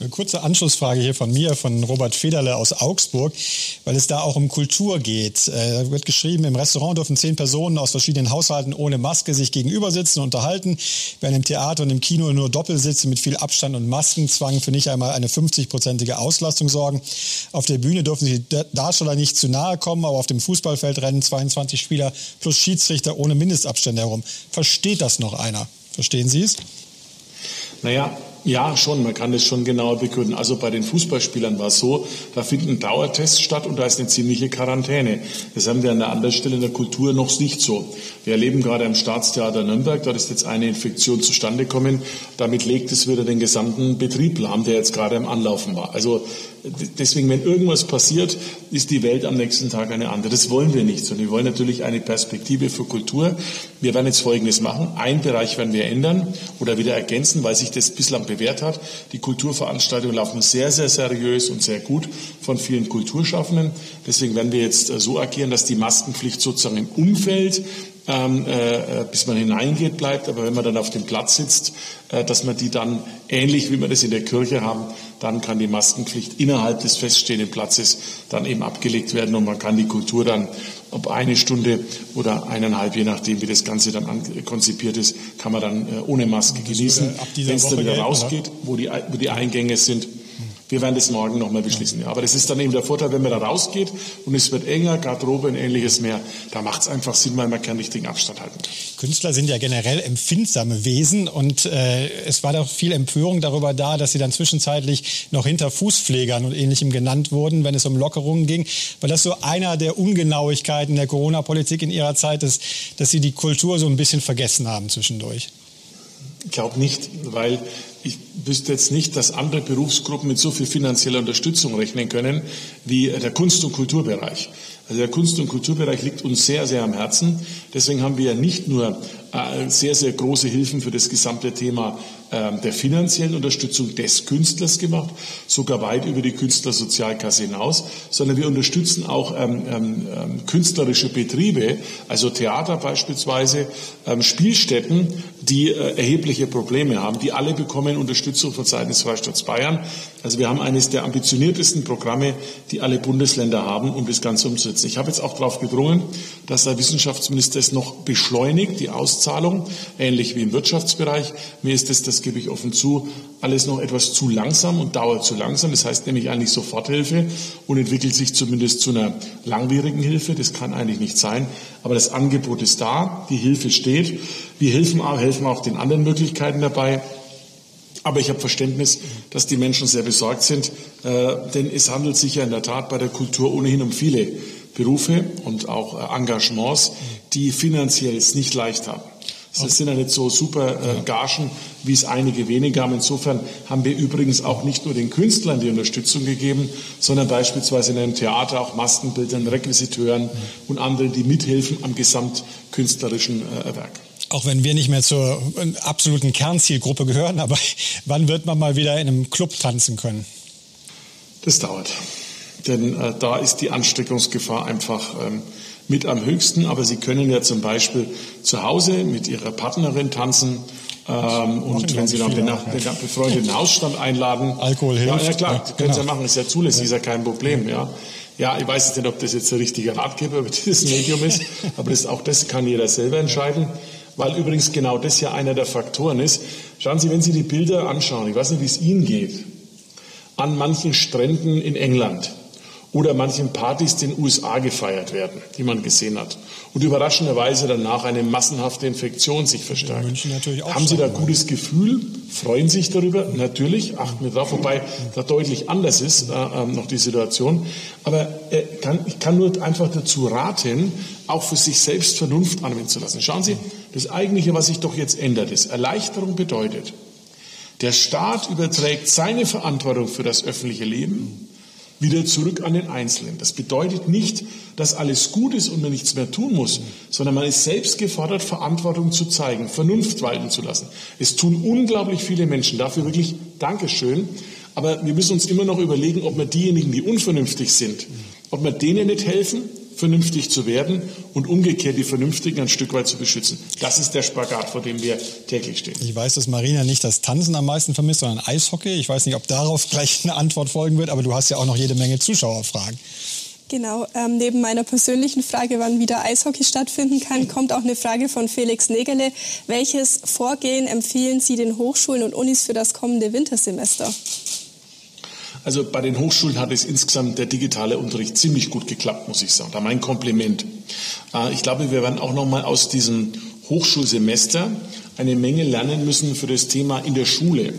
Eine 0.00 0.08
kurze 0.08 0.42
Anschlussfrage 0.42 0.98
hier 0.98 1.14
von 1.14 1.30
mir, 1.30 1.54
von 1.54 1.84
Robert 1.84 2.14
Federle 2.14 2.56
aus 2.56 2.72
Augsburg, 2.72 3.34
weil 3.84 3.94
es 3.96 4.06
da 4.06 4.20
auch 4.20 4.34
um 4.34 4.48
Kultur 4.48 4.98
geht. 4.98 5.46
Äh, 5.48 5.84
da 5.84 5.90
wird 5.90 6.06
geschrieben, 6.06 6.44
im 6.44 6.56
Restaurant 6.56 6.96
dürfen 6.96 7.18
zehn 7.18 7.36
Personen 7.36 7.76
aus 7.76 7.90
verschiedenen 7.90 8.30
Haushalten 8.30 8.72
ohne 8.72 8.96
Maske 8.96 9.34
sich 9.34 9.52
gegenüber 9.52 9.90
sitzen 9.90 10.20
und 10.20 10.34
unterhalten, 10.34 10.78
während 11.20 11.36
im 11.36 11.44
Theater 11.44 11.82
und 11.82 11.90
im 11.90 12.00
Kino 12.00 12.32
nur 12.32 12.48
Doppelsitze 12.48 13.08
mit 13.08 13.20
viel 13.20 13.36
Abstand 13.36 13.76
und 13.76 13.90
Maskenzwang 13.90 14.62
für 14.62 14.70
nicht 14.70 14.88
einmal 14.88 15.10
eine 15.10 15.26
50-prozentige 15.26 16.14
Auslastung 16.14 16.70
sorgen. 16.70 17.02
Auf 17.52 17.66
der 17.66 17.76
Bühne 17.76 18.02
dürfen 18.02 18.24
die 18.24 18.42
Darsteller 18.72 19.16
nicht 19.16 19.36
zu 19.36 19.50
nahe 19.50 19.76
kommen, 19.76 20.06
aber 20.06 20.16
auf 20.16 20.26
dem 20.26 20.40
Fußballfeld 20.40 21.02
rennen 21.02 21.20
22 21.20 21.78
Spieler 21.78 22.10
plus 22.40 22.56
Schiedsrichter 22.56 23.18
ohne 23.18 23.34
Mindestabstände 23.34 24.00
herum. 24.00 24.22
Versteht 24.50 25.02
das 25.02 25.18
noch 25.18 25.34
einer? 25.34 25.68
Verstehen 25.92 26.30
Sie 26.30 26.40
es? 26.40 26.56
Naja, 27.82 28.16
ja, 28.44 28.76
schon, 28.76 29.02
man 29.02 29.14
kann 29.14 29.32
das 29.32 29.44
schon 29.44 29.64
genauer 29.64 29.98
begründen. 29.98 30.34
Also 30.34 30.56
bei 30.56 30.70
den 30.70 30.82
Fußballspielern 30.82 31.58
war 31.58 31.68
es 31.68 31.78
so, 31.78 32.06
da 32.34 32.42
finden 32.42 32.78
Dauertests 32.78 33.40
statt 33.40 33.66
und 33.66 33.78
da 33.78 33.84
ist 33.84 33.98
eine 33.98 34.08
ziemliche 34.08 34.48
Quarantäne. 34.48 35.20
Das 35.54 35.68
haben 35.68 35.82
wir 35.82 35.90
an 35.90 35.98
der 35.98 36.10
anderen 36.10 36.32
Stelle 36.32 36.54
in 36.54 36.60
der 36.60 36.70
Kultur 36.70 37.12
noch 37.12 37.38
nicht 37.40 37.60
so. 37.60 37.94
Wir 38.24 38.34
erleben 38.34 38.62
gerade 38.62 38.86
am 38.86 38.94
Staatstheater 38.94 39.62
Nürnberg, 39.62 40.02
dort 40.02 40.16
ist 40.16 40.30
jetzt 40.30 40.44
eine 40.44 40.68
Infektion 40.68 41.22
zustande 41.22 41.64
gekommen. 41.64 42.02
Damit 42.36 42.64
legt 42.64 42.92
es 42.92 43.08
wieder 43.08 43.24
den 43.24 43.40
gesamten 43.40 43.98
Betrieb 43.98 44.38
lahm, 44.38 44.64
der 44.64 44.74
jetzt 44.74 44.92
gerade 44.92 45.16
am 45.16 45.28
Anlaufen 45.28 45.76
war. 45.76 45.94
Also 45.94 46.26
deswegen, 46.98 47.28
wenn 47.28 47.42
irgendwas 47.42 47.84
passiert, 47.84 48.36
ist 48.70 48.90
die 48.90 49.02
Welt 49.02 49.24
am 49.24 49.36
nächsten 49.36 49.70
Tag 49.70 49.90
eine 49.90 50.10
andere. 50.10 50.30
Das 50.30 50.50
wollen 50.50 50.74
wir 50.74 50.84
nicht, 50.84 51.04
sondern 51.04 51.26
wir 51.26 51.32
wollen 51.32 51.44
natürlich 51.44 51.84
eine 51.84 52.00
Perspektive 52.00 52.70
für 52.70 52.84
Kultur. 52.84 53.36
Wir 53.80 53.94
werden 53.94 54.06
jetzt 54.06 54.20
Folgendes 54.20 54.60
machen. 54.60 54.88
Einen 54.96 55.20
Bereich 55.22 55.58
werden 55.58 55.72
wir 55.72 55.84
ändern 55.84 56.32
oder 56.58 56.78
wieder 56.78 56.94
ergänzen, 56.94 57.42
weil 57.42 57.54
sich 57.54 57.70
das 57.70 57.90
bislang 57.90 58.26
bewährt 58.26 58.62
hat. 58.62 58.80
Die 59.12 59.18
Kulturveranstaltungen 59.18 60.16
laufen 60.16 60.42
sehr, 60.42 60.70
sehr 60.70 60.88
seriös 60.88 61.50
und 61.50 61.62
sehr 61.62 61.80
gut 61.80 62.08
von 62.40 62.58
vielen 62.58 62.88
Kulturschaffenden. 62.88 63.72
Deswegen 64.06 64.34
werden 64.34 64.52
wir 64.52 64.60
jetzt 64.60 64.86
so 64.86 65.18
agieren, 65.18 65.50
dass 65.50 65.64
die 65.64 65.76
Maskenpflicht 65.76 66.40
sozusagen 66.40 66.76
im 66.76 66.88
Umfeld 66.88 67.62
ähm, 68.10 68.46
äh, 68.46 69.04
bis 69.10 69.26
man 69.26 69.36
hineingeht, 69.36 69.96
bleibt. 69.96 70.28
Aber 70.28 70.44
wenn 70.44 70.54
man 70.54 70.64
dann 70.64 70.76
auf 70.76 70.90
dem 70.90 71.04
Platz 71.04 71.36
sitzt, 71.36 71.72
äh, 72.08 72.24
dass 72.24 72.44
man 72.44 72.56
die 72.56 72.70
dann 72.70 73.02
ähnlich 73.28 73.70
wie 73.70 73.80
wir 73.80 73.88
das 73.88 74.02
in 74.02 74.10
der 74.10 74.24
Kirche 74.24 74.62
haben, 74.62 74.86
dann 75.20 75.40
kann 75.40 75.58
die 75.58 75.68
Maskenpflicht 75.68 76.40
innerhalb 76.40 76.80
des 76.80 76.96
feststehenden 76.96 77.50
Platzes 77.50 77.98
dann 78.30 78.46
eben 78.46 78.62
abgelegt 78.62 79.14
werden 79.14 79.34
und 79.34 79.44
man 79.44 79.58
kann 79.58 79.76
die 79.76 79.86
Kultur 79.86 80.24
dann, 80.24 80.48
ob 80.90 81.08
eine 81.08 81.36
Stunde 81.36 81.84
oder 82.14 82.48
eineinhalb, 82.48 82.96
je 82.96 83.04
nachdem, 83.04 83.40
wie 83.40 83.46
das 83.46 83.64
Ganze 83.64 83.92
dann 83.92 84.44
konzipiert 84.44 84.96
ist, 84.96 85.38
kann 85.38 85.52
man 85.52 85.60
dann 85.60 85.82
äh, 85.82 86.00
ohne 86.06 86.26
Maske 86.26 86.62
genießen. 86.62 87.14
Wenn 87.36 87.56
es 87.56 87.68
dann 87.68 87.78
wieder 87.78 87.98
rausgeht, 87.98 88.50
wo 88.62 88.76
die, 88.76 88.90
wo 89.10 89.16
die 89.16 89.30
Eingänge 89.30 89.76
sind, 89.76 90.08
wir 90.70 90.80
werden 90.80 90.94
das 90.94 91.10
morgen 91.10 91.38
nochmal 91.38 91.62
beschließen. 91.62 92.00
Ja. 92.00 92.06
Aber 92.06 92.22
das 92.22 92.34
ist 92.34 92.48
dann 92.48 92.60
eben 92.60 92.72
der 92.72 92.82
Vorteil, 92.82 93.12
wenn 93.12 93.22
man 93.22 93.32
da 93.32 93.38
rausgeht 93.38 93.92
und 94.24 94.34
es 94.34 94.52
wird 94.52 94.66
enger, 94.66 94.98
Garderobe 94.98 95.48
und 95.48 95.56
ähnliches 95.56 96.00
mehr, 96.00 96.20
da 96.52 96.62
macht 96.62 96.82
es 96.82 96.88
einfach 96.88 97.14
Sinn, 97.14 97.36
weil 97.36 97.48
man 97.48 97.60
keinen 97.60 97.78
richtigen 97.78 98.06
Abstand 98.06 98.40
halten 98.40 98.58
kann. 98.62 98.72
Künstler 98.98 99.32
sind 99.32 99.48
ja 99.48 99.58
generell 99.58 100.00
empfindsame 100.00 100.84
Wesen 100.84 101.28
und 101.28 101.66
äh, 101.66 102.08
es 102.24 102.42
war 102.42 102.52
doch 102.52 102.68
viel 102.68 102.92
Empörung 102.92 103.40
darüber 103.40 103.74
da, 103.74 103.96
dass 103.96 104.12
sie 104.12 104.18
dann 104.18 104.32
zwischenzeitlich 104.32 105.28
noch 105.30 105.46
hinter 105.46 105.70
Fußpflegern 105.70 106.44
und 106.44 106.52
ähnlichem 106.52 106.90
genannt 106.90 107.32
wurden, 107.32 107.64
wenn 107.64 107.74
es 107.74 107.84
um 107.86 107.96
Lockerungen 107.96 108.46
ging, 108.46 108.66
weil 109.00 109.10
das 109.10 109.22
so 109.22 109.34
einer 109.40 109.76
der 109.76 109.98
Ungenauigkeiten 109.98 110.96
der 110.96 111.06
Corona-Politik 111.06 111.82
in 111.82 111.90
ihrer 111.90 112.14
Zeit 112.14 112.42
ist, 112.42 112.62
dass 112.98 113.10
sie 113.10 113.20
die 113.20 113.32
Kultur 113.32 113.78
so 113.78 113.86
ein 113.86 113.96
bisschen 113.96 114.20
vergessen 114.20 114.68
haben 114.68 114.88
zwischendurch. 114.88 115.48
Ich 116.44 116.52
glaube 116.52 116.78
nicht, 116.78 117.10
weil 117.24 117.58
ich 118.02 118.18
wüsste 118.44 118.72
jetzt 118.72 118.92
nicht, 118.92 119.16
dass 119.16 119.30
andere 119.30 119.60
Berufsgruppen 119.60 120.28
mit 120.28 120.38
so 120.38 120.50
viel 120.50 120.66
finanzieller 120.66 121.18
Unterstützung 121.18 121.74
rechnen 121.74 122.08
können 122.08 122.42
wie 122.84 123.08
der 123.08 123.30
Kunst- 123.30 123.64
und 123.64 123.72
Kulturbereich. 123.72 124.48
Also 124.88 124.98
der 124.98 125.10
Kunst- 125.10 125.38
und 125.38 125.48
Kulturbereich 125.48 126.02
liegt 126.02 126.22
uns 126.22 126.46
sehr, 126.46 126.66
sehr 126.66 126.82
am 126.82 126.94
Herzen. 126.94 127.38
Deswegen 127.74 128.02
haben 128.02 128.18
wir 128.18 128.32
ja 128.32 128.34
nicht 128.34 128.68
nur 128.68 129.00
sehr, 129.68 129.94
sehr 129.94 130.12
große 130.12 130.48
Hilfen 130.48 130.80
für 130.80 130.90
das 130.90 131.08
gesamte 131.08 131.52
Thema 131.52 131.98
ähm, 132.32 132.60
der 132.62 132.72
finanziellen 132.72 133.34
Unterstützung 133.34 133.96
des 133.96 134.24
Künstlers 134.24 134.78
gemacht, 134.78 135.10
sogar 135.48 135.80
weit 135.82 136.04
über 136.04 136.22
die 136.22 136.30
Künstlersozialkasse 136.30 137.42
hinaus, 137.42 137.84
sondern 138.10 138.36
wir 138.36 138.46
unterstützen 138.46 139.04
auch 139.04 139.34
ähm, 139.36 139.62
ähm, 139.68 140.06
ähm 140.14 140.46
künstlerische 140.46 141.08
Betriebe, 141.08 141.78
also 142.06 142.30
Theater 142.30 142.76
beispielsweise, 142.76 143.66
ähm, 144.06 144.22
Spielstätten, 144.22 145.08
die 145.40 145.70
äh, 145.70 145.96
erhebliche 145.96 146.46
Probleme 146.46 147.02
haben. 147.02 147.18
Die 147.18 147.32
alle 147.32 147.52
bekommen 147.52 147.96
Unterstützung 147.96 148.52
von 148.52 148.64
Seiten 148.64 148.90
des 148.90 149.02
Freistaats 149.02 149.42
Bayern. 149.42 149.80
Also 150.22 150.38
wir 150.38 150.48
haben 150.48 150.60
eines 150.60 150.90
der 150.90 151.02
ambitioniertesten 151.02 151.82
Programme, 151.82 152.34
die 152.70 152.80
alle 152.80 152.98
Bundesländer 152.98 153.64
haben, 153.64 153.90
um 153.90 154.06
das 154.06 154.20
Ganze 154.20 154.46
umzusetzen. 154.46 154.86
Ich 154.86 154.98
habe 154.98 155.08
jetzt 155.08 155.20
auch 155.20 155.34
darauf 155.34 155.58
gedrungen, 155.58 156.04
dass 156.46 156.64
der 156.64 156.78
Wissenschaftsminister 156.78 157.58
es 157.58 157.72
noch 157.72 157.96
beschleunigt, 157.96 158.78
die 158.78 158.90
Auszahlung, 159.20 159.64
ähnlich 159.98 160.34
wie 160.34 160.40
im 160.40 160.52
Wirtschaftsbereich. 160.52 161.34
Mir 161.62 161.74
ist 161.74 161.90
es 161.90 162.02
das 162.02 162.22
gebe 162.22 162.38
ich 162.38 162.48
offen 162.48 162.72
zu, 162.72 163.08
alles 163.42 163.66
noch 163.66 163.78
etwas 163.78 164.14
zu 164.14 164.30
langsam 164.30 164.80
und 164.80 164.96
dauert 164.96 165.26
zu 165.26 165.34
langsam. 165.34 165.72
Das 165.72 165.84
heißt 165.84 166.06
nämlich 166.06 166.30
eigentlich 166.30 166.50
Soforthilfe 166.50 167.26
und 167.66 167.76
entwickelt 167.76 168.14
sich 168.14 168.34
zumindest 168.34 168.80
zu 168.80 168.90
einer 168.90 169.12
langwierigen 169.44 170.00
Hilfe. 170.00 170.34
Das 170.34 170.54
kann 170.54 170.72
eigentlich 170.72 171.00
nicht 171.00 171.18
sein. 171.18 171.46
Aber 171.82 171.92
das 171.92 172.12
Angebot 172.12 172.62
ist 172.62 172.80
da, 172.80 173.26
die 173.28 173.36
Hilfe 173.36 173.70
steht. 173.70 174.20
Wir 174.58 174.72
helfen 174.72 175.02
auch, 175.02 175.18
helfen 175.18 175.46
auch 175.46 175.60
den 175.60 175.76
anderen 175.76 176.02
Möglichkeiten 176.02 176.62
dabei. 176.62 177.02
Aber 178.02 178.20
ich 178.20 178.30
habe 178.30 178.40
Verständnis, 178.40 179.00
dass 179.28 179.46
die 179.46 179.58
Menschen 179.58 179.86
sehr 179.86 180.02
besorgt 180.02 180.42
sind, 180.42 180.72
äh, 181.04 181.34
denn 181.52 181.70
es 181.70 181.90
handelt 181.90 182.16
sich 182.16 182.36
ja 182.36 182.44
in 182.44 182.50
der 182.50 182.62
Tat 182.62 182.88
bei 182.88 182.96
der 182.96 183.08
Kultur 183.08 183.52
ohnehin 183.52 183.82
um 183.82 183.92
viele 183.92 184.28
Berufe 184.74 185.24
und 185.44 185.68
auch 185.68 185.98
äh, 185.98 186.16
Engagements, 186.16 186.92
die 187.34 187.50
finanziell 187.50 188.16
es 188.16 188.34
nicht 188.34 188.54
leicht 188.54 188.88
haben. 188.88 189.02
Das 189.58 189.76
sind 189.76 189.88
ja 189.88 189.94
nicht 189.94 190.10
so 190.10 190.30
super 190.30 190.78
äh, 190.80 191.02
Gagen, 191.02 191.50
wie 191.82 191.92
es 191.92 192.04
einige 192.04 192.46
wenige 192.46 192.80
haben. 192.80 192.94
Insofern 192.94 193.40
haben 193.68 193.84
wir 193.84 193.96
übrigens 193.96 194.44
auch 194.44 194.62
nicht 194.62 194.84
nur 194.84 194.94
den 194.94 195.10
Künstlern 195.10 195.58
die 195.60 195.68
Unterstützung 195.68 196.24
gegeben, 196.24 196.68
sondern 197.00 197.26
beispielsweise 197.26 197.92
in 197.92 197.98
einem 197.98 198.14
Theater 198.14 198.60
auch 198.60 198.74
Maskenbildern, 198.74 199.48
Requisiteuren 199.48 200.30
und 200.68 200.78
andere, 200.78 201.08
die 201.08 201.24
mithelfen 201.24 201.78
am 201.82 201.96
gesamtkünstlerischen 201.96 203.42
äh, 203.42 203.74
Werk. 203.74 203.98
Auch 204.28 204.44
wenn 204.44 204.62
wir 204.62 204.74
nicht 204.74 204.88
mehr 204.88 205.02
zur 205.02 205.42
äh, 205.56 205.76
absoluten 205.80 206.32
Kernzielgruppe 206.32 207.04
gehören, 207.04 207.40
aber 207.40 207.58
wann 208.04 208.28
wird 208.28 208.46
man 208.46 208.56
mal 208.56 208.76
wieder 208.76 209.00
in 209.00 209.08
einem 209.08 209.30
Club 209.30 209.58
tanzen 209.58 209.96
können? 209.96 210.24
Das 211.42 211.58
dauert. 211.58 211.90
Denn 212.68 213.00
äh, 213.00 213.14
da 213.18 213.36
ist 213.38 213.56
die 213.56 213.70
Ansteckungsgefahr 213.70 214.66
einfach 214.66 215.14
ähm, 215.26 215.42
mit 215.90 216.06
am 216.06 216.24
höchsten. 216.24 216.64
Aber 216.64 216.84
Sie 216.84 216.96
können 216.96 217.30
ja 217.30 217.42
zum 217.42 217.60
Beispiel 217.60 218.06
zu 218.42 218.62
Hause 218.62 218.92
mit 219.04 219.28
Ihrer 219.28 219.50
Partnerin 219.50 220.10
tanzen. 220.10 220.58
Ähm, 221.08 221.62
und 221.62 221.94
wenn 221.96 222.06
Sie 222.06 222.18
dann 222.18 222.34
den, 222.34 222.46
den 222.46 222.82
befreundeten 223.00 223.50
Ausstand 223.54 223.98
einladen. 223.98 224.54
Alkohol 224.58 224.96
hilft. 224.96 225.22
Ja, 225.22 225.30
ja 225.30 225.32
klar, 225.32 225.52
ja, 225.52 225.58
können 225.58 225.76
genau. 225.76 225.92
Sie 225.92 226.00
ja 226.00 226.06
machen, 226.06 226.24
ist 226.24 226.36
ja 226.36 226.46
zulässig, 226.46 226.84
ist 226.84 226.92
ja 226.92 227.00
kein 227.00 227.24
Problem. 227.24 227.68
Ja. 227.68 227.90
Ja, 228.38 228.56
ich 228.58 228.66
weiß 228.66 228.86
jetzt 228.86 228.96
nicht, 228.96 229.06
ob 229.06 229.18
das 229.18 229.34
jetzt 229.34 229.50
der 229.52 229.58
richtige 229.58 229.94
Ratgeber 229.96 230.38
über 230.38 230.48
dieses 230.48 230.88
Medium 230.88 231.22
ist, 231.24 231.42
aber 231.76 231.90
das, 231.90 232.06
auch 232.06 232.22
das 232.22 232.48
kann 232.48 232.66
jeder 232.66 232.88
selber 232.88 233.18
entscheiden, 233.18 233.66
weil 234.16 234.34
übrigens 234.36 234.72
genau 234.72 234.96
das 234.96 235.20
ja 235.20 235.32
einer 235.32 235.52
der 235.52 235.66
Faktoren 235.66 236.20
ist. 236.20 236.40
Schauen 236.78 236.98
Sie, 236.98 237.10
wenn 237.10 237.20
Sie 237.20 237.32
die 237.32 237.42
Bilder 237.42 237.86
anschauen, 237.86 238.28
ich 238.28 238.34
weiß 238.34 238.52
nicht, 238.52 238.62
wie 238.62 238.66
es 238.66 238.80
Ihnen 238.80 239.04
geht, 239.04 239.44
an 240.36 240.56
manchen 240.56 240.94
Stränden 240.94 241.60
in 241.60 241.76
England, 241.76 242.32
oder 242.92 243.14
manchen 243.14 243.52
Partys 243.52 243.96
den 243.96 244.18
USA 244.18 244.58
gefeiert 244.58 245.12
werden, 245.12 245.40
die 245.56 245.62
man 245.62 245.82
gesehen 245.82 246.18
hat. 246.18 246.36
Und 246.74 246.82
überraschenderweise 246.82 247.68
danach 247.68 248.04
eine 248.04 248.22
massenhafte 248.22 248.86
Infektion 248.86 249.46
sich 249.46 249.64
verstärkt. 249.64 250.06
Haben 250.06 250.86
Sie 250.86 250.96
da 250.96 251.06
gutes 251.06 251.46
Gefühl? 251.46 252.00
Freuen 252.30 252.68
sich 252.68 252.90
darüber? 252.90 253.26
Natürlich, 253.34 253.98
achten 253.98 254.24
wir 254.24 254.32
drauf, 254.32 254.50
wobei 254.50 254.82
da 255.14 255.22
deutlich 255.22 255.70
anders 255.70 256.00
ist 256.00 256.30
äh, 256.30 256.32
äh, 256.32 256.66
noch 256.66 256.86
die 256.86 256.98
Situation. 256.98 257.64
Aber 258.02 258.28
äh, 258.50 258.62
kann, 258.80 259.00
ich 259.06 259.20
kann 259.20 259.38
nur 259.38 259.62
einfach 259.62 259.90
dazu 259.90 260.26
raten, 260.26 260.92
auch 261.28 261.44
für 261.44 261.56
sich 261.56 261.78
selbst 261.78 262.18
Vernunft 262.18 262.64
anwenden 262.64 262.88
zu 262.88 262.98
lassen. 262.98 263.22
Schauen 263.22 263.44
Sie, 263.44 263.56
das 263.92 264.10
Eigentliche, 264.10 264.52
was 264.52 264.66
sich 264.66 264.80
doch 264.80 264.96
jetzt 264.96 265.18
ändert, 265.18 265.52
ist, 265.52 265.66
Erleichterung 265.66 266.34
bedeutet, 266.34 266.92
der 267.82 267.92
Staat 267.92 268.50
überträgt 268.50 269.08
seine 269.08 269.46
Verantwortung 269.46 270.06
für 270.06 270.22
das 270.22 270.44
öffentliche 270.44 270.84
Leben 270.84 271.48
wieder 272.00 272.24
zurück 272.24 272.62
an 272.62 272.72
den 272.72 272.88
Einzelnen. 272.88 273.38
Das 273.38 273.52
bedeutet 273.52 274.08
nicht, 274.08 274.42
dass 274.76 274.94
alles 274.94 275.32
gut 275.32 275.54
ist 275.54 275.68
und 275.68 275.82
man 275.82 275.92
nichts 275.92 276.14
mehr 276.14 276.30
tun 276.30 276.54
muss, 276.54 276.80
sondern 277.10 277.34
man 277.34 277.44
ist 277.44 277.62
selbst 277.64 277.98
gefordert, 277.98 278.42
Verantwortung 278.42 279.12
zu 279.12 279.26
zeigen, 279.26 279.68
Vernunft 279.68 280.22
walten 280.22 280.50
zu 280.50 280.62
lassen. 280.62 280.88
Es 281.18 281.36
tun 281.36 281.62
unglaublich 281.62 282.22
viele 282.22 282.46
Menschen 282.46 282.78
dafür 282.78 283.04
wirklich 283.04 283.34
Dankeschön. 283.58 284.28
Aber 284.74 285.04
wir 285.04 285.14
müssen 285.14 285.34
uns 285.34 285.46
immer 285.46 285.64
noch 285.64 285.78
überlegen, 285.78 286.22
ob 286.22 286.38
wir 286.38 286.46
diejenigen, 286.46 286.90
die 286.92 287.02
unvernünftig 287.02 287.72
sind, 287.72 288.06
ob 288.50 288.64
wir 288.64 288.72
denen 288.72 289.08
nicht 289.08 289.26
helfen 289.26 289.62
vernünftig 290.00 290.50
zu 290.50 290.66
werden 290.66 291.02
und 291.34 291.46
umgekehrt 291.46 291.96
die 291.96 292.04
Vernünftigen 292.04 292.60
ein 292.60 292.68
Stück 292.68 292.92
weit 292.92 293.06
zu 293.06 293.16
beschützen. 293.16 293.58
Das 293.78 293.98
ist 293.98 294.12
der 294.12 294.22
Spagat, 294.22 294.70
vor 294.70 294.80
dem 294.80 295.00
wir 295.00 295.18
täglich 295.46 295.78
stehen. 295.78 295.94
Ich 296.00 296.14
weiß, 296.14 296.34
dass 296.34 296.48
Marina 296.48 296.82
nicht 296.82 297.04
das 297.04 297.20
Tanzen 297.20 297.54
am 297.54 297.66
meisten 297.66 297.94
vermisst, 297.94 298.20
sondern 298.20 298.44
Eishockey. 298.44 298.94
Ich 298.94 299.08
weiß 299.08 299.26
nicht, 299.26 299.36
ob 299.36 299.46
darauf 299.46 299.88
gleich 299.88 300.20
eine 300.24 300.34
Antwort 300.34 300.68
folgen 300.68 300.98
wird, 300.98 301.10
aber 301.10 301.22
du 301.22 301.32
hast 301.32 301.50
ja 301.50 301.58
auch 301.58 301.66
noch 301.66 301.76
jede 301.76 301.94
Menge 301.94 302.18
Zuschauerfragen. 302.18 302.98
Genau, 303.70 304.04
ähm, 304.16 304.36
neben 304.36 304.60
meiner 304.60 304.82
persönlichen 304.82 305.44
Frage, 305.44 305.78
wann 305.78 306.00
wieder 306.00 306.24
Eishockey 306.24 306.64
stattfinden 306.64 307.20
kann, 307.20 307.46
kommt 307.46 307.72
auch 307.72 307.84
eine 307.84 307.94
Frage 307.94 308.28
von 308.28 308.48
Felix 308.48 308.88
Negele. 308.88 309.30
Welches 309.68 310.20
Vorgehen 310.24 310.88
empfehlen 310.88 311.38
Sie 311.38 311.54
den 311.54 311.78
Hochschulen 311.78 312.24
und 312.24 312.34
Unis 312.34 312.64
für 312.64 312.72
das 312.72 312.94
kommende 312.94 313.32
Wintersemester? 313.32 314.12
Also 315.62 315.84
bei 315.84 316.00
den 316.00 316.18
Hochschulen 316.18 316.58
hat 316.58 316.72
es 316.72 316.84
insgesamt 316.84 317.38
der 317.38 317.46
digitale 317.46 317.98
Unterricht 317.98 318.38
ziemlich 318.38 318.70
gut 318.70 318.86
geklappt, 318.86 319.28
muss 319.28 319.42
ich 319.42 319.52
sagen. 319.52 319.70
Da 319.72 319.80
mein 319.80 320.00
Kompliment. 320.00 320.64
Äh, 321.34 321.52
ich 321.52 321.62
glaube, 321.62 321.90
wir 321.90 322.02
werden 322.02 322.18
auch 322.18 322.32
noch 322.32 322.46
mal 322.46 322.62
aus 322.62 322.88
diesem 322.88 323.32
Hochschulsemester 323.68 324.70
eine 325.18 325.36
Menge 325.36 325.64
lernen 325.64 326.04
müssen 326.04 326.34
für 326.34 326.46
das 326.46 326.68
Thema 326.68 327.00
in 327.00 327.14
der 327.14 327.26
Schule. 327.26 327.74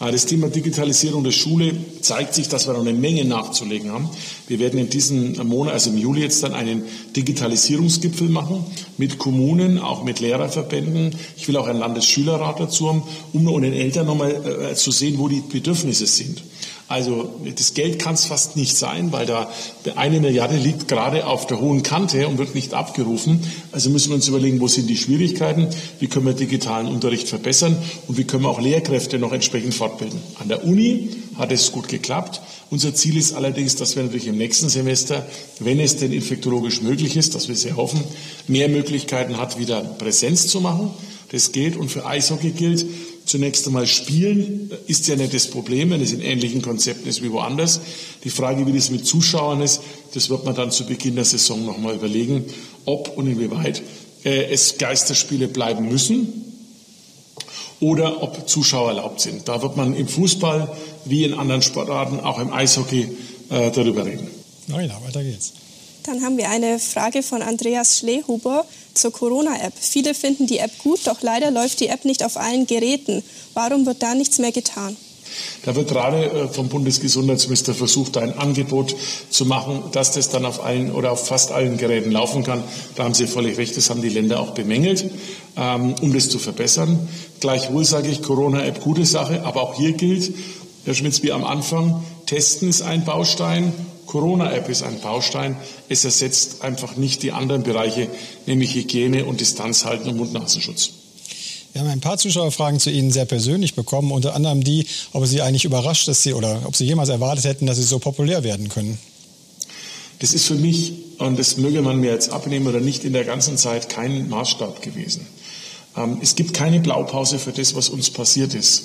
Äh, 0.00 0.12
das 0.12 0.26
Thema 0.26 0.48
Digitalisierung 0.48 1.24
der 1.24 1.32
Schule 1.32 1.72
zeigt 2.02 2.34
sich, 2.34 2.48
dass 2.48 2.68
wir 2.68 2.74
noch 2.74 2.82
eine 2.82 2.92
Menge 2.92 3.24
nachzulegen 3.24 3.90
haben. 3.90 4.08
Wir 4.46 4.60
werden 4.60 4.78
in 4.78 4.88
diesem 4.88 5.32
Monat, 5.48 5.72
also 5.74 5.90
im 5.90 5.98
Juli 5.98 6.22
jetzt 6.22 6.44
dann 6.44 6.54
einen 6.54 6.84
Digitalisierungsgipfel 7.16 8.28
machen 8.28 8.64
mit 8.96 9.18
Kommunen, 9.18 9.78
auch 9.78 10.04
mit 10.04 10.20
Lehrerverbänden. 10.20 11.16
Ich 11.36 11.48
will 11.48 11.56
auch 11.56 11.66
einen 11.66 11.80
Landesschülerrat 11.80 12.60
dazu 12.60 12.88
haben, 12.88 13.02
um 13.32 13.44
den 13.60 13.72
Eltern 13.72 14.06
nochmal 14.06 14.70
äh, 14.70 14.74
zu 14.76 14.92
sehen, 14.92 15.18
wo 15.18 15.26
die 15.26 15.40
Bedürfnisse 15.40 16.06
sind. 16.06 16.42
Also 16.88 17.38
das 17.54 17.74
Geld 17.74 17.98
kann 17.98 18.14
es 18.14 18.24
fast 18.24 18.56
nicht 18.56 18.74
sein, 18.74 19.12
weil 19.12 19.26
da 19.26 19.50
eine 19.94 20.20
Milliarde 20.20 20.56
liegt 20.56 20.88
gerade 20.88 21.26
auf 21.26 21.46
der 21.46 21.60
hohen 21.60 21.82
Kante 21.82 22.26
und 22.26 22.38
wird 22.38 22.54
nicht 22.54 22.72
abgerufen. 22.72 23.40
Also 23.72 23.90
müssen 23.90 24.08
wir 24.08 24.14
uns 24.14 24.26
überlegen, 24.26 24.58
wo 24.60 24.68
sind 24.68 24.88
die 24.88 24.96
Schwierigkeiten, 24.96 25.68
wie 26.00 26.06
können 26.06 26.24
wir 26.24 26.32
digitalen 26.32 26.86
Unterricht 26.86 27.28
verbessern 27.28 27.76
und 28.06 28.16
wie 28.16 28.24
können 28.24 28.44
wir 28.44 28.48
auch 28.48 28.60
Lehrkräfte 28.60 29.18
noch 29.18 29.32
entsprechend 29.32 29.74
fortbilden. 29.74 30.18
An 30.40 30.48
der 30.48 30.64
Uni 30.64 31.10
hat 31.36 31.52
es 31.52 31.72
gut 31.72 31.88
geklappt. 31.88 32.40
Unser 32.70 32.94
Ziel 32.94 33.18
ist 33.18 33.34
allerdings, 33.34 33.76
dass 33.76 33.94
wir 33.94 34.02
natürlich 34.02 34.26
im 34.26 34.38
nächsten 34.38 34.70
Semester, 34.70 35.26
wenn 35.60 35.80
es 35.80 35.98
denn 35.98 36.12
infektologisch 36.12 36.80
möglich 36.80 37.16
ist, 37.16 37.34
dass 37.34 37.48
wir 37.48 37.56
sehr 37.56 37.76
hoffen, 37.76 38.02
mehr 38.46 38.70
Möglichkeiten 38.70 39.36
hat, 39.36 39.58
wieder 39.58 39.82
Präsenz 39.82 40.48
zu 40.48 40.62
machen. 40.62 40.90
Das 41.30 41.52
geht 41.52 41.76
und 41.76 41.90
für 41.90 42.06
Eishockey 42.06 42.52
gilt, 42.52 42.86
Zunächst 43.28 43.66
einmal 43.66 43.86
Spielen 43.86 44.70
ist 44.86 45.06
ja 45.06 45.14
nicht 45.14 45.34
das 45.34 45.48
Problem, 45.48 45.90
wenn 45.90 46.00
es 46.00 46.12
in 46.12 46.22
ähnlichen 46.22 46.62
Konzepten 46.62 47.06
ist 47.06 47.22
wie 47.22 47.30
woanders. 47.30 47.78
Die 48.24 48.30
Frage, 48.30 48.66
wie 48.66 48.72
das 48.72 48.88
mit 48.88 49.06
Zuschauern 49.06 49.60
ist, 49.60 49.82
das 50.14 50.30
wird 50.30 50.46
man 50.46 50.54
dann 50.54 50.70
zu 50.70 50.86
Beginn 50.86 51.14
der 51.14 51.26
Saison 51.26 51.66
nochmal 51.66 51.94
überlegen, 51.94 52.46
ob 52.86 53.14
und 53.18 53.26
inwieweit 53.26 53.82
äh, 54.24 54.50
es 54.50 54.78
Geisterspiele 54.78 55.46
bleiben 55.46 55.88
müssen 55.88 56.42
oder 57.80 58.22
ob 58.22 58.48
Zuschauer 58.48 58.88
erlaubt 58.88 59.20
sind. 59.20 59.46
Da 59.46 59.60
wird 59.60 59.76
man 59.76 59.94
im 59.94 60.08
Fußball 60.08 60.74
wie 61.04 61.24
in 61.24 61.34
anderen 61.34 61.60
Sportarten, 61.60 62.20
auch 62.20 62.38
im 62.38 62.50
Eishockey, 62.50 63.08
äh, 63.50 63.70
darüber 63.70 64.06
reden. 64.06 64.28
Na 64.68 64.80
ja, 64.80 64.98
weiter 65.04 65.22
geht's. 65.22 65.52
Dann 66.04 66.22
haben 66.22 66.38
wir 66.38 66.48
eine 66.48 66.78
Frage 66.78 67.22
von 67.22 67.42
Andreas 67.42 67.98
Schlehuber 67.98 68.64
zur 68.98 69.12
Corona-App. 69.12 69.72
Viele 69.78 70.14
finden 70.14 70.46
die 70.46 70.58
App 70.58 70.76
gut, 70.78 71.00
doch 71.06 71.22
leider 71.22 71.50
läuft 71.50 71.80
die 71.80 71.88
App 71.88 72.04
nicht 72.04 72.24
auf 72.24 72.36
allen 72.36 72.66
Geräten. 72.66 73.22
Warum 73.54 73.86
wird 73.86 74.02
da 74.02 74.14
nichts 74.14 74.38
mehr 74.38 74.52
getan? 74.52 74.96
Da 75.64 75.74
wird 75.74 75.88
gerade 75.88 76.24
äh, 76.24 76.48
vom 76.48 76.68
Bundesgesundheitsminister 76.68 77.74
versucht, 77.74 78.16
ein 78.16 78.38
Angebot 78.38 78.94
zu 79.30 79.44
machen, 79.44 79.82
dass 79.92 80.12
das 80.12 80.30
dann 80.30 80.44
auf 80.44 80.64
allen 80.64 80.90
oder 80.92 81.12
auf 81.12 81.26
fast 81.26 81.52
allen 81.52 81.76
Geräten 81.76 82.10
laufen 82.10 82.44
kann. 82.44 82.64
Da 82.96 83.04
haben 83.04 83.14
Sie 83.14 83.26
völlig 83.26 83.58
recht, 83.58 83.76
das 83.76 83.90
haben 83.90 84.02
die 84.02 84.08
Länder 84.08 84.40
auch 84.40 84.52
bemängelt, 84.52 85.10
ähm, 85.56 85.94
um 86.00 86.12
das 86.12 86.28
zu 86.28 86.38
verbessern. 86.38 87.08
Gleichwohl 87.40 87.84
sage 87.84 88.08
ich, 88.08 88.22
Corona-App 88.22 88.80
gute 88.80 89.04
Sache, 89.04 89.44
aber 89.44 89.62
auch 89.62 89.74
hier 89.74 89.92
gilt, 89.92 90.32
Herr 90.84 90.94
Schmitz, 90.94 91.22
wie 91.22 91.32
am 91.32 91.44
Anfang, 91.44 92.02
Testen 92.26 92.68
ist 92.68 92.82
ein 92.82 93.04
Baustein, 93.04 93.72
Corona-App 94.08 94.68
ist 94.68 94.82
ein 94.82 95.00
Baustein. 95.00 95.56
Es 95.88 96.04
ersetzt 96.04 96.62
einfach 96.62 96.96
nicht 96.96 97.22
die 97.22 97.30
anderen 97.30 97.62
Bereiche, 97.62 98.08
nämlich 98.46 98.74
Hygiene 98.74 99.24
und 99.26 99.40
Distanz 99.40 99.84
halten 99.84 100.08
und 100.08 100.16
Mund-Nasenschutz. 100.16 100.90
Wir 101.72 101.82
haben 101.82 101.90
ein 101.90 102.00
paar 102.00 102.16
Zuschauerfragen 102.16 102.80
zu 102.80 102.90
Ihnen 102.90 103.12
sehr 103.12 103.26
persönlich 103.26 103.74
bekommen, 103.74 104.10
unter 104.10 104.34
anderem 104.34 104.64
die, 104.64 104.86
ob 105.12 105.26
Sie 105.26 105.42
eigentlich 105.42 105.66
überrascht, 105.66 106.08
dass 106.08 106.22
Sie 106.22 106.32
oder 106.32 106.62
ob 106.64 106.74
Sie 106.74 106.86
jemals 106.86 107.10
erwartet 107.10 107.44
hätten, 107.44 107.66
dass 107.66 107.76
Sie 107.76 107.82
so 107.82 107.98
populär 107.98 108.42
werden 108.42 108.70
können. 108.70 108.98
Das 110.20 110.32
ist 110.32 110.46
für 110.46 110.54
mich, 110.54 110.94
und 111.18 111.38
das 111.38 111.58
möge 111.58 111.82
man 111.82 111.98
mir 111.98 112.10
jetzt 112.10 112.30
abnehmen 112.30 112.66
oder 112.66 112.80
nicht, 112.80 113.04
in 113.04 113.12
der 113.12 113.24
ganzen 113.24 113.58
Zeit 113.58 113.90
kein 113.90 114.28
Maßstab 114.30 114.80
gewesen. 114.82 115.26
Ähm, 115.96 116.18
es 116.22 116.34
gibt 116.34 116.54
keine 116.54 116.80
Blaupause 116.80 117.38
für 117.38 117.52
das, 117.52 117.74
was 117.74 117.90
uns 117.90 118.10
passiert 118.10 118.54
ist. 118.54 118.84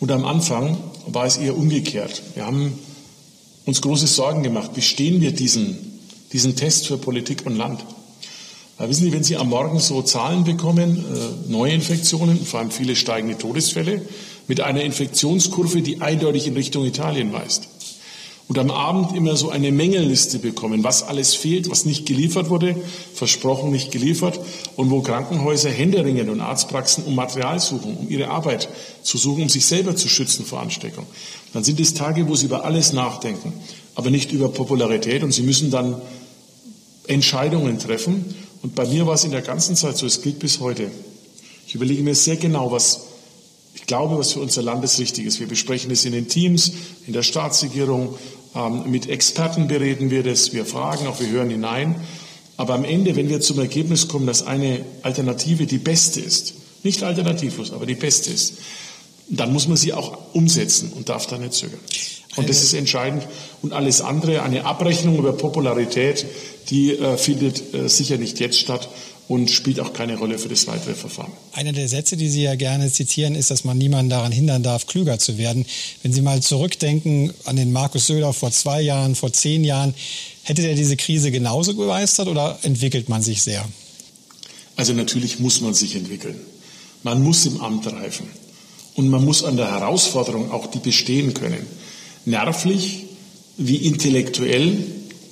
Und 0.00 0.10
am 0.10 0.24
Anfang 0.24 0.78
war 1.06 1.26
es 1.26 1.36
eher 1.36 1.56
umgekehrt. 1.56 2.22
Wir 2.34 2.46
haben 2.46 2.78
uns 3.66 3.80
große 3.80 4.06
Sorgen 4.06 4.42
gemacht. 4.42 4.74
Bestehen 4.74 5.20
wir 5.20 5.32
diesen, 5.32 5.76
diesen 6.32 6.56
Test 6.56 6.86
für 6.86 6.98
Politik 6.98 7.46
und 7.46 7.56
Land? 7.56 7.84
Weil 8.76 8.88
wissen 8.88 9.04
Sie, 9.04 9.12
wenn 9.12 9.22
Sie 9.22 9.36
am 9.36 9.50
Morgen 9.50 9.78
so 9.78 10.02
Zahlen 10.02 10.44
bekommen, 10.44 10.98
äh, 10.98 11.50
Neuinfektionen, 11.50 12.44
vor 12.44 12.60
allem 12.60 12.70
viele 12.70 12.96
steigende 12.96 13.38
Todesfälle, 13.38 14.02
mit 14.48 14.60
einer 14.60 14.82
Infektionskurve, 14.82 15.80
die 15.80 16.00
eindeutig 16.00 16.46
in 16.46 16.54
Richtung 16.54 16.84
Italien 16.84 17.32
weist. 17.32 17.68
Und 18.46 18.58
am 18.58 18.70
Abend 18.70 19.16
immer 19.16 19.36
so 19.36 19.48
eine 19.48 19.72
Mängelliste 19.72 20.38
bekommen, 20.38 20.84
was 20.84 21.02
alles 21.02 21.34
fehlt, 21.34 21.70
was 21.70 21.86
nicht 21.86 22.04
geliefert 22.04 22.50
wurde, 22.50 22.76
versprochen 23.14 23.70
nicht 23.70 23.90
geliefert 23.90 24.38
und 24.76 24.90
wo 24.90 25.00
Krankenhäuser 25.00 25.70
händeringend 25.70 26.28
und 26.28 26.40
Arztpraxen 26.40 27.04
um 27.04 27.14
Material 27.14 27.58
suchen, 27.58 27.96
um 27.96 28.10
ihre 28.10 28.28
Arbeit 28.28 28.68
zu 29.02 29.16
suchen, 29.16 29.44
um 29.44 29.48
sich 29.48 29.64
selber 29.64 29.96
zu 29.96 30.08
schützen 30.08 30.44
vor 30.44 30.60
Ansteckung. 30.60 31.06
Dann 31.54 31.64
sind 31.64 31.80
es 31.80 31.94
Tage, 31.94 32.28
wo 32.28 32.36
sie 32.36 32.46
über 32.46 32.64
alles 32.64 32.92
nachdenken, 32.92 33.54
aber 33.94 34.10
nicht 34.10 34.30
über 34.30 34.50
Popularität 34.50 35.22
und 35.22 35.32
sie 35.32 35.42
müssen 35.42 35.70
dann 35.70 36.02
Entscheidungen 37.06 37.78
treffen 37.78 38.34
und 38.62 38.74
bei 38.74 38.86
mir 38.86 39.06
war 39.06 39.14
es 39.14 39.24
in 39.24 39.30
der 39.30 39.42
ganzen 39.42 39.74
Zeit 39.74 39.96
so, 39.96 40.06
es 40.06 40.20
gilt 40.20 40.38
bis 40.38 40.60
heute. 40.60 40.90
Ich 41.66 41.74
überlege 41.74 42.02
mir 42.02 42.14
sehr 42.14 42.36
genau, 42.36 42.70
was 42.70 43.00
ich 43.74 43.86
glaube, 43.86 44.18
was 44.18 44.32
für 44.32 44.40
unser 44.40 44.62
Land 44.62 44.84
ist 44.84 44.98
richtig 44.98 45.26
ist. 45.26 45.40
Wir 45.40 45.48
besprechen 45.48 45.90
es 45.90 46.04
in 46.04 46.12
den 46.12 46.28
Teams, 46.28 46.72
in 47.06 47.12
der 47.12 47.22
Staatsregierung, 47.22 48.16
ähm, 48.54 48.90
mit 48.90 49.08
Experten 49.08 49.68
bereden 49.68 50.10
wir 50.10 50.22
das, 50.22 50.52
wir 50.52 50.64
fragen 50.64 51.06
auch, 51.06 51.20
wir 51.20 51.28
hören 51.28 51.50
hinein. 51.50 51.96
Aber 52.56 52.74
am 52.74 52.84
Ende, 52.84 53.16
wenn 53.16 53.28
wir 53.28 53.40
zum 53.40 53.58
Ergebnis 53.58 54.06
kommen, 54.06 54.26
dass 54.26 54.46
eine 54.46 54.84
Alternative 55.02 55.66
die 55.66 55.78
beste 55.78 56.20
ist, 56.20 56.54
nicht 56.84 57.02
alternativlos, 57.02 57.72
aber 57.72 57.86
die 57.86 57.96
beste 57.96 58.30
ist, 58.30 58.54
dann 59.28 59.52
muss 59.52 59.66
man 59.66 59.76
sie 59.76 59.92
auch 59.92 60.18
umsetzen 60.34 60.92
und 60.94 61.08
darf 61.08 61.26
da 61.26 61.38
nicht 61.38 61.54
zögern. 61.54 61.80
Und 62.36 62.48
das 62.48 62.62
ist 62.62 62.74
entscheidend. 62.74 63.26
Und 63.62 63.72
alles 63.72 64.00
andere, 64.00 64.42
eine 64.42 64.66
Abrechnung 64.66 65.18
über 65.18 65.32
Popularität, 65.32 66.26
die 66.70 66.92
äh, 66.92 67.16
findet 67.16 67.74
äh, 67.74 67.88
sicher 67.88 68.18
nicht 68.18 68.40
jetzt 68.40 68.58
statt 68.58 68.88
und 69.28 69.50
spielt 69.50 69.80
auch 69.80 69.92
keine 69.92 70.18
Rolle 70.18 70.38
für 70.38 70.48
das 70.48 70.66
weitere 70.66 70.94
Verfahren. 70.94 71.32
Einer 71.52 71.72
der 71.72 71.88
Sätze, 71.88 72.16
die 72.16 72.28
Sie 72.28 72.42
ja 72.42 72.54
gerne 72.56 72.90
zitieren, 72.90 73.34
ist, 73.34 73.50
dass 73.50 73.64
man 73.64 73.78
niemanden 73.78 74.10
daran 74.10 74.32
hindern 74.32 74.62
darf, 74.62 74.86
klüger 74.86 75.18
zu 75.18 75.38
werden. 75.38 75.64
Wenn 76.02 76.12
Sie 76.12 76.20
mal 76.20 76.42
zurückdenken 76.42 77.32
an 77.44 77.56
den 77.56 77.72
Markus 77.72 78.06
Söder 78.06 78.32
vor 78.32 78.50
zwei 78.50 78.82
Jahren, 78.82 79.14
vor 79.14 79.32
zehn 79.32 79.64
Jahren, 79.64 79.94
hätte 80.42 80.62
der 80.62 80.74
diese 80.74 80.96
Krise 80.96 81.30
genauso 81.30 81.74
gemeistert 81.74 82.28
oder 82.28 82.58
entwickelt 82.62 83.08
man 83.08 83.22
sich 83.22 83.42
sehr? 83.42 83.64
Also 84.76 84.92
natürlich 84.92 85.38
muss 85.38 85.60
man 85.60 85.72
sich 85.72 85.96
entwickeln. 85.96 86.38
Man 87.02 87.22
muss 87.22 87.46
im 87.46 87.60
Amt 87.60 87.86
reifen. 87.86 88.26
Und 88.94 89.08
man 89.08 89.24
muss 89.24 89.42
an 89.42 89.56
der 89.56 89.70
Herausforderung 89.70 90.52
auch 90.52 90.66
die 90.66 90.78
bestehen 90.78 91.34
können. 91.34 91.66
Nervlich 92.24 93.04
wie 93.56 93.76
intellektuell 93.76 94.84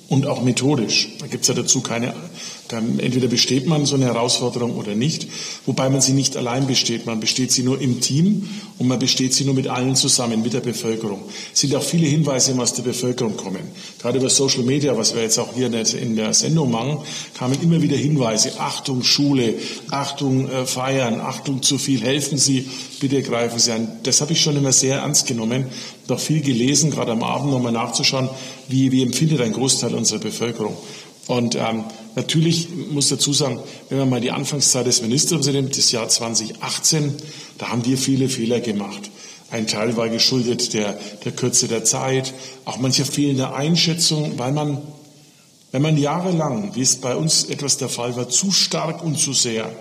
und 0.09 0.25
auch 0.27 0.41
methodisch. 0.43 1.09
Da 1.19 1.27
gibt 1.27 1.43
es 1.43 1.47
ja 1.47 1.53
dazu 1.53 1.81
keine, 1.81 2.13
entweder 2.77 3.27
besteht 3.27 3.67
man 3.67 3.85
so 3.85 3.95
eine 3.95 4.05
Herausforderung 4.05 4.75
oder 4.75 4.95
nicht, 4.95 5.27
wobei 5.65 5.89
man 5.89 6.01
sie 6.01 6.13
nicht 6.13 6.37
allein 6.37 6.67
besteht. 6.67 7.05
Man 7.05 7.19
besteht 7.19 7.51
sie 7.51 7.63
nur 7.63 7.79
im 7.79 8.01
Team 8.01 8.49
und 8.77 8.87
man 8.87 8.99
besteht 8.99 9.33
sie 9.33 9.45
nur 9.45 9.53
mit 9.53 9.67
allen 9.67 9.95
zusammen, 9.95 10.41
mit 10.41 10.53
der 10.53 10.61
Bevölkerung. 10.61 11.23
Es 11.53 11.61
sind 11.61 11.75
auch 11.75 11.83
viele 11.83 12.07
Hinweise, 12.07 12.53
die 12.53 12.59
aus 12.59 12.73
der 12.73 12.83
Bevölkerung 12.83 13.37
kommen. 13.37 13.61
Gerade 14.01 14.17
über 14.17 14.29
Social 14.29 14.63
Media, 14.63 14.97
was 14.97 15.15
wir 15.15 15.21
jetzt 15.21 15.37
auch 15.37 15.53
hier 15.53 15.71
in 15.71 16.15
der 16.15 16.33
Sendung 16.33 16.71
machen, 16.71 16.99
kamen 17.37 17.57
immer 17.61 17.81
wieder 17.81 17.97
Hinweise. 17.97 18.59
Achtung 18.59 19.03
Schule, 19.03 19.55
Achtung 19.91 20.49
äh, 20.49 20.65
Feiern, 20.65 21.21
Achtung 21.21 21.61
zu 21.61 21.77
viel, 21.77 22.01
helfen 22.01 22.37
Sie, 22.37 22.67
bitte 22.99 23.21
greifen 23.21 23.59
Sie 23.59 23.71
an. 23.71 23.87
Das 24.03 24.21
habe 24.21 24.33
ich 24.33 24.41
schon 24.41 24.57
immer 24.57 24.71
sehr 24.71 24.99
ernst 24.99 25.27
genommen 25.27 25.65
und 26.07 26.13
auch 26.13 26.19
viel 26.19 26.41
gelesen, 26.41 26.91
gerade 26.91 27.11
am 27.11 27.23
Abend 27.23 27.51
nochmal 27.51 27.71
nachzuschauen, 27.71 28.29
wie, 28.67 28.91
wie 28.91 29.03
empfindet 29.03 29.41
ein 29.41 29.53
Großteil 29.53 29.93
unserer 29.93 30.19
Bevölkerung. 30.19 30.75
Und 31.27 31.55
ähm, 31.55 31.85
natürlich 32.15 32.69
muss 32.91 33.09
dazu 33.09 33.33
sagen, 33.33 33.59
wenn 33.89 33.97
man 33.97 34.09
mal 34.09 34.21
die 34.21 34.31
Anfangszeit 34.31 34.85
des 34.85 35.01
Ministerpräsidenten, 35.01 35.75
das 35.75 35.91
Jahr 35.91 36.07
2018, 36.07 37.13
da 37.57 37.69
haben 37.69 37.85
wir 37.85 37.97
viele 37.97 38.29
Fehler 38.29 38.59
gemacht. 38.59 39.09
Ein 39.51 39.67
Teil 39.67 39.95
war 39.97 40.09
geschuldet 40.09 40.73
der, 40.73 40.99
der 41.25 41.31
Kürze 41.31 41.67
der 41.67 41.83
Zeit, 41.83 42.33
auch 42.65 42.77
mancher 42.77 43.05
fehlender 43.05 43.55
Einschätzung, 43.55 44.39
weil 44.39 44.51
man, 44.51 44.81
wenn 45.71 45.81
man 45.81 45.97
jahrelang, 45.97 46.75
wie 46.75 46.81
es 46.81 46.95
bei 46.95 47.15
uns 47.15 47.43
etwas 47.45 47.77
der 47.77 47.89
Fall 47.89 48.15
war, 48.15 48.29
zu 48.29 48.51
stark 48.51 49.03
und 49.03 49.19
zu 49.19 49.33
sehr 49.33 49.71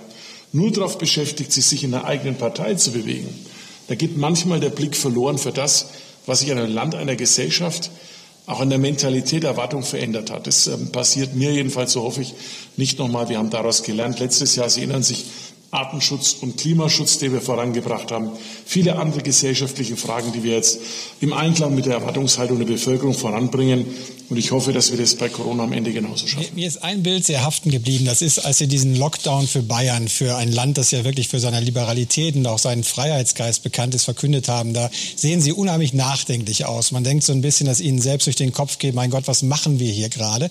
nur 0.52 0.70
darauf 0.70 0.98
beschäftigt, 0.98 1.52
sich 1.52 1.84
in 1.84 1.92
der 1.92 2.04
eigenen 2.04 2.36
Partei 2.36 2.74
zu 2.74 2.92
bewegen, 2.92 3.28
da 3.88 3.94
geht 3.94 4.16
manchmal 4.18 4.60
der 4.60 4.68
Blick 4.68 4.94
verloren 4.94 5.38
für 5.38 5.52
das, 5.52 5.86
was 6.26 6.40
sich 6.40 6.52
an 6.52 6.58
einem 6.58 6.74
Land, 6.74 6.94
einer 6.94 7.16
Gesellschaft 7.16 7.90
auch 8.46 8.60
in 8.60 8.70
der 8.70 8.78
Mentalität 8.78 9.44
Erwartung 9.44 9.82
verändert 9.82 10.30
hat. 10.30 10.46
Das 10.46 10.66
ähm, 10.66 10.90
passiert 10.90 11.34
mir 11.34 11.52
jedenfalls, 11.52 11.92
so 11.92 12.02
hoffe 12.02 12.22
ich, 12.22 12.34
nicht 12.76 12.98
nochmal. 12.98 13.28
Wir 13.28 13.38
haben 13.38 13.50
daraus 13.50 13.82
gelernt. 13.82 14.18
Letztes 14.18 14.56
Jahr, 14.56 14.68
Sie 14.68 14.80
erinnern 14.80 15.02
sich, 15.02 15.26
Artenschutz 15.72 16.36
und 16.42 16.58
Klimaschutz, 16.58 17.16
den 17.16 17.32
wir 17.32 17.40
vorangebracht 17.40 18.12
haben, 18.12 18.30
viele 18.66 18.96
andere 18.96 19.22
gesellschaftliche 19.22 19.96
Fragen, 19.96 20.30
die 20.32 20.42
wir 20.42 20.52
jetzt 20.52 20.78
im 21.20 21.32
Einklang 21.32 21.74
mit 21.74 21.86
der 21.86 21.94
Erwartungshaltung 21.94 22.58
der 22.58 22.66
Bevölkerung 22.66 23.14
voranbringen. 23.14 23.86
Und 24.28 24.38
ich 24.38 24.50
hoffe, 24.50 24.72
dass 24.72 24.90
wir 24.90 24.98
das 24.98 25.14
bei 25.16 25.28
Corona 25.28 25.64
am 25.64 25.72
Ende 25.72 25.92
genauso 25.92 26.26
schaffen. 26.26 26.46
Mir 26.54 26.66
ist 26.66 26.82
ein 26.82 27.02
Bild 27.02 27.26
sehr 27.26 27.44
haften 27.44 27.70
geblieben. 27.70 28.06
Das 28.06 28.22
ist, 28.22 28.38
als 28.38 28.58
Sie 28.58 28.66
diesen 28.66 28.96
Lockdown 28.96 29.46
für 29.46 29.62
Bayern, 29.62 30.08
für 30.08 30.36
ein 30.36 30.50
Land, 30.50 30.78
das 30.78 30.90
ja 30.90 31.04
wirklich 31.04 31.28
für 31.28 31.38
seine 31.38 31.60
Liberalität 31.60 32.34
und 32.34 32.46
auch 32.46 32.58
seinen 32.58 32.82
Freiheitsgeist 32.82 33.62
bekannt 33.62 33.94
ist, 33.94 34.04
verkündet 34.04 34.48
haben. 34.48 34.72
Da 34.72 34.90
sehen 35.16 35.42
Sie 35.42 35.52
unheimlich 35.52 35.92
nachdenklich 35.92 36.64
aus. 36.64 36.92
Man 36.92 37.04
denkt 37.04 37.24
so 37.24 37.32
ein 37.32 37.42
bisschen, 37.42 37.66
dass 37.66 37.80
Ihnen 37.80 38.00
selbst 38.00 38.26
durch 38.26 38.36
den 38.36 38.52
Kopf 38.52 38.78
geht, 38.78 38.94
mein 38.94 39.10
Gott, 39.10 39.24
was 39.26 39.42
machen 39.42 39.80
wir 39.80 39.92
hier 39.92 40.08
gerade? 40.08 40.50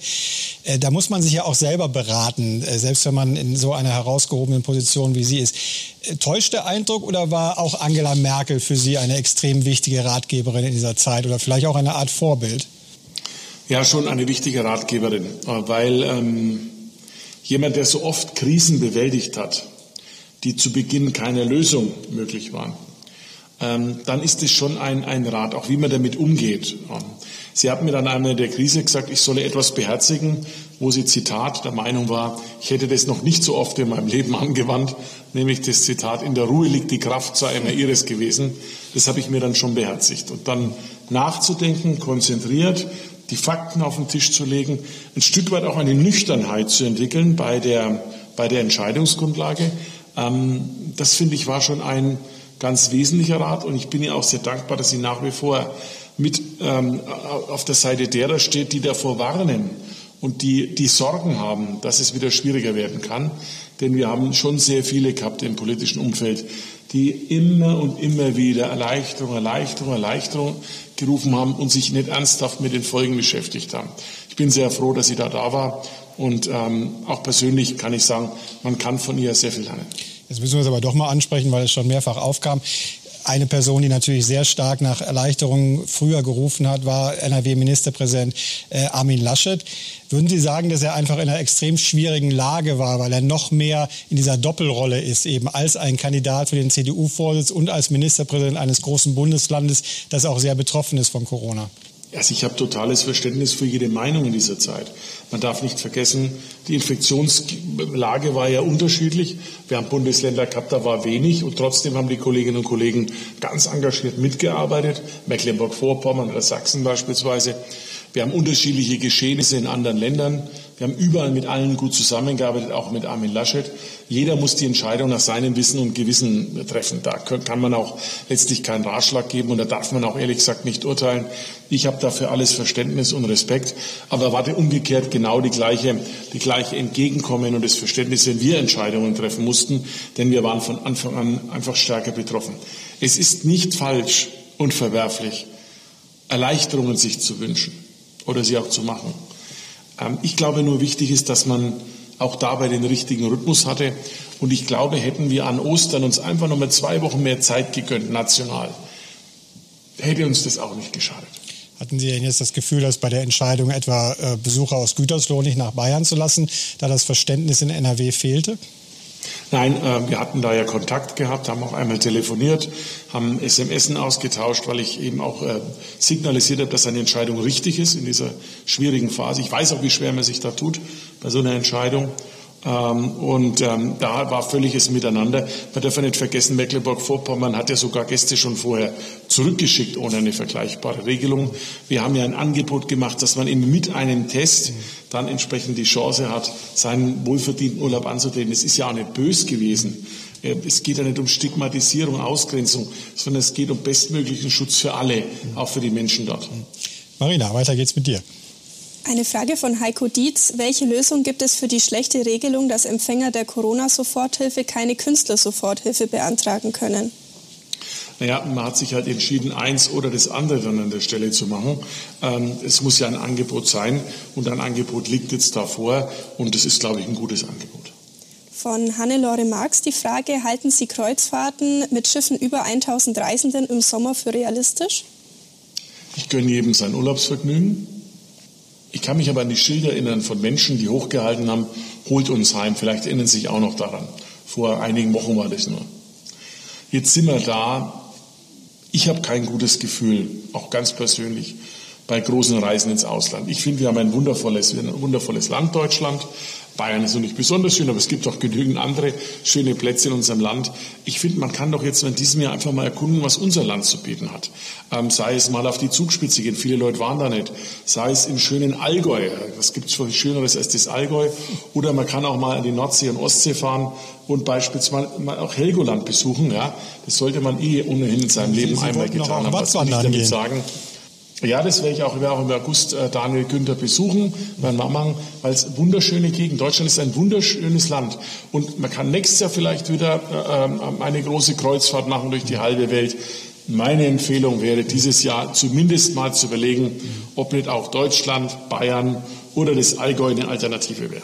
Äh, 0.63 0.77
da 0.77 0.91
muss 0.91 1.09
man 1.09 1.23
sich 1.23 1.33
ja 1.33 1.45
auch 1.45 1.55
selber 1.55 1.89
beraten, 1.89 2.61
äh, 2.61 2.77
selbst 2.77 3.05
wenn 3.05 3.15
man 3.15 3.35
in 3.35 3.55
so 3.55 3.73
einer 3.73 3.89
herausgehobenen 3.89 4.61
Position 4.61 5.10
Person, 5.11 5.15
wie 5.15 5.23
sie 5.23 5.39
ist. 5.39 5.55
Äh, 6.03 6.15
täuscht 6.15 6.53
der 6.53 6.65
Eindruck 6.65 7.03
oder 7.03 7.31
war 7.31 7.59
auch 7.59 7.81
Angela 7.81 8.15
Merkel 8.15 8.59
für 8.59 8.75
Sie 8.75 8.97
eine 8.97 9.17
extrem 9.17 9.65
wichtige 9.65 10.03
Ratgeberin 10.05 10.65
in 10.65 10.71
dieser 10.71 10.95
Zeit 10.95 11.25
oder 11.25 11.39
vielleicht 11.39 11.65
auch 11.65 11.75
eine 11.75 11.95
Art 11.95 12.09
Vorbild? 12.09 12.67
Ja, 13.69 13.85
schon 13.85 14.07
eine 14.07 14.27
wichtige 14.27 14.63
Ratgeberin, 14.65 15.25
weil 15.45 16.03
ähm, 16.03 16.59
jemand, 17.43 17.77
der 17.77 17.85
so 17.85 18.03
oft 18.03 18.35
Krisen 18.35 18.81
bewältigt 18.81 19.37
hat, 19.37 19.65
die 20.43 20.57
zu 20.57 20.73
Beginn 20.73 21.13
keine 21.13 21.45
Lösung 21.45 21.93
möglich 22.09 22.51
waren, 22.51 22.73
ähm, 23.61 24.01
dann 24.05 24.21
ist 24.21 24.43
es 24.43 24.51
schon 24.51 24.77
ein, 24.77 25.05
ein 25.05 25.25
Rat, 25.25 25.55
auch 25.55 25.69
wie 25.69 25.77
man 25.77 25.89
damit 25.89 26.17
umgeht. 26.17 26.75
Sie 27.53 27.69
hat 27.69 27.83
mir 27.83 27.91
dann 27.91 28.07
einmal 28.07 28.31
in 28.31 28.37
der 28.37 28.49
Krise 28.49 28.83
gesagt, 28.83 29.09
ich 29.09 29.19
solle 29.19 29.43
etwas 29.43 29.73
beherzigen, 29.73 30.45
wo 30.79 30.89
sie 30.89 31.05
Zitat 31.05 31.63
der 31.65 31.71
Meinung 31.71 32.09
war, 32.09 32.41
ich 32.61 32.71
hätte 32.71 32.87
das 32.87 33.05
noch 33.07 33.21
nicht 33.21 33.43
so 33.43 33.55
oft 33.55 33.77
in 33.79 33.89
meinem 33.89 34.07
Leben 34.07 34.35
angewandt, 34.37 34.95
nämlich 35.33 35.61
das 35.61 35.83
Zitat, 35.83 36.23
in 36.23 36.35
der 36.35 36.45
Ruhe 36.45 36.67
liegt 36.67 36.91
die 36.91 36.99
Kraft, 36.99 37.37
sei 37.37 37.55
immer 37.57 37.71
ihres 37.71 38.05
gewesen. 38.05 38.51
Das 38.93 39.07
habe 39.07 39.19
ich 39.19 39.29
mir 39.29 39.39
dann 39.39 39.55
schon 39.55 39.75
beherzigt. 39.75 40.31
Und 40.31 40.47
dann 40.47 40.73
nachzudenken, 41.09 41.99
konzentriert, 41.99 42.87
die 43.29 43.35
Fakten 43.37 43.81
auf 43.81 43.95
den 43.95 44.07
Tisch 44.07 44.31
zu 44.31 44.43
legen, 44.43 44.79
ein 45.15 45.21
Stück 45.21 45.51
weit 45.51 45.63
auch 45.63 45.77
eine 45.77 45.93
Nüchternheit 45.93 46.69
zu 46.69 46.85
entwickeln 46.85 47.35
bei 47.35 47.59
der, 47.59 48.03
bei 48.35 48.47
der 48.47 48.61
Entscheidungsgrundlage. 48.61 49.71
Ähm, 50.17 50.93
das 50.97 51.15
finde 51.15 51.35
ich 51.35 51.47
war 51.47 51.61
schon 51.61 51.81
ein 51.81 52.17
ganz 52.59 52.91
wesentlicher 52.91 53.39
Rat 53.39 53.65
und 53.65 53.75
ich 53.75 53.87
bin 53.87 54.03
ihr 54.03 54.13
auch 54.15 54.23
sehr 54.23 54.39
dankbar, 54.39 54.77
dass 54.77 54.89
sie 54.89 54.97
nach 54.97 55.23
wie 55.23 55.31
vor 55.31 55.73
mit 56.21 56.41
ähm, 56.61 57.01
auf 57.49 57.65
der 57.65 57.75
Seite 57.75 58.07
derer 58.07 58.39
steht, 58.39 58.73
die 58.73 58.79
davor 58.79 59.19
warnen 59.19 59.69
und 60.21 60.41
die, 60.41 60.75
die 60.75 60.87
Sorgen 60.87 61.39
haben, 61.39 61.81
dass 61.81 61.99
es 61.99 62.13
wieder 62.13 62.31
schwieriger 62.31 62.75
werden 62.75 63.01
kann. 63.01 63.31
Denn 63.81 63.95
wir 63.95 64.07
haben 64.07 64.33
schon 64.33 64.59
sehr 64.59 64.83
viele 64.83 65.13
gehabt 65.13 65.41
im 65.41 65.55
politischen 65.55 65.99
Umfeld, 65.99 66.45
die 66.93 67.09
immer 67.09 67.81
und 67.81 67.99
immer 67.99 68.37
wieder 68.37 68.67
Erleichterung, 68.67 69.33
Erleichterung, 69.33 69.93
Erleichterung 69.93 70.55
gerufen 70.95 71.35
haben 71.35 71.55
und 71.55 71.71
sich 71.71 71.91
nicht 71.91 72.09
ernsthaft 72.09 72.61
mit 72.61 72.73
den 72.73 72.83
Folgen 72.83 73.17
beschäftigt 73.17 73.73
haben. 73.73 73.89
Ich 74.29 74.35
bin 74.35 74.51
sehr 74.51 74.69
froh, 74.69 74.93
dass 74.93 75.07
sie 75.07 75.15
da 75.15 75.29
da 75.29 75.51
war. 75.51 75.83
Und 76.17 76.47
ähm, 76.47 76.91
auch 77.07 77.23
persönlich 77.23 77.77
kann 77.77 77.93
ich 77.93 78.03
sagen, 78.03 78.29
man 78.61 78.77
kann 78.77 78.99
von 78.99 79.17
ihr 79.17 79.33
sehr 79.33 79.51
viel 79.51 79.63
lernen. 79.63 79.85
Jetzt 80.29 80.39
müssen 80.39 80.53
wir 80.53 80.61
es 80.61 80.67
aber 80.67 80.79
doch 80.79 80.93
mal 80.93 81.09
ansprechen, 81.09 81.51
weil 81.51 81.65
es 81.65 81.71
schon 81.71 81.87
mehrfach 81.87 82.17
aufkam. 82.17 82.61
Eine 83.23 83.45
Person, 83.45 83.81
die 83.81 83.89
natürlich 83.89 84.25
sehr 84.25 84.45
stark 84.45 84.81
nach 84.81 85.01
Erleichterungen 85.01 85.87
früher 85.87 86.23
gerufen 86.23 86.67
hat, 86.67 86.85
war 86.85 87.17
NRW-Ministerpräsident 87.17 88.33
äh, 88.69 88.85
Armin 88.85 89.21
Laschet. 89.21 89.63
Würden 90.09 90.27
Sie 90.27 90.39
sagen, 90.39 90.69
dass 90.69 90.81
er 90.81 90.95
einfach 90.95 91.15
in 91.15 91.29
einer 91.29 91.39
extrem 91.39 91.77
schwierigen 91.77 92.31
Lage 92.31 92.79
war, 92.79 92.99
weil 92.99 93.13
er 93.13 93.21
noch 93.21 93.51
mehr 93.51 93.89
in 94.09 94.17
dieser 94.17 94.37
Doppelrolle 94.37 94.99
ist, 94.99 95.25
eben 95.25 95.47
als 95.47 95.77
ein 95.77 95.97
Kandidat 95.97 96.49
für 96.49 96.55
den 96.55 96.71
CDU-Vorsitz 96.71 97.51
und 97.51 97.69
als 97.69 97.89
Ministerpräsident 97.91 98.57
eines 98.57 98.81
großen 98.81 99.13
Bundeslandes, 99.13 99.83
das 100.09 100.25
auch 100.25 100.39
sehr 100.39 100.55
betroffen 100.55 100.97
ist 100.97 101.09
von 101.09 101.25
Corona? 101.25 101.69
Also 102.13 102.33
ich 102.33 102.43
habe 102.43 102.55
totales 102.57 103.03
Verständnis 103.03 103.53
für 103.53 103.65
jede 103.65 103.87
Meinung 103.87 104.25
in 104.25 104.33
dieser 104.33 104.59
Zeit. 104.59 104.91
Man 105.31 105.39
darf 105.39 105.61
nicht 105.61 105.79
vergessen, 105.79 106.29
die 106.67 106.75
Infektionslage 106.75 108.35
war 108.35 108.49
ja 108.49 108.59
unterschiedlich. 108.59 109.37
Wir 109.69 109.77
haben 109.77 109.87
Bundesländer 109.87 110.45
gehabt, 110.45 110.73
da 110.73 110.83
war 110.83 111.05
wenig 111.05 111.45
und 111.45 111.57
trotzdem 111.57 111.95
haben 111.95 112.09
die 112.09 112.17
Kolleginnen 112.17 112.57
und 112.57 112.65
Kollegen 112.65 113.07
ganz 113.39 113.67
engagiert 113.67 114.17
mitgearbeitet. 114.17 115.01
Mecklenburg-Vorpommern 115.27 116.31
oder 116.31 116.41
Sachsen 116.41 116.83
beispielsweise. 116.83 117.55
Wir 118.13 118.23
haben 118.23 118.31
unterschiedliche 118.31 118.97
Geschehnisse 118.97 119.55
in 119.57 119.67
anderen 119.67 119.97
Ländern. 119.97 120.43
Wir 120.77 120.87
haben 120.87 120.97
überall 120.97 121.31
mit 121.31 121.45
allen 121.45 121.77
gut 121.77 121.93
zusammengearbeitet, 121.93 122.71
auch 122.71 122.91
mit 122.91 123.05
Armin 123.05 123.31
Laschet. 123.31 123.71
Jeder 124.09 124.35
muss 124.35 124.55
die 124.55 124.65
Entscheidung 124.65 125.09
nach 125.09 125.19
seinem 125.19 125.55
Wissen 125.55 125.79
und 125.79 125.93
Gewissen 125.93 126.67
treffen. 126.67 127.01
Da 127.03 127.19
kann 127.19 127.61
man 127.61 127.73
auch 127.73 127.99
letztlich 128.29 128.63
keinen 128.63 128.83
Ratschlag 128.83 129.29
geben 129.29 129.51
und 129.51 129.59
da 129.59 129.65
darf 129.65 129.91
man 129.91 130.03
auch 130.03 130.17
ehrlich 130.17 130.37
gesagt 130.37 130.65
nicht 130.65 130.83
urteilen. 130.83 131.25
Ich 131.69 131.85
habe 131.85 132.01
dafür 132.01 132.31
alles 132.31 132.53
Verständnis 132.53 133.13
und 133.13 133.25
Respekt, 133.25 133.75
aber 134.09 134.25
erwarte 134.25 134.55
umgekehrt 134.55 135.11
genau 135.11 135.39
die 135.39 135.51
gleiche, 135.51 135.99
die 136.33 136.39
gleiche 136.39 136.75
Entgegenkommen 136.75 137.53
und 137.53 137.63
das 137.63 137.75
Verständnis, 137.75 138.25
wenn 138.25 138.41
wir 138.41 138.57
Entscheidungen 138.57 139.15
treffen 139.15 139.45
mussten, 139.45 139.85
denn 140.17 140.31
wir 140.31 140.43
waren 140.43 140.61
von 140.61 140.79
Anfang 140.79 141.15
an 141.15 141.51
einfach 141.51 141.75
stärker 141.75 142.11
betroffen. 142.11 142.55
Es 142.99 143.17
ist 143.17 143.45
nicht 143.45 143.75
falsch 143.75 144.29
und 144.57 144.73
verwerflich, 144.73 145.45
Erleichterungen 146.27 146.97
sich 146.97 147.19
zu 147.19 147.39
wünschen 147.39 147.80
oder 148.25 148.43
sie 148.43 148.57
auch 148.57 148.69
zu 148.69 148.81
machen. 148.83 149.13
Ähm, 149.99 150.17
ich 150.21 150.35
glaube 150.35 150.63
nur 150.63 150.81
wichtig 150.81 151.11
ist, 151.11 151.29
dass 151.29 151.45
man 151.45 151.73
auch 152.19 152.35
dabei 152.35 152.67
den 152.67 152.83
richtigen 152.83 153.25
Rhythmus 153.25 153.65
hatte. 153.65 153.93
Und 154.39 154.51
ich 154.53 154.67
glaube, 154.67 154.97
hätten 154.97 155.29
wir 155.29 155.45
an 155.45 155.59
Ostern 155.59 156.03
uns 156.03 156.19
einfach 156.19 156.47
noch 156.47 156.57
mal 156.57 156.69
zwei 156.69 157.01
Wochen 157.01 157.21
mehr 157.21 157.41
Zeit 157.41 157.73
gegönnt, 157.73 158.11
national, 158.11 158.69
hätte 159.97 160.25
uns 160.25 160.43
das 160.43 160.57
auch 160.57 160.75
nicht 160.75 160.93
geschadet. 160.93 161.27
Hatten 161.79 161.99
Sie 161.99 162.07
denn 162.07 162.23
jetzt 162.23 162.41
das 162.41 162.53
Gefühl, 162.53 162.81
dass 162.81 162.97
bei 162.97 163.09
der 163.09 163.21
Entscheidung 163.21 163.71
etwa 163.71 164.13
äh, 164.13 164.37
Besucher 164.37 164.75
aus 164.75 164.95
Gütersloh 164.95 165.41
nicht 165.41 165.57
nach 165.57 165.71
Bayern 165.71 166.05
zu 166.05 166.15
lassen, 166.15 166.47
da 166.77 166.87
das 166.87 167.03
Verständnis 167.03 167.63
in 167.63 167.71
NRW 167.71 168.11
fehlte? 168.11 168.57
Nein, 169.51 169.75
äh, 169.77 170.09
wir 170.09 170.19
hatten 170.19 170.41
da 170.41 170.53
ja 170.53 170.63
Kontakt 170.63 171.15
gehabt, 171.15 171.49
haben 171.49 171.61
auch 171.63 171.73
einmal 171.73 171.99
telefoniert, 171.99 172.69
haben 173.11 173.39
SMS 173.41 173.93
ausgetauscht, 173.95 174.67
weil 174.67 174.79
ich 174.79 174.99
eben 175.01 175.21
auch 175.21 175.43
äh, 175.43 175.59
signalisiert 175.99 176.59
habe, 176.61 176.71
dass 176.71 176.87
eine 176.87 176.99
Entscheidung 176.99 177.39
richtig 177.39 177.79
ist 177.79 177.95
in 177.95 178.05
dieser 178.05 178.31
schwierigen 178.65 179.09
Phase. 179.09 179.41
Ich 179.41 179.51
weiß 179.51 179.73
auch, 179.73 179.81
wie 179.81 179.89
schwer 179.89 180.13
man 180.13 180.23
sich 180.23 180.39
da 180.39 180.51
tut 180.51 180.79
bei 181.21 181.29
so 181.29 181.39
einer 181.39 181.53
Entscheidung. 181.53 182.09
Ähm, 182.63 183.11
und 183.11 183.61
ähm, 183.61 183.95
da 183.99 184.29
war 184.29 184.43
völliges 184.43 184.91
Miteinander. 184.91 185.47
Man 185.73 185.83
darf 185.83 185.95
ja 185.95 186.01
nicht 186.03 186.15
vergessen, 186.15 186.55
Mecklenburg-Vorpommern 186.57 187.55
hat 187.55 187.69
ja 187.69 187.75
sogar 187.75 188.05
Gäste 188.05 188.37
schon 188.37 188.55
vorher 188.55 188.93
zurückgeschickt 189.27 189.97
ohne 189.97 190.17
eine 190.17 190.31
vergleichbare 190.31 191.05
Regelung. 191.05 191.51
Wir 191.87 192.03
haben 192.03 192.15
ja 192.15 192.23
ein 192.23 192.35
Angebot 192.35 192.87
gemacht, 192.87 193.21
dass 193.21 193.35
man 193.35 193.47
eben 193.47 193.71
mit 193.71 193.95
einem 193.95 194.27
Test 194.27 194.73
dann 195.09 195.27
entsprechend 195.27 195.77
die 195.77 195.83
Chance 195.83 196.29
hat, 196.29 196.51
seinen 196.75 197.25
wohlverdienten 197.25 197.81
Urlaub 197.81 198.05
anzutreten. 198.05 198.51
Es 198.51 198.63
ist 198.63 198.77
ja 198.77 198.89
auch 198.89 198.93
nicht 198.93 199.13
bös 199.13 199.47
gewesen. 199.47 200.05
Äh, 200.43 200.55
es 200.65 200.83
geht 200.83 200.97
ja 200.97 201.03
nicht 201.03 201.17
um 201.17 201.27
Stigmatisierung, 201.27 202.21
Ausgrenzung, 202.21 202.87
sondern 203.15 203.39
es 203.39 203.55
geht 203.55 203.71
um 203.71 203.77
bestmöglichen 203.77 204.51
Schutz 204.51 204.77
für 204.77 204.93
alle, 204.93 205.23
auch 205.55 205.67
für 205.67 205.81
die 205.81 205.89
Menschen 205.89 206.27
dort. 206.27 206.47
Marina, 207.17 207.51
weiter 207.53 207.75
geht's 207.75 207.95
mit 207.95 208.05
dir. 208.05 208.21
Eine 209.03 209.25
Frage 209.25 209.57
von 209.57 209.79
Heiko 209.79 210.07
Dietz. 210.07 210.53
Welche 210.57 210.85
Lösung 210.85 211.23
gibt 211.23 211.41
es 211.41 211.55
für 211.55 211.67
die 211.67 211.79
schlechte 211.79 212.25
Regelung, 212.25 212.69
dass 212.69 212.85
Empfänger 212.85 213.31
der 213.31 213.45
Corona-Soforthilfe 213.45 214.63
keine 214.63 214.95
Künstlersoforthilfe 214.95 216.07
beantragen 216.07 216.71
können? 216.71 217.11
Naja, 218.19 218.45
man 218.45 218.65
hat 218.65 218.77
sich 218.77 218.93
halt 218.93 219.07
entschieden, 219.07 219.51
eins 219.51 219.89
oder 219.89 220.11
das 220.11 220.27
andere 220.27 220.59
dann 220.59 220.79
an 220.79 220.91
der 220.91 220.99
Stelle 220.99 221.31
zu 221.31 221.47
machen. 221.47 221.79
Ähm, 222.21 222.51
es 222.63 222.81
muss 222.81 222.99
ja 222.99 223.07
ein 223.07 223.15
Angebot 223.15 223.67
sein 223.67 223.99
und 224.35 224.47
ein 224.47 224.59
Angebot 224.59 225.07
liegt 225.07 225.31
jetzt 225.31 225.55
davor 225.55 226.11
und 226.37 226.53
das 226.53 226.65
ist, 226.65 226.79
glaube 226.79 226.99
ich, 226.99 227.07
ein 227.07 227.15
gutes 227.15 227.43
Angebot. 227.43 227.91
Von 228.51 228.99
Hannelore 228.99 229.43
Marx 229.45 229.81
die 229.81 229.91
Frage, 229.91 230.43
halten 230.43 230.69
Sie 230.69 230.85
Kreuzfahrten 230.85 231.85
mit 231.89 232.07
Schiffen 232.07 232.37
über 232.37 232.61
1000 232.61 233.17
Reisenden 233.17 233.65
im 233.65 233.81
Sommer 233.81 234.13
für 234.13 234.31
realistisch? 234.31 235.05
Ich 236.15 236.29
gönne 236.29 236.51
jedem 236.51 236.75
sein 236.75 236.93
Urlaubsvergnügen. 236.93 238.00
Ich 238.91 239.01
kann 239.01 239.17
mich 239.17 239.29
aber 239.29 239.41
an 239.41 239.49
die 239.49 239.57
Schilder 239.57 239.91
erinnern 239.91 240.21
von 240.21 240.41
Menschen, 240.41 240.77
die 240.77 240.89
hochgehalten 240.89 241.49
haben, 241.49 241.65
holt 242.09 242.29
uns 242.29 242.55
heim. 242.55 242.75
Vielleicht 242.75 243.05
erinnern 243.05 243.27
Sie 243.27 243.37
sich 243.37 243.47
auch 243.49 243.59
noch 243.59 243.75
daran. 243.75 244.07
Vor 244.45 244.81
einigen 244.81 245.13
Wochen 245.13 245.37
war 245.37 245.47
das 245.47 245.67
nur. 245.67 245.81
Jetzt 246.91 247.13
sind 247.13 247.27
wir 247.27 247.39
da. 247.39 248.11
Ich 248.91 249.07
habe 249.07 249.21
kein 249.21 249.45
gutes 249.45 249.79
Gefühl, 249.79 250.29
auch 250.51 250.69
ganz 250.69 250.91
persönlich, 250.91 251.55
bei 252.07 252.19
großen 252.19 252.57
Reisen 252.57 252.91
ins 252.91 253.05
Ausland. 253.05 253.49
Ich 253.49 253.61
finde, 253.61 253.79
wir 253.79 253.87
haben 253.87 253.97
ein 253.97 254.11
wundervolles, 254.11 254.73
ein 254.73 255.01
wundervolles 255.01 255.47
Land, 255.47 255.73
Deutschland. 255.73 256.27
Bayern 256.77 257.03
ist 257.03 257.13
noch 257.13 257.21
nicht 257.21 257.35
besonders 257.35 257.75
schön, 257.75 257.89
aber 257.89 257.97
es 257.97 258.07
gibt 258.07 258.27
auch 258.27 258.39
genügend 258.39 258.77
andere 258.77 259.13
schöne 259.43 259.75
Plätze 259.75 260.07
in 260.07 260.15
unserem 260.15 260.39
Land. 260.39 260.71
Ich 261.05 261.19
finde, 261.19 261.39
man 261.39 261.51
kann 261.51 261.71
doch 261.71 261.83
jetzt 261.83 262.03
in 262.03 262.15
diesem 262.15 262.41
Jahr 262.41 262.53
einfach 262.53 262.71
mal 262.71 262.85
erkunden, 262.85 263.21
was 263.23 263.37
unser 263.37 263.63
Land 263.63 263.85
zu 263.85 263.97
bieten 264.01 264.31
hat. 264.31 264.49
Ähm, 264.91 265.09
sei 265.09 265.35
es 265.35 265.49
mal 265.49 265.67
auf 265.67 265.77
die 265.77 265.89
Zugspitze 265.89 266.41
gehen, 266.41 266.55
viele 266.55 266.77
Leute 266.77 266.99
waren 266.99 267.19
da 267.19 267.29
nicht. 267.29 267.51
Sei 267.85 268.09
es 268.11 268.25
im 268.25 268.39
schönen 268.39 268.73
Allgäu, 268.73 269.29
was 269.57 269.73
gibt 269.73 269.89
es 269.89 269.95
für 269.95 270.09
Schöneres 270.11 270.57
als 270.57 270.69
das 270.69 270.87
Allgäu? 270.87 271.29
Oder 271.73 271.93
man 271.93 272.07
kann 272.07 272.25
auch 272.25 272.37
mal 272.37 272.57
an 272.57 272.63
die 272.63 272.71
Nordsee 272.71 273.09
und 273.09 273.17
Ostsee 273.17 273.53
fahren 273.53 273.91
und 274.27 274.45
beispielsweise 274.45 275.19
mal 275.19 275.39
auch 275.39 275.55
Helgoland 275.55 276.05
besuchen. 276.05 276.51
Ja, 276.51 276.73
das 277.05 277.17
sollte 277.17 277.41
man 277.41 277.61
eh 277.61 277.83
ohnehin 277.83 278.21
in 278.21 278.29
seinem 278.29 278.53
Leben 278.53 278.75
Sie 278.75 278.83
einmal 278.83 279.09
getan 279.09 279.45
haben. 279.45 279.53
Was 279.53 279.73
will 279.73 279.83
ich 279.83 279.89
damit 279.89 280.11
gehen. 280.11 280.25
sagen? 280.25 280.63
Ja, 281.41 281.63
das 281.63 281.81
werde 281.81 281.95
ich 281.95 282.03
auch, 282.03 282.13
werde 282.21 282.31
auch 282.33 282.41
im 282.41 282.51
August 282.51 282.93
äh, 282.93 283.09
Daniel 283.09 283.45
Günther 283.45 283.73
besuchen, 283.73 284.31
mein 284.57 284.75
Mama, 284.75 285.15
weil 285.41 285.51
es 285.51 285.75
wunderschöne 285.75 286.29
Gegend. 286.29 286.61
Deutschland 286.61 286.87
ist 286.87 286.99
ein 286.99 287.15
wunderschönes 287.15 287.89
Land. 287.89 288.19
Und 288.51 288.79
man 288.79 288.91
kann 288.91 289.09
nächstes 289.09 289.39
Jahr 289.39 289.49
vielleicht 289.49 289.91
wieder 289.91 290.21
äh, 290.31 290.65
ähm, 290.65 291.01
eine 291.01 291.23
große 291.23 291.55
Kreuzfahrt 291.55 292.07
machen 292.07 292.29
durch 292.29 292.43
die 292.43 292.59
halbe 292.59 292.91
Welt. 292.91 293.15
Meine 293.67 294.05
Empfehlung 294.05 294.61
wäre, 294.61 294.83
dieses 294.83 295.23
Jahr 295.23 295.53
zumindest 295.53 296.13
mal 296.13 296.31
zu 296.31 296.45
überlegen, 296.45 296.91
ob 297.35 297.53
nicht 297.53 297.67
auch 297.67 297.89
Deutschland, 297.89 298.69
Bayern 298.69 299.23
oder 299.55 299.73
das 299.73 299.97
Allgäu 299.97 300.31
eine 300.31 300.47
Alternative 300.47 301.09
wäre. 301.09 301.23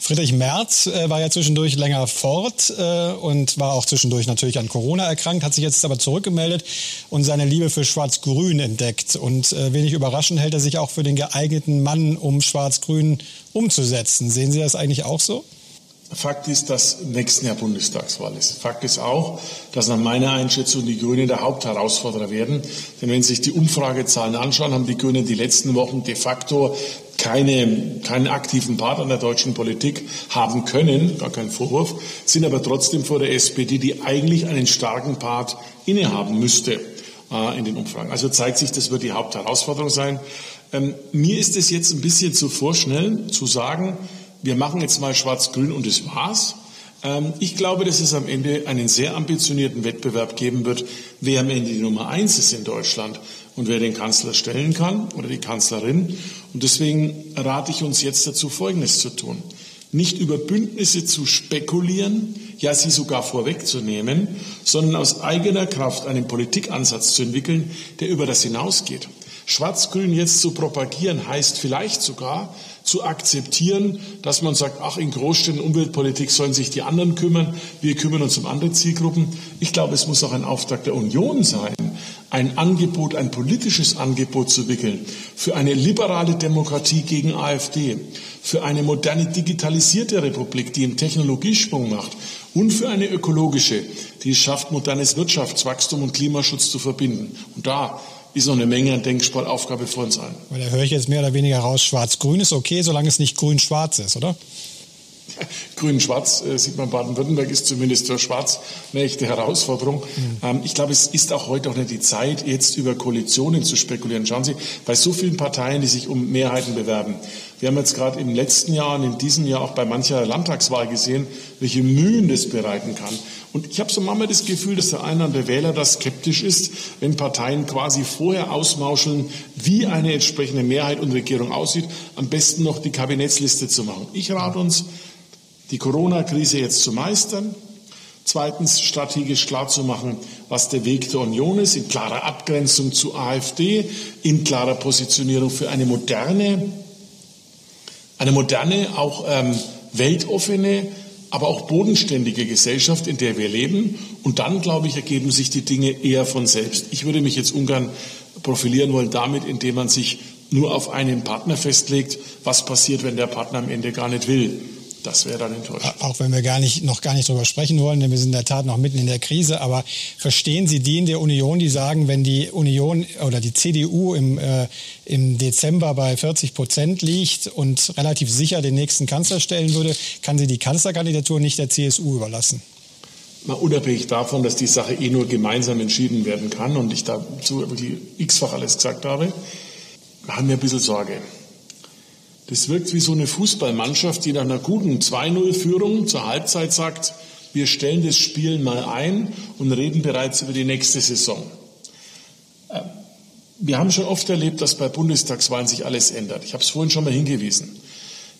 Friedrich 0.00 0.32
Merz 0.32 0.86
äh, 0.86 1.08
war 1.08 1.20
ja 1.20 1.30
zwischendurch 1.30 1.76
länger 1.76 2.06
fort 2.06 2.72
äh, 2.76 3.12
und 3.12 3.58
war 3.58 3.72
auch 3.72 3.84
zwischendurch 3.84 4.26
natürlich 4.26 4.58
an 4.58 4.68
Corona 4.68 5.04
erkrankt, 5.04 5.44
hat 5.44 5.54
sich 5.54 5.62
jetzt 5.62 5.84
aber 5.84 5.98
zurückgemeldet 5.98 6.64
und 7.10 7.24
seine 7.24 7.44
Liebe 7.44 7.70
für 7.70 7.84
Schwarz-Grün 7.84 8.60
entdeckt. 8.60 9.16
Und 9.16 9.52
äh, 9.52 9.72
wenig 9.72 9.92
überraschend 9.92 10.40
hält 10.40 10.54
er 10.54 10.60
sich 10.60 10.78
auch 10.78 10.90
für 10.90 11.02
den 11.02 11.16
geeigneten 11.16 11.82
Mann, 11.82 12.16
um 12.16 12.40
Schwarz-Grün 12.40 13.18
umzusetzen. 13.52 14.30
Sehen 14.30 14.52
Sie 14.52 14.60
das 14.60 14.74
eigentlich 14.74 15.04
auch 15.04 15.20
so? 15.20 15.44
Fakt 16.14 16.46
ist, 16.46 16.68
dass 16.68 16.98
nächsten 17.00 17.46
Jahr 17.46 17.54
Bundestagswahl 17.54 18.36
ist. 18.36 18.58
Fakt 18.58 18.84
ist 18.84 18.98
auch, 18.98 19.40
dass 19.72 19.88
nach 19.88 19.96
meiner 19.96 20.32
Einschätzung 20.32 20.84
die 20.84 20.98
Grünen 20.98 21.26
der 21.26 21.40
Hauptherausforderer 21.40 22.30
werden. 22.30 22.60
Denn 23.00 23.08
wenn 23.08 23.22
Sie 23.22 23.28
sich 23.28 23.40
die 23.40 23.52
Umfragezahlen 23.52 24.36
anschauen, 24.36 24.72
haben 24.72 24.86
die 24.86 24.98
Grünen 24.98 25.26
die 25.26 25.34
letzten 25.34 25.74
Wochen 25.74 26.04
de 26.04 26.14
facto 26.14 26.76
keine, 27.22 28.00
keinen 28.02 28.26
aktiven 28.26 28.76
Part 28.76 28.98
an 28.98 29.08
der 29.08 29.16
deutschen 29.16 29.54
Politik 29.54 30.02
haben 30.30 30.64
können, 30.64 31.18
gar 31.18 31.30
kein 31.30 31.52
Vorwurf, 31.52 31.94
sind 32.24 32.44
aber 32.44 32.60
trotzdem 32.60 33.04
vor 33.04 33.20
der 33.20 33.32
SPD, 33.32 33.78
die 33.78 34.02
eigentlich 34.02 34.46
einen 34.48 34.66
starken 34.66 35.20
Part 35.20 35.56
innehaben 35.86 36.40
müsste 36.40 36.80
äh, 37.30 37.56
in 37.56 37.64
den 37.64 37.76
Umfragen. 37.76 38.10
Also 38.10 38.28
zeigt 38.28 38.58
sich, 38.58 38.72
das 38.72 38.90
wird 38.90 39.04
die 39.04 39.12
Hauptherausforderung 39.12 39.88
sein. 39.88 40.18
Ähm, 40.72 40.94
mir 41.12 41.38
ist 41.38 41.56
es 41.56 41.70
jetzt 41.70 41.92
ein 41.92 42.00
bisschen 42.00 42.34
zu 42.34 42.48
vorschnell 42.48 43.28
zu 43.28 43.46
sagen, 43.46 43.96
wir 44.42 44.56
machen 44.56 44.80
jetzt 44.80 45.00
mal 45.00 45.14
Schwarz-Grün 45.14 45.70
und 45.70 45.86
das 45.86 46.04
war's. 46.04 46.56
Ähm, 47.04 47.34
ich 47.38 47.54
glaube, 47.54 47.84
dass 47.84 48.00
es 48.00 48.14
am 48.14 48.26
Ende 48.26 48.64
einen 48.66 48.88
sehr 48.88 49.14
ambitionierten 49.14 49.84
Wettbewerb 49.84 50.34
geben 50.34 50.64
wird, 50.64 50.84
wer 51.20 51.38
am 51.38 51.50
Ende 51.50 51.70
die 51.70 51.78
Nummer 51.78 52.08
eins 52.08 52.36
ist 52.40 52.52
in 52.52 52.64
Deutschland 52.64 53.20
und 53.54 53.68
wer 53.68 53.78
den 53.78 53.94
Kanzler 53.94 54.34
stellen 54.34 54.74
kann 54.74 55.08
oder 55.16 55.28
die 55.28 55.38
Kanzlerin. 55.38 56.18
Und 56.54 56.62
deswegen 56.62 57.34
rate 57.36 57.70
ich 57.70 57.82
uns 57.82 58.02
jetzt 58.02 58.26
dazu, 58.26 58.48
Folgendes 58.48 58.98
zu 58.98 59.10
tun. 59.10 59.42
Nicht 59.90 60.18
über 60.18 60.38
Bündnisse 60.38 61.04
zu 61.04 61.26
spekulieren, 61.26 62.34
ja 62.58 62.74
sie 62.74 62.90
sogar 62.90 63.22
vorwegzunehmen, 63.22 64.28
sondern 64.64 64.96
aus 64.96 65.20
eigener 65.20 65.66
Kraft 65.66 66.06
einen 66.06 66.28
Politikansatz 66.28 67.14
zu 67.14 67.22
entwickeln, 67.22 67.70
der 68.00 68.08
über 68.08 68.24
das 68.24 68.42
hinausgeht. 68.42 69.08
Schwarz-Grün 69.46 70.14
jetzt 70.14 70.40
zu 70.40 70.52
propagieren 70.52 71.26
heißt 71.26 71.58
vielleicht 71.58 72.00
sogar 72.00 72.54
zu 72.82 73.04
akzeptieren, 73.04 74.00
dass 74.22 74.42
man 74.42 74.54
sagt, 74.54 74.80
ach, 74.80 74.96
in 74.96 75.10
Großstädten 75.10 75.60
Umweltpolitik 75.60 76.30
sollen 76.30 76.54
sich 76.54 76.70
die 76.70 76.82
anderen 76.82 77.14
kümmern, 77.14 77.54
wir 77.80 77.94
kümmern 77.94 78.22
uns 78.22 78.38
um 78.38 78.46
andere 78.46 78.72
Zielgruppen. 78.72 79.28
Ich 79.60 79.72
glaube, 79.72 79.94
es 79.94 80.06
muss 80.06 80.24
auch 80.24 80.32
ein 80.32 80.44
Auftrag 80.44 80.84
der 80.84 80.94
Union 80.94 81.44
sein, 81.44 81.74
ein 82.30 82.56
Angebot, 82.58 83.14
ein 83.14 83.30
politisches 83.30 83.96
Angebot 83.96 84.50
zu 84.50 84.68
wickeln 84.68 85.04
für 85.36 85.54
eine 85.54 85.74
liberale 85.74 86.34
Demokratie 86.34 87.02
gegen 87.02 87.34
AfD, 87.34 87.98
für 88.42 88.64
eine 88.64 88.82
moderne 88.82 89.26
digitalisierte 89.26 90.22
Republik, 90.22 90.72
die 90.72 90.84
einen 90.84 90.96
Technologiesprung 90.96 91.90
macht 91.90 92.16
und 92.54 92.70
für 92.70 92.88
eine 92.88 93.06
ökologische, 93.06 93.82
die 94.24 94.30
es 94.30 94.38
schafft, 94.38 94.72
modernes 94.72 95.16
Wirtschaftswachstum 95.16 96.02
und 96.02 96.14
Klimaschutz 96.14 96.70
zu 96.70 96.78
verbinden. 96.78 97.36
Und 97.54 97.66
da 97.66 98.00
ist 98.34 98.46
noch 98.46 98.54
eine 98.54 98.66
Menge 98.66 98.94
an 98.94 99.02
Denksportaufgabe 99.02 99.86
vor 99.86 100.04
uns 100.04 100.18
allen. 100.18 100.34
Weil 100.50 100.60
da 100.60 100.66
höre 100.68 100.82
ich 100.82 100.90
jetzt 100.90 101.08
mehr 101.08 101.20
oder 101.20 101.34
weniger 101.34 101.58
raus, 101.58 101.82
schwarz-grün 101.82 102.40
ist 102.40 102.52
okay, 102.52 102.82
solange 102.82 103.08
es 103.08 103.18
nicht 103.18 103.36
grün-schwarz 103.36 103.98
ist, 103.98 104.16
oder? 104.16 104.36
Grün-Schwarz 105.76 106.42
äh, 106.42 106.58
sieht 106.58 106.76
man, 106.76 106.90
Baden-Württemberg 106.90 107.50
ist 107.50 107.66
zumindest 107.66 108.06
für 108.06 108.18
Schwarz 108.18 108.60
eine 108.92 109.02
echte 109.02 109.26
Herausforderung. 109.26 110.02
Mhm. 110.16 110.36
Ähm, 110.42 110.60
ich 110.64 110.74
glaube, 110.74 110.92
es 110.92 111.06
ist 111.06 111.32
auch 111.32 111.48
heute 111.48 111.70
auch 111.70 111.76
nicht 111.76 111.90
die 111.90 112.00
Zeit, 112.00 112.46
jetzt 112.46 112.76
über 112.76 112.94
Koalitionen 112.94 113.62
zu 113.62 113.76
spekulieren. 113.76 114.26
Schauen 114.26 114.44
Sie, 114.44 114.54
bei 114.84 114.94
so 114.94 115.12
vielen 115.12 115.36
Parteien, 115.36 115.80
die 115.80 115.86
sich 115.86 116.08
um 116.08 116.30
Mehrheiten 116.30 116.74
bewerben. 116.74 117.14
Wir 117.62 117.68
haben 117.68 117.76
jetzt 117.76 117.94
gerade 117.94 118.18
im 118.18 118.34
letzten 118.34 118.74
Jahr 118.74 118.96
und 118.96 119.04
in 119.04 119.18
diesem 119.18 119.46
Jahr 119.46 119.60
auch 119.60 119.70
bei 119.70 119.84
mancher 119.84 120.26
Landtagswahl 120.26 120.88
gesehen, 120.88 121.28
welche 121.60 121.84
Mühen 121.84 122.26
das 122.26 122.48
bereiten 122.48 122.96
kann. 122.96 123.16
Und 123.52 123.68
ich 123.70 123.78
habe 123.78 123.92
so 123.92 124.00
manchmal 124.00 124.26
das 124.26 124.44
Gefühl, 124.44 124.74
dass 124.74 124.90
der 124.90 125.04
eine 125.04 125.18
oder 125.18 125.24
andere 125.26 125.46
Wähler 125.46 125.72
da 125.72 125.84
skeptisch 125.84 126.42
ist, 126.42 126.72
wenn 126.98 127.16
Parteien 127.16 127.64
quasi 127.66 128.02
vorher 128.02 128.50
ausmauscheln, 128.50 129.30
wie 129.54 129.86
eine 129.86 130.12
entsprechende 130.12 130.64
Mehrheit 130.64 130.98
und 130.98 131.12
Regierung 131.12 131.52
aussieht, 131.52 131.84
am 132.16 132.26
besten 132.26 132.64
noch 132.64 132.80
die 132.80 132.90
Kabinettsliste 132.90 133.68
zu 133.68 133.84
machen. 133.84 134.08
Ich 134.12 134.32
rate 134.32 134.58
uns, 134.58 134.86
die 135.70 135.78
Corona-Krise 135.78 136.58
jetzt 136.58 136.82
zu 136.82 136.90
meistern. 136.90 137.54
Zweitens 138.24 138.80
strategisch 138.80 139.46
klarzumachen, 139.46 140.16
was 140.48 140.68
der 140.68 140.84
Weg 140.84 141.12
der 141.12 141.20
Union 141.20 141.60
ist, 141.60 141.76
in 141.76 141.86
klarer 141.86 142.24
Abgrenzung 142.24 142.92
zu 142.92 143.14
AfD, 143.14 143.88
in 144.24 144.42
klarer 144.42 144.74
Positionierung 144.74 145.48
für 145.48 145.70
eine 145.70 145.86
moderne, 145.86 146.72
eine 148.22 148.30
moderne, 148.30 148.86
auch 148.96 149.24
ähm, 149.28 149.58
weltoffene, 149.92 150.86
aber 151.30 151.48
auch 151.48 151.62
bodenständige 151.62 152.46
Gesellschaft, 152.46 153.08
in 153.08 153.16
der 153.16 153.36
wir 153.36 153.48
leben. 153.48 153.98
Und 154.22 154.38
dann, 154.38 154.60
glaube 154.60 154.86
ich, 154.86 154.94
ergeben 154.94 155.32
sich 155.32 155.50
die 155.50 155.62
Dinge 155.62 155.90
eher 155.90 156.24
von 156.24 156.46
selbst. 156.46 156.86
Ich 156.92 157.04
würde 157.04 157.20
mich 157.20 157.34
jetzt 157.34 157.50
ungern 157.50 157.90
profilieren 158.44 158.92
wollen 158.92 159.10
damit, 159.10 159.44
indem 159.44 159.74
man 159.74 159.88
sich 159.88 160.20
nur 160.50 160.72
auf 160.72 160.90
einen 160.90 161.24
Partner 161.24 161.56
festlegt, 161.56 162.16
was 162.44 162.64
passiert, 162.64 163.02
wenn 163.02 163.16
der 163.16 163.26
Partner 163.26 163.58
am 163.58 163.68
Ende 163.68 163.90
gar 163.90 164.08
nicht 164.08 164.28
will. 164.28 164.60
Das 165.02 165.26
wäre 165.26 165.38
dann 165.38 165.54
enttäuschend. 165.54 165.94
Auch 166.00 166.20
wenn 166.20 166.32
wir 166.32 166.42
gar 166.42 166.60
nicht, 166.60 166.84
noch 166.84 167.00
gar 167.00 167.14
nicht 167.14 167.28
darüber 167.28 167.44
sprechen 167.44 167.80
wollen, 167.80 168.00
denn 168.00 168.10
wir 168.10 168.18
sind 168.18 168.28
in 168.28 168.32
der 168.32 168.44
Tat 168.44 168.66
noch 168.66 168.76
mitten 168.76 168.98
in 168.98 169.06
der 169.06 169.18
Krise. 169.18 169.60
Aber 169.60 169.84
verstehen 170.16 170.66
Sie 170.66 170.80
die 170.80 170.98
in 170.98 171.06
der 171.06 171.20
Union, 171.20 171.58
die 171.58 171.68
sagen, 171.68 172.08
wenn 172.08 172.22
die 172.22 172.50
Union 172.50 173.04
oder 173.24 173.40
die 173.40 173.52
CDU 173.52 174.14
im, 174.14 174.38
äh, 174.38 174.68
im 175.04 175.38
Dezember 175.38 175.94
bei 175.94 176.16
40 176.16 176.54
Prozent 176.54 177.02
liegt 177.02 177.48
und 177.48 177.94
relativ 177.96 178.30
sicher 178.30 178.62
den 178.62 178.74
nächsten 178.74 179.06
Kanzler 179.06 179.40
stellen 179.40 179.74
würde, 179.74 179.96
kann 180.22 180.38
sie 180.38 180.46
die 180.46 180.58
Kanzlerkandidatur 180.58 181.40
nicht 181.40 181.58
der 181.58 181.68
CSU 181.68 182.16
überlassen? 182.16 182.62
Mal 183.44 183.54
unabhängig 183.54 184.06
davon, 184.06 184.44
dass 184.44 184.54
die 184.54 184.68
Sache 184.68 184.94
eh 184.94 185.10
nur 185.10 185.26
gemeinsam 185.26 185.80
entschieden 185.80 186.24
werden 186.24 186.48
kann 186.48 186.76
und 186.76 186.92
ich 186.92 187.02
dazu 187.02 187.58
wirklich 187.58 187.94
x-fach 188.18 188.52
alles 188.52 188.76
gesagt 188.76 189.04
habe, 189.04 189.32
haben 190.28 190.46
wir 190.46 190.56
ein 190.56 190.60
bisschen 190.60 190.78
Sorge. 190.78 191.20
Das 192.52 192.68
wirkt 192.68 192.92
wie 192.92 193.00
so 193.00 193.12
eine 193.12 193.26
Fußballmannschaft, 193.26 194.26
die 194.26 194.34
nach 194.34 194.42
einer 194.42 194.58
guten 194.58 194.98
2-0-Führung 194.98 196.06
zur 196.06 196.26
Halbzeit 196.26 196.70
sagt, 196.70 197.14
wir 197.54 197.66
stellen 197.66 198.04
das 198.04 198.18
Spiel 198.18 198.58
mal 198.58 198.84
ein 198.84 199.32
und 199.56 199.72
reden 199.72 200.02
bereits 200.02 200.42
über 200.42 200.52
die 200.52 200.64
nächste 200.64 201.00
Saison. 201.00 201.42
Äh, 202.68 202.80
wir 203.58 203.78
haben 203.78 203.90
schon 203.90 204.04
oft 204.04 204.28
erlebt, 204.28 204.60
dass 204.60 204.76
bei 204.76 204.90
Bundestagswahlen 204.90 205.66
sich 205.66 205.86
alles 205.86 206.10
ändert. 206.10 206.44
Ich 206.44 206.52
habe 206.52 206.62
es 206.62 206.68
vorhin 206.68 206.90
schon 206.90 207.04
mal 207.04 207.12
hingewiesen. 207.14 207.74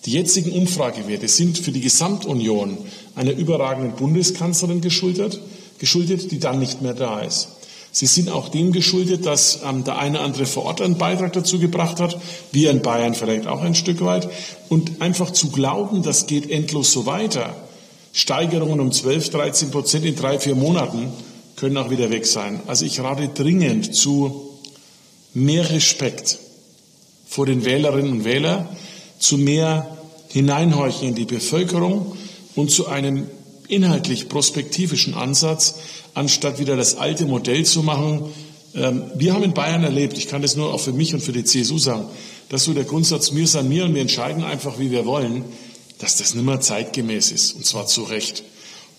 Die 0.05 0.11
jetzigen 0.11 0.51
Umfragewerte 0.51 1.27
sind 1.27 1.57
für 1.57 1.71
die 1.71 1.81
Gesamtunion 1.81 2.77
einer 3.15 3.31
überragenden 3.31 3.95
Bundeskanzlerin 3.95 4.81
geschuldet, 4.81 5.39
geschuldet, 5.79 6.29
die 6.31 6.37
dann 6.37 6.59
nicht 6.59 6.83
mehr 6.83 6.93
da 6.93 7.21
ist. 7.21 7.47
Sie 7.95 8.07
sind 8.07 8.29
auch 8.29 8.49
dem 8.49 8.71
geschuldet, 8.71 9.27
dass 9.27 9.59
ähm, 9.63 9.83
der 9.83 9.99
eine 9.99 10.19
andere 10.19 10.47
vor 10.47 10.65
Ort 10.65 10.81
einen 10.81 10.97
Beitrag 10.97 11.31
dazu 11.33 11.59
gebracht 11.59 11.99
hat, 11.99 12.19
wir 12.51 12.71
in 12.71 12.81
Bayern 12.81 13.13
vielleicht 13.13 13.45
auch 13.45 13.61
ein 13.61 13.75
Stück 13.75 14.01
weit. 14.03 14.27
Und 14.67 14.99
einfach 14.99 15.29
zu 15.29 15.51
glauben, 15.51 16.01
das 16.01 16.25
geht 16.25 16.49
endlos 16.49 16.91
so 16.91 17.05
weiter. 17.05 17.55
Steigerungen 18.11 18.79
um 18.79 18.91
12, 18.91 19.29
13 19.29 19.71
Prozent 19.71 20.05
in 20.05 20.15
drei, 20.15 20.39
vier 20.39 20.55
Monaten 20.55 21.13
können 21.55 21.77
auch 21.77 21.91
wieder 21.91 22.09
weg 22.09 22.25
sein. 22.25 22.61
Also 22.65 22.83
ich 22.83 22.99
rate 22.99 23.29
dringend 23.29 23.95
zu 23.95 24.49
mehr 25.35 25.69
Respekt 25.69 26.39
vor 27.27 27.45
den 27.45 27.63
Wählerinnen 27.63 28.11
und 28.11 28.25
Wählern, 28.25 28.69
zu 29.19 29.37
mehr 29.37 29.97
Hineinhorchen 30.29 31.09
in 31.09 31.15
die 31.15 31.25
Bevölkerung 31.25 32.17
und 32.55 32.71
zu 32.71 32.87
einem 32.87 33.27
inhaltlich 33.67 34.29
prospektivischen 34.29 35.13
Ansatz, 35.13 35.75
anstatt 36.13 36.59
wieder 36.59 36.75
das 36.75 36.95
alte 36.95 37.25
Modell 37.25 37.65
zu 37.65 37.83
machen. 37.83 38.23
Ähm, 38.75 39.03
wir 39.15 39.33
haben 39.33 39.43
in 39.43 39.53
Bayern 39.53 39.83
erlebt, 39.83 40.17
ich 40.17 40.27
kann 40.27 40.41
das 40.41 40.55
nur 40.55 40.73
auch 40.73 40.79
für 40.79 40.93
mich 40.93 41.13
und 41.13 41.21
für 41.21 41.31
die 41.31 41.43
CSU 41.43 41.77
sagen, 41.77 42.05
dass 42.49 42.63
so 42.63 42.73
der 42.73 42.83
Grundsatz 42.83 43.31
mir 43.31 43.47
san 43.47 43.69
mir 43.69 43.85
und 43.85 43.93
wir 43.93 44.01
entscheiden 44.01 44.43
einfach, 44.43 44.79
wie 44.79 44.91
wir 44.91 45.05
wollen, 45.05 45.43
dass 45.99 46.17
das 46.17 46.33
nicht 46.33 46.45
mehr 46.45 46.59
zeitgemäß 46.59 47.31
ist 47.31 47.53
und 47.53 47.65
zwar 47.65 47.87
zu 47.87 48.03
Recht. 48.03 48.43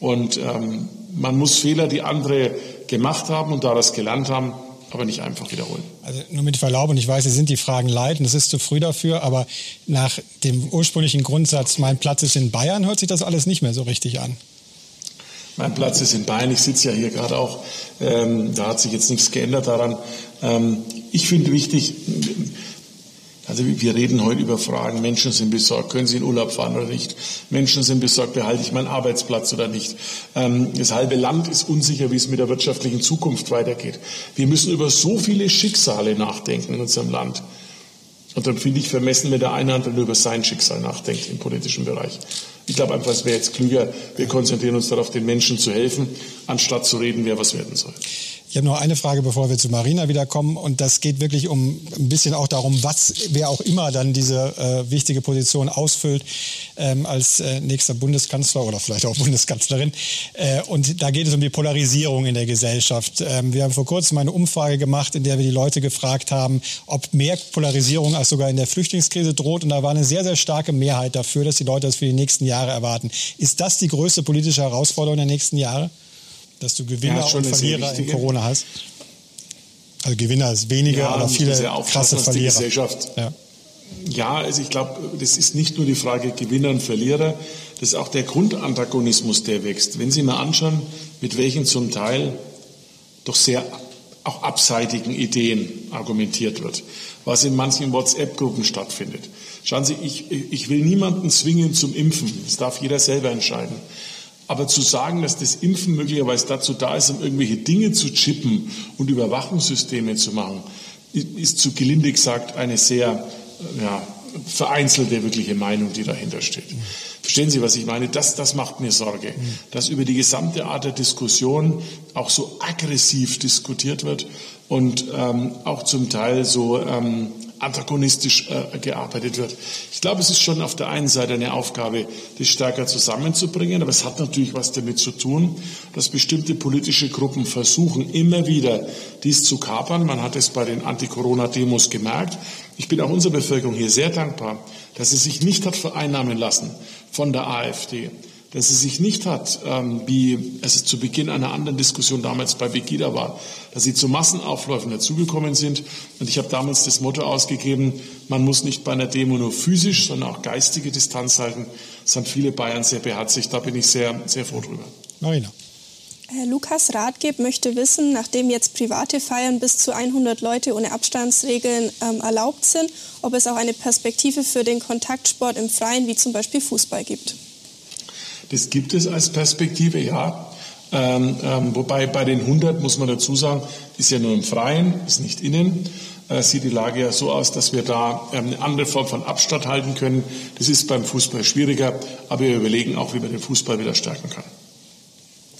Und 0.01 0.37
ähm, 0.39 0.89
man 1.15 1.37
muss 1.39 1.59
Fehler, 1.59 1.87
die 1.87 2.03
andere 2.03 2.53
gemacht 2.89 3.29
haben 3.29 3.53
und 3.53 3.65
daraus 3.65 3.93
gelernt 3.93 4.29
haben, 4.29 4.55
aber 4.91 5.05
nicht 5.05 5.21
einfach 5.21 5.51
wiederholen. 5.51 5.83
Also 6.03 6.21
nur 6.31 6.43
mit 6.43 6.57
Verlaub, 6.57 6.91
und 6.91 6.97
ich 6.97 7.09
weiß, 7.09 7.25
Sie 7.25 7.31
sind 7.31 7.49
die 7.49 7.57
Fragen 7.57 7.89
leid 7.89 8.21
und 8.21 8.27
es 8.27 8.35
ist 8.35 8.51
zu 8.51 8.59
früh 8.59 8.81
dafür, 8.81 9.23
aber 9.23 9.47
nach 9.87 10.19
dem 10.45 10.69
ursprünglichen 10.69 11.23
Grundsatz, 11.23 11.79
mein 11.79 11.99
Platz 11.99 12.23
ist 12.23 12.37
in 12.37 12.51
Bayern, 12.51 12.87
hört 12.87 13.01
sich 13.01 13.09
das 13.09 13.23
alles 13.23 13.47
nicht 13.47 13.63
mehr 13.63 13.75
so 13.75 13.83
richtig 13.83 14.21
an. 14.21 14.37
Mein 15.57 15.75
Platz 15.75 16.01
ist 16.01 16.15
in 16.15 16.25
Bayern. 16.25 16.51
Ich 16.51 16.61
sitze 16.61 16.91
ja 16.91 16.95
hier 16.95 17.11
gerade 17.11 17.39
auch. 17.39 17.65
Ähm, 18.01 18.55
da 18.55 18.69
hat 18.69 18.81
sich 18.81 18.93
jetzt 18.93 19.11
nichts 19.11 19.31
geändert 19.31 19.67
daran. 19.67 19.97
Ähm, 20.43 20.79
ich 21.13 21.29
finde 21.29 21.53
wichtig, 21.53 21.95
also 23.47 23.65
wir 23.67 23.95
reden 23.95 24.25
heute 24.25 24.41
über 24.41 24.57
Fragen, 24.57 25.03
Menschen 25.03 25.31
sind 25.31 25.51
besorgt, 25.51 25.91
können 25.91 26.07
sie 26.07 26.17
in 26.17 26.23
Urlaub 26.23 26.51
fahren 26.51 26.77
oder 26.77 26.87
nicht? 26.87 27.15
Menschen 27.51 27.83
sind 27.83 28.01
besorgt, 28.01 28.33
behalte 28.33 28.63
ich 28.63 28.73
meinen 28.73 28.89
Arbeitsplatz 28.89 29.53
oder 29.53 29.69
nicht? 29.69 29.97
Ähm, 30.35 30.73
das 30.75 30.93
halbe 30.93 31.15
Land 31.15 31.49
ist 31.49 31.69
unsicher, 31.69 32.11
wie 32.11 32.17
es 32.17 32.29
mit 32.29 32.39
der 32.39 32.49
wirtschaftlichen 32.49 33.03
Zukunft 33.03 33.51
weitergeht. 33.51 34.01
Wir 34.35 34.47
müssen 34.47 34.73
über 34.73 34.89
so 34.89 35.19
viele 35.19 35.51
Schicksale 35.51 36.15
nachdenken 36.15 36.75
in 36.75 36.81
unserem 36.81 37.11
Land. 37.11 37.43
Und 38.35 38.47
dann 38.47 38.57
finde 38.57 38.81
ich 38.81 38.89
vermessen, 38.89 39.31
wenn 39.31 39.41
der 39.41 39.53
eine 39.53 39.75
andere 39.75 39.93
nur 39.93 40.05
über 40.05 40.15
sein 40.15 40.43
Schicksal 40.43 40.81
nachdenkt 40.81 41.29
im 41.31 41.39
politischen 41.39 41.85
Bereich. 41.85 42.19
Ich 42.67 42.77
glaube 42.77 42.95
einfach, 42.95 43.11
es 43.11 43.25
wäre 43.25 43.37
jetzt 43.37 43.55
klüger, 43.55 43.93
wir 44.17 44.27
konzentrieren 44.27 44.75
uns 44.75 44.89
darauf, 44.89 45.11
den 45.11 45.27
Menschen 45.27 45.59
zu 45.59 45.73
helfen, 45.73 46.09
anstatt 46.47 46.87
zu 46.87 46.97
reden, 46.97 47.25
wer 47.25 47.39
was 47.39 47.55
werden 47.55 47.77
soll. 47.77 47.93
Ich 48.51 48.57
habe 48.59 48.67
noch 48.67 48.81
eine 48.81 48.95
Frage, 48.95 49.23
bevor 49.23 49.49
wir 49.49 49.59
zu 49.59 49.69
Marina 49.69 50.09
wiederkommen. 50.09 50.57
Und 50.57 50.81
das 50.81 51.01
geht 51.01 51.19
wirklich 51.21 51.49
um 51.49 51.81
ein 51.97 52.09
bisschen 52.09 52.35
auch 52.35 52.47
darum, 52.47 52.83
was 52.83 53.13
wer 53.31 53.49
auch 53.49 53.61
immer 53.61 53.91
dann 53.91 54.13
diese 54.13 54.55
äh, 54.57 54.91
wichtige 54.91 55.23
Position 55.23 55.69
ausfüllt 55.69 56.25
ähm, 56.77 57.07
als 57.07 57.41
äh, 57.41 57.61
nächster 57.61 57.95
Bundeskanzler 57.95 58.63
oder 58.63 58.79
vielleicht 58.79 59.07
auch 59.07 59.17
Bundeskanzlerin. 59.19 59.93
Äh, 60.35 60.63
und 60.63 61.03
da 61.03 61.11
geht 61.11 61.27
es 61.27 61.35
um 61.35 61.41
die 61.41 61.51
Polarisierung 61.51 62.27
in 62.27 62.35
der 62.35 62.47
Gesellschaft. 62.47 63.23
Ähm, 63.27 63.53
wir 63.53 63.65
haben 63.65 63.73
vor 63.73 63.87
kurzem 63.87 64.19
eine 64.19 64.31
Umfrage 64.31 64.79
gemacht, 64.79 65.15
in 65.15 65.25
der 65.25 65.39
wir 65.39 65.45
die 65.45 65.51
Leute 65.51 65.81
gefragt 65.81 66.31
haben, 66.31 66.61
ob 66.87 67.13
mehr 67.13 67.37
Polarisierung 67.53 68.15
als 68.15 68.29
sogar 68.29 68.51
in 68.51 68.57
der 68.57 68.67
Flüchtlingskrise 68.67 69.35
droht. 69.35 69.65
Und 69.65 69.71
da 69.71 69.83
war 69.83 69.91
eine 69.91 70.05
sehr, 70.05 70.23
sehr 70.23 70.37
starke 70.37 70.73
Mehrheit 70.73 71.17
dafür, 71.17 71.45
dass 71.45 71.57
die 71.57 71.65
Leute 71.65 71.87
das 71.87 71.97
für 71.97 72.07
die 72.07 72.13
nächsten 72.13 72.45
Jahre 72.45 72.71
erwarten. 72.71 73.11
Ist 73.39 73.61
das 73.61 73.79
die 73.79 73.89
größte 73.89 74.23
politische 74.23 74.63
Herausforderung 74.63 75.17
der 75.17 75.27
nächsten 75.27 75.57
Jahre? 75.57 75.91
Dass 76.61 76.75
du 76.75 76.85
Gewinner 76.85 77.27
ja, 77.27 77.37
und 77.37 77.47
Verlierer 77.47 77.95
in 77.95 78.07
Corona 78.07 78.43
hast? 78.43 78.65
Also 80.05 80.17
Gewinner 80.17 80.53
ist 80.53 80.69
weniger, 80.71 80.99
ja, 80.99 81.09
aber 81.11 81.29
viele 81.29 81.53
krasse 81.91 82.19
Verlierer. 82.19 82.53
Gesellschaft. 82.53 83.09
Ja. 83.17 83.33
ja, 84.09 84.35
also 84.37 84.61
ich 84.61 84.69
glaube, 84.69 85.17
das 85.19 85.39
ist 85.39 85.55
nicht 85.55 85.79
nur 85.79 85.87
die 85.87 85.95
Frage 85.95 86.33
Gewinner 86.33 86.71
und 86.71 86.83
Verlierer, 86.83 87.35
das 87.81 87.91
ist 87.91 87.95
auch 87.95 88.09
der 88.09 88.23
Grundantagonismus, 88.23 89.45
der 89.45 89.65
wächst. 89.65 89.99
Wenn 89.99 90.11
Sie 90.11 90.23
mal 90.23 90.37
anschauen, 90.37 90.81
mit 91.21 91.37
welchen 91.39 91.65
zum 91.65 91.91
Teil 91.91 92.39
doch 93.25 93.35
sehr 93.35 93.65
auch 94.25 94.43
abseitigen 94.43 95.15
Ideen 95.15 95.69
argumentiert 95.91 96.63
wird, 96.63 96.83
was 97.25 97.45
in 97.45 97.55
manchen 97.55 97.93
WhatsApp-Gruppen 97.93 98.65
stattfindet. 98.65 99.23
Schauen 99.65 99.85
Sie, 99.85 99.97
ich, 100.03 100.31
ich 100.31 100.69
will 100.69 100.81
niemanden 100.81 101.31
zwingen 101.31 101.75
zum 101.75 101.95
Impfen. 101.95 102.33
Das 102.45 102.57
darf 102.57 102.81
jeder 102.81 102.99
selber 102.99 103.31
entscheiden. 103.31 103.77
Aber 104.47 104.69
zu 104.69 104.83
sagen, 104.83 105.23
dass 105.23 105.39
das 105.39 105.57
Impfen 105.57 105.97
möglicherweise 105.97 106.47
dazu 106.47 106.75
da 106.75 106.97
ist, 106.97 107.11
um 107.11 107.23
irgendwelche 107.23 107.57
Dinge 107.57 107.93
zu 107.93 108.13
chippen 108.13 108.71
und 108.99 109.09
Überwachungssysteme 109.11 110.17
zu 110.17 110.33
machen, 110.33 110.63
ist 111.13 111.59
zu 111.59 111.73
gelinde 111.73 112.13
gesagt 112.13 112.57
eine 112.57 112.77
sehr 112.77 113.27
ja, 113.81 114.03
vereinzelte 114.47 115.23
wirkliche 115.23 115.55
Meinung, 115.55 115.93
die 115.93 116.03
dahinter 116.03 116.43
steht. 116.43 116.65
Verstehen 117.23 117.51
Sie, 117.51 117.63
was 117.63 117.77
ich 117.77 117.87
meine? 117.87 118.09
Das, 118.09 118.35
das 118.35 118.55
macht 118.55 118.81
mir 118.81 118.93
Sorge, 118.93 119.33
dass 119.71 119.89
über 119.89 120.05
die 120.05 120.15
gesamte 120.15 120.67
Art 120.67 120.85
der 120.85 120.93
Diskussion 120.93 121.83
auch 122.13 122.29
so 122.29 122.59
aggressiv 122.61 123.39
diskutiert 123.39 124.05
wird 124.05 124.27
und 124.69 125.07
ähm, 125.17 125.53
auch 125.65 125.85
zum 125.85 126.11
Teil 126.11 126.45
so 126.45 126.81
ähm, 126.81 127.29
antagonistisch 127.59 128.49
äh, 128.49 128.79
gearbeitet 128.79 129.39
wird. 129.39 129.57
Ich 129.93 130.01
glaube, 130.01 130.21
es 130.21 130.31
ist 130.31 130.41
schon 130.41 130.61
auf 130.61 130.77
der 130.77 130.89
einen 130.89 131.09
Seite 131.09 131.35
eine 131.35 131.53
Aufgabe, 131.53 132.07
das 132.39 132.49
stärker 132.49 132.87
zusammenzubringen, 132.87 133.81
aber 133.83 133.91
es 133.91 134.05
hat 134.05 134.19
natürlich 134.19 134.55
was 134.55 134.73
damit 134.73 134.99
zu 134.99 135.13
tun, 135.13 135.57
dass 135.95 136.09
bestimmte 136.09 136.55
politische 136.55 137.09
Gruppen 137.09 137.47
versuchen, 137.47 138.11
immer 138.11 138.47
wieder 138.47 138.87
dies 139.23 139.45
zu 139.45 139.59
kapern. 139.59 140.07
Man 140.07 140.23
hat 140.23 140.37
es 140.37 140.51
bei 140.51 140.65
den 140.65 140.85
Anti-Corona-Demos 140.85 141.91
gemerkt. 141.91 142.39
Ich 142.77 142.89
bin 142.89 143.01
auch 143.01 143.11
unserer 143.11 143.33
Bevölkerung 143.35 143.75
hier 143.75 143.91
sehr 143.91 144.11
dankbar, 144.11 144.59
dass 144.97 145.11
sie 145.11 145.17
sich 145.17 145.43
nicht 145.43 145.65
hat 145.67 145.77
vereinnahmen 145.77 146.37
lassen 146.37 146.71
von 147.13 147.33
der 147.33 147.47
AfD 147.47 148.11
dass 148.55 148.69
sie 148.69 148.75
sich 148.75 149.01
nicht 149.01 149.27
hat, 149.27 149.59
ähm, 149.67 150.03
wie 150.07 150.61
es 150.63 150.85
zu 150.85 150.99
Beginn 150.99 151.29
einer 151.29 151.53
anderen 151.53 151.77
Diskussion 151.77 152.23
damals 152.23 152.55
bei 152.55 152.69
Begida 152.69 153.13
war, 153.13 153.39
dass 153.73 153.83
sie 153.83 153.95
zu 153.95 154.09
Massenaufläufen 154.09 154.93
dazugekommen 154.93 155.57
sind. 155.57 155.83
Und 156.21 156.29
ich 156.29 156.39
habe 156.39 156.49
damals 156.49 156.85
das 156.85 157.01
Motto 157.01 157.23
ausgegeben, 157.23 157.93
man 158.29 158.45
muss 158.45 158.63
nicht 158.63 158.85
bei 158.85 158.93
einer 158.93 159.07
Demo 159.07 159.37
nur 159.37 159.51
physisch, 159.51 160.07
sondern 160.07 160.31
auch 160.31 160.43
geistige 160.43 160.93
Distanz 160.93 161.41
halten. 161.41 161.67
Das 162.05 162.15
haben 162.15 162.27
viele 162.27 162.53
Bayern 162.53 162.85
sehr 162.85 163.01
beherzigt. 163.01 163.53
Da 163.53 163.59
bin 163.59 163.75
ich 163.75 163.89
sehr, 163.89 164.21
sehr 164.27 164.45
froh 164.45 164.61
drüber. 164.61 164.85
Marina. 165.21 165.53
Herr 166.29 166.47
Lukas 166.47 166.95
Ratgeb 166.95 167.39
möchte 167.41 167.77
wissen, 167.77 168.13
nachdem 168.13 168.51
jetzt 168.51 168.75
private 168.75 169.21
Feiern 169.21 169.59
bis 169.59 169.79
zu 169.79 169.95
100 169.95 170.41
Leute 170.41 170.75
ohne 170.75 170.93
Abstandsregeln 170.93 171.91
ähm, 172.01 172.21
erlaubt 172.21 172.65
sind, 172.65 172.91
ob 173.21 173.35
es 173.35 173.47
auch 173.47 173.57
eine 173.57 173.73
Perspektive 173.73 174.45
für 174.45 174.65
den 174.65 174.79
Kontaktsport 174.79 175.59
im 175.59 175.69
Freien, 175.69 176.07
wie 176.07 176.15
zum 176.15 176.33
Beispiel 176.33 176.61
Fußball, 176.61 177.05
gibt. 177.05 177.35
Das 178.55 178.71
gibt 178.71 178.95
es 178.95 179.09
als 179.09 179.31
Perspektive, 179.31 179.99
ja. 179.99 180.49
Ähm, 180.93 181.35
ähm, 181.43 181.75
wobei 181.75 182.07
bei 182.07 182.25
den 182.25 182.43
100 182.43 182.81
muss 182.81 182.99
man 182.99 183.09
dazu 183.09 183.35
sagen, 183.35 183.63
ist 183.99 184.13
ja 184.13 184.21
nur 184.21 184.33
im 184.33 184.45
Freien, 184.45 184.95
ist 185.09 185.19
nicht 185.19 185.41
innen. 185.41 185.89
Äh, 186.29 186.41
sieht 186.41 186.63
die 186.63 186.69
Lage 186.69 187.01
ja 187.01 187.11
so 187.11 187.33
aus, 187.33 187.51
dass 187.51 187.73
wir 187.73 187.83
da 187.83 188.29
ähm, 188.33 188.47
eine 188.47 188.63
andere 188.63 188.87
Form 188.87 189.09
von 189.09 189.25
Abstand 189.25 189.67
halten 189.67 189.97
können. 189.97 190.23
Das 190.57 190.69
ist 190.69 190.87
beim 190.87 191.05
Fußball 191.05 191.43
schwieriger, 191.43 191.99
aber 192.29 192.43
wir 192.43 192.55
überlegen 192.55 192.95
auch, 192.95 193.13
wie 193.13 193.19
man 193.19 193.33
den 193.33 193.41
Fußball 193.41 193.81
wieder 193.81 193.97
stärken 193.97 194.31
kann. 194.31 194.45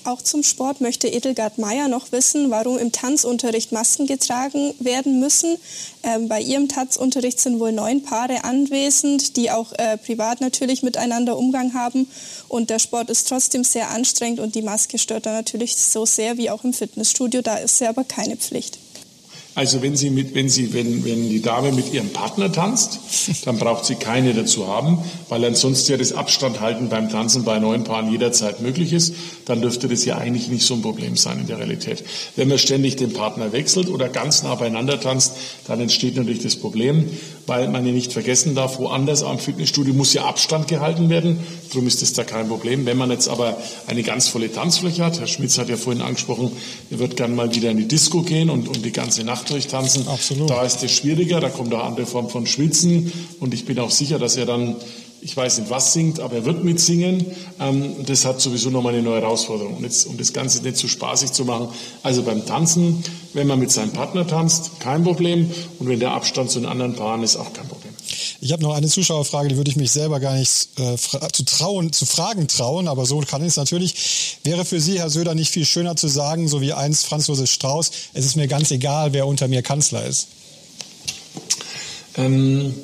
Auch 0.05 0.21
zum 0.21 0.43
Sport 0.43 0.83
möchte 0.83 1.09
Edelgard 1.09 1.57
Meyer 1.57 1.89
noch 1.89 2.13
wissen, 2.13 2.51
warum 2.51 2.77
im 2.77 2.93
Tanzunterricht 2.93 3.73
Masken 3.73 4.07
getragen 4.07 4.75
werden 4.79 5.19
müssen. 5.19 5.57
Ähm, 6.03 6.29
bei 6.29 6.43
ihrem 6.43 6.69
Tanzunterricht 6.69 7.41
sind 7.41 7.59
wohl 7.59 7.73
neun 7.73 8.03
Paare 8.03 8.45
anwesend, 8.45 9.39
die 9.39 9.51
auch 9.51 9.73
äh, 9.73 9.97
privat 9.97 10.43
natürlich 10.43 10.83
miteinander 10.83 11.39
Umgang 11.39 11.73
haben. 11.73 12.07
Und 12.49 12.69
der 12.69 12.81
Sport 12.81 13.09
ist 13.09 13.29
trotzdem 13.29 13.65
sehr 13.65 13.89
anstrengend 13.91 14.41
und 14.41 14.55
die 14.55 14.63
Maske 14.63 14.99
stört 14.99 15.25
da 15.25 15.33
natürlich 15.33 15.75
so 15.77 16.05
sehr 16.05 16.37
wie 16.37 16.51
auch 16.51 16.65
im 16.65 16.75
Fitnessstudio. 16.75 17.41
Da 17.41 17.57
ist 17.57 17.79
sie 17.79 17.87
aber 17.87 18.05
keine 18.05 18.37
Pflicht. 18.37 18.84
Also 19.57 19.83
wenn 19.83 19.97
sie 19.97 20.11
mit, 20.11 20.35
wenn 20.35 20.49
sie, 20.49 20.73
wenn, 20.73 21.05
wenn 21.05 21.29
die 21.29 21.41
Dame 21.41 21.71
mit 21.71 21.93
ihrem 21.93 22.11
Partner 22.11 22.51
tanzt, 22.51 22.99
dann 23.45 23.57
braucht 23.59 23.85
sie 23.85 23.95
keine 23.95 24.35
dazu 24.35 24.67
haben, 24.67 24.99
weil 25.29 25.45
ansonsten 25.45 25.93
ja 25.93 25.99
das 25.99 26.13
Abstand 26.13 26.61
halten 26.61 26.89
beim 26.89 27.09
Tanzen 27.09 27.45
bei 27.45 27.61
neuen 27.61 27.85
Paaren 27.85 28.11
jederzeit 28.11 28.61
möglich 28.61 28.93
ist. 28.93 29.15
Dann 29.45 29.61
dürfte 29.61 29.87
das 29.87 30.05
ja 30.05 30.17
eigentlich 30.17 30.49
nicht 30.49 30.67
so 30.67 30.75
ein 30.75 30.83
Problem 30.83 31.17
sein 31.17 31.39
in 31.39 31.47
der 31.47 31.59
Realität. 31.59 32.03
Wenn 32.35 32.49
man 32.49 32.59
ständig 32.59 32.97
den 32.97 33.13
Partner 33.13 33.53
wechselt 33.53 33.89
oder 33.89 34.09
ganz 34.09 34.43
nah 34.43 34.57
beieinander 34.57 35.01
tanzt, 35.01 35.35
dann 35.69 35.81
entsteht 35.81 36.17
natürlich 36.17 36.43
das 36.43 36.57
Problem, 36.57 37.09
weil 37.47 37.69
man 37.69 37.85
ja 37.87 37.93
nicht 37.93 38.13
vergessen 38.13 38.55
darf, 38.55 38.79
woanders 38.79 39.23
am 39.23 39.39
Fitnessstudio 39.39 39.95
muss 39.95 40.15
ja 40.15 40.25
Abstand 40.25 40.69
gehalten 40.69 41.11
werden. 41.11 41.39
Darum 41.71 41.87
ist 41.87 42.03
das 42.03 42.13
da 42.13 42.25
kein 42.25 42.49
Problem. 42.49 42.87
Wenn 42.87 42.97
man 42.97 43.11
jetzt 43.11 43.29
aber 43.29 43.57
eine 43.87 44.03
ganz 44.03 44.29
volle 44.29 44.53
Tanzfläche 44.53 45.05
hat, 45.05 45.21
Herr 45.21 45.27
Schmitz 45.27 45.59
hat 45.59 45.69
ja 45.69 45.77
vorhin 45.77 46.03
angesprochen, 46.03 46.53
er 46.91 46.99
wird 46.99 47.17
gern 47.17 47.35
mal 47.35 47.55
wieder 47.55 47.71
in 47.71 47.77
die 47.77 47.89
Disco 47.89 48.23
gehen 48.23 48.51
und, 48.51 48.69
und 48.69 48.85
die 48.85 48.93
ganze 48.93 49.25
Nacht 49.25 49.51
durchtanzen. 49.51 50.09
Absolut. 50.09 50.51
Da 50.51 50.63
ist 50.63 50.83
es 50.83 50.93
schwieriger, 50.93 51.41
da 51.41 51.49
kommt 51.49 51.75
auch 51.75 51.85
andere 51.85 52.07
Form 52.07 52.29
von 52.29 52.47
Schwitzen 52.47 53.13
und 53.41 53.55
ich 53.55 53.65
bin 53.65 53.79
auch 53.79 53.91
sicher, 53.91 54.19
dass 54.19 54.37
er 54.37 54.47
dann 54.47 54.77
ich 55.25 55.35
weiß 55.35 55.59
nicht, 55.59 55.71
was 55.71 55.95
singt, 55.95 56.21
aber 56.21 56.37
er 56.37 56.45
wird 56.45 56.65
mitsingen. 56.65 57.25
Ähm, 57.59 58.05
das 58.05 58.27
hat 58.27 58.43
sowieso 58.43 58.69
nochmal 58.69 58.93
eine 58.93 59.03
neue 59.03 59.23
Herausforderung. 59.23 59.79
Und 59.79 59.83
jetzt, 59.83 60.07
um 60.07 60.19
das 60.19 60.35
Ganze 60.35 60.63
nicht 60.63 60.77
zu 60.77 60.87
spaßig 60.87 61.33
zu 61.33 61.47
machen, 61.47 61.69
also 62.03 62.23
beim 62.23 62.45
Tanzen, 62.45 63.03
wenn 63.33 63.47
man 63.47 63.59
mit 63.59 63.73
seinem 63.73 63.91
Partner 63.91 64.27
tanzt, 64.27 64.81
kein 64.81 65.03
Problem. 65.03 65.51
Und 65.79 65.89
wenn 65.89 65.99
der 65.99 66.13
Abstand 66.13 66.51
zu 66.51 66.61
den 66.61 66.69
anderen 66.69 66.95
Paaren 66.95 67.23
ist, 67.23 67.37
auch 67.37 67.51
kein 67.55 67.67
Problem. 67.67 67.91
Ich 68.43 68.53
habe 68.53 68.63
noch 68.63 68.75
eine 68.75 68.87
Zuschauerfrage, 68.87 69.49
die 69.49 69.57
würde 69.57 69.71
ich 69.71 69.77
mich 69.77 69.93
selber 69.93 70.21
gar 70.21 70.35
nicht 70.35 70.69
äh, 70.79 70.97
zu 71.33 71.45
trauen, 71.47 71.91
zu 71.91 72.05
fragen 72.05 72.47
trauen, 72.47 72.87
aber 72.87 73.07
so 73.07 73.19
kann 73.21 73.41
ich 73.41 73.49
es 73.49 73.57
natürlich. 73.57 74.39
Wäre 74.45 74.67
für 74.67 74.79
Sie, 74.79 74.99
Herr 74.99 75.09
Söder, 75.09 75.35
nicht 75.35 75.51
viel 75.51 75.65
schöner 75.65 75.97
zu 75.97 76.09
sagen, 76.09 76.49
so 76.49 76.61
wie 76.61 76.75
einst 76.75 77.07
Franz 77.07 77.29
Josef 77.29 77.51
Strauß, 77.51 77.91
es 78.13 78.27
ist 78.27 78.37
mir 78.37 78.47
ganz 78.47 78.71
egal, 78.71 79.15
wer 79.15 79.27
unter 79.27 79.49
mir 79.49 79.63
Kanzler 79.63 80.05
ist? 80.05 80.29
Ähm 82.19 82.75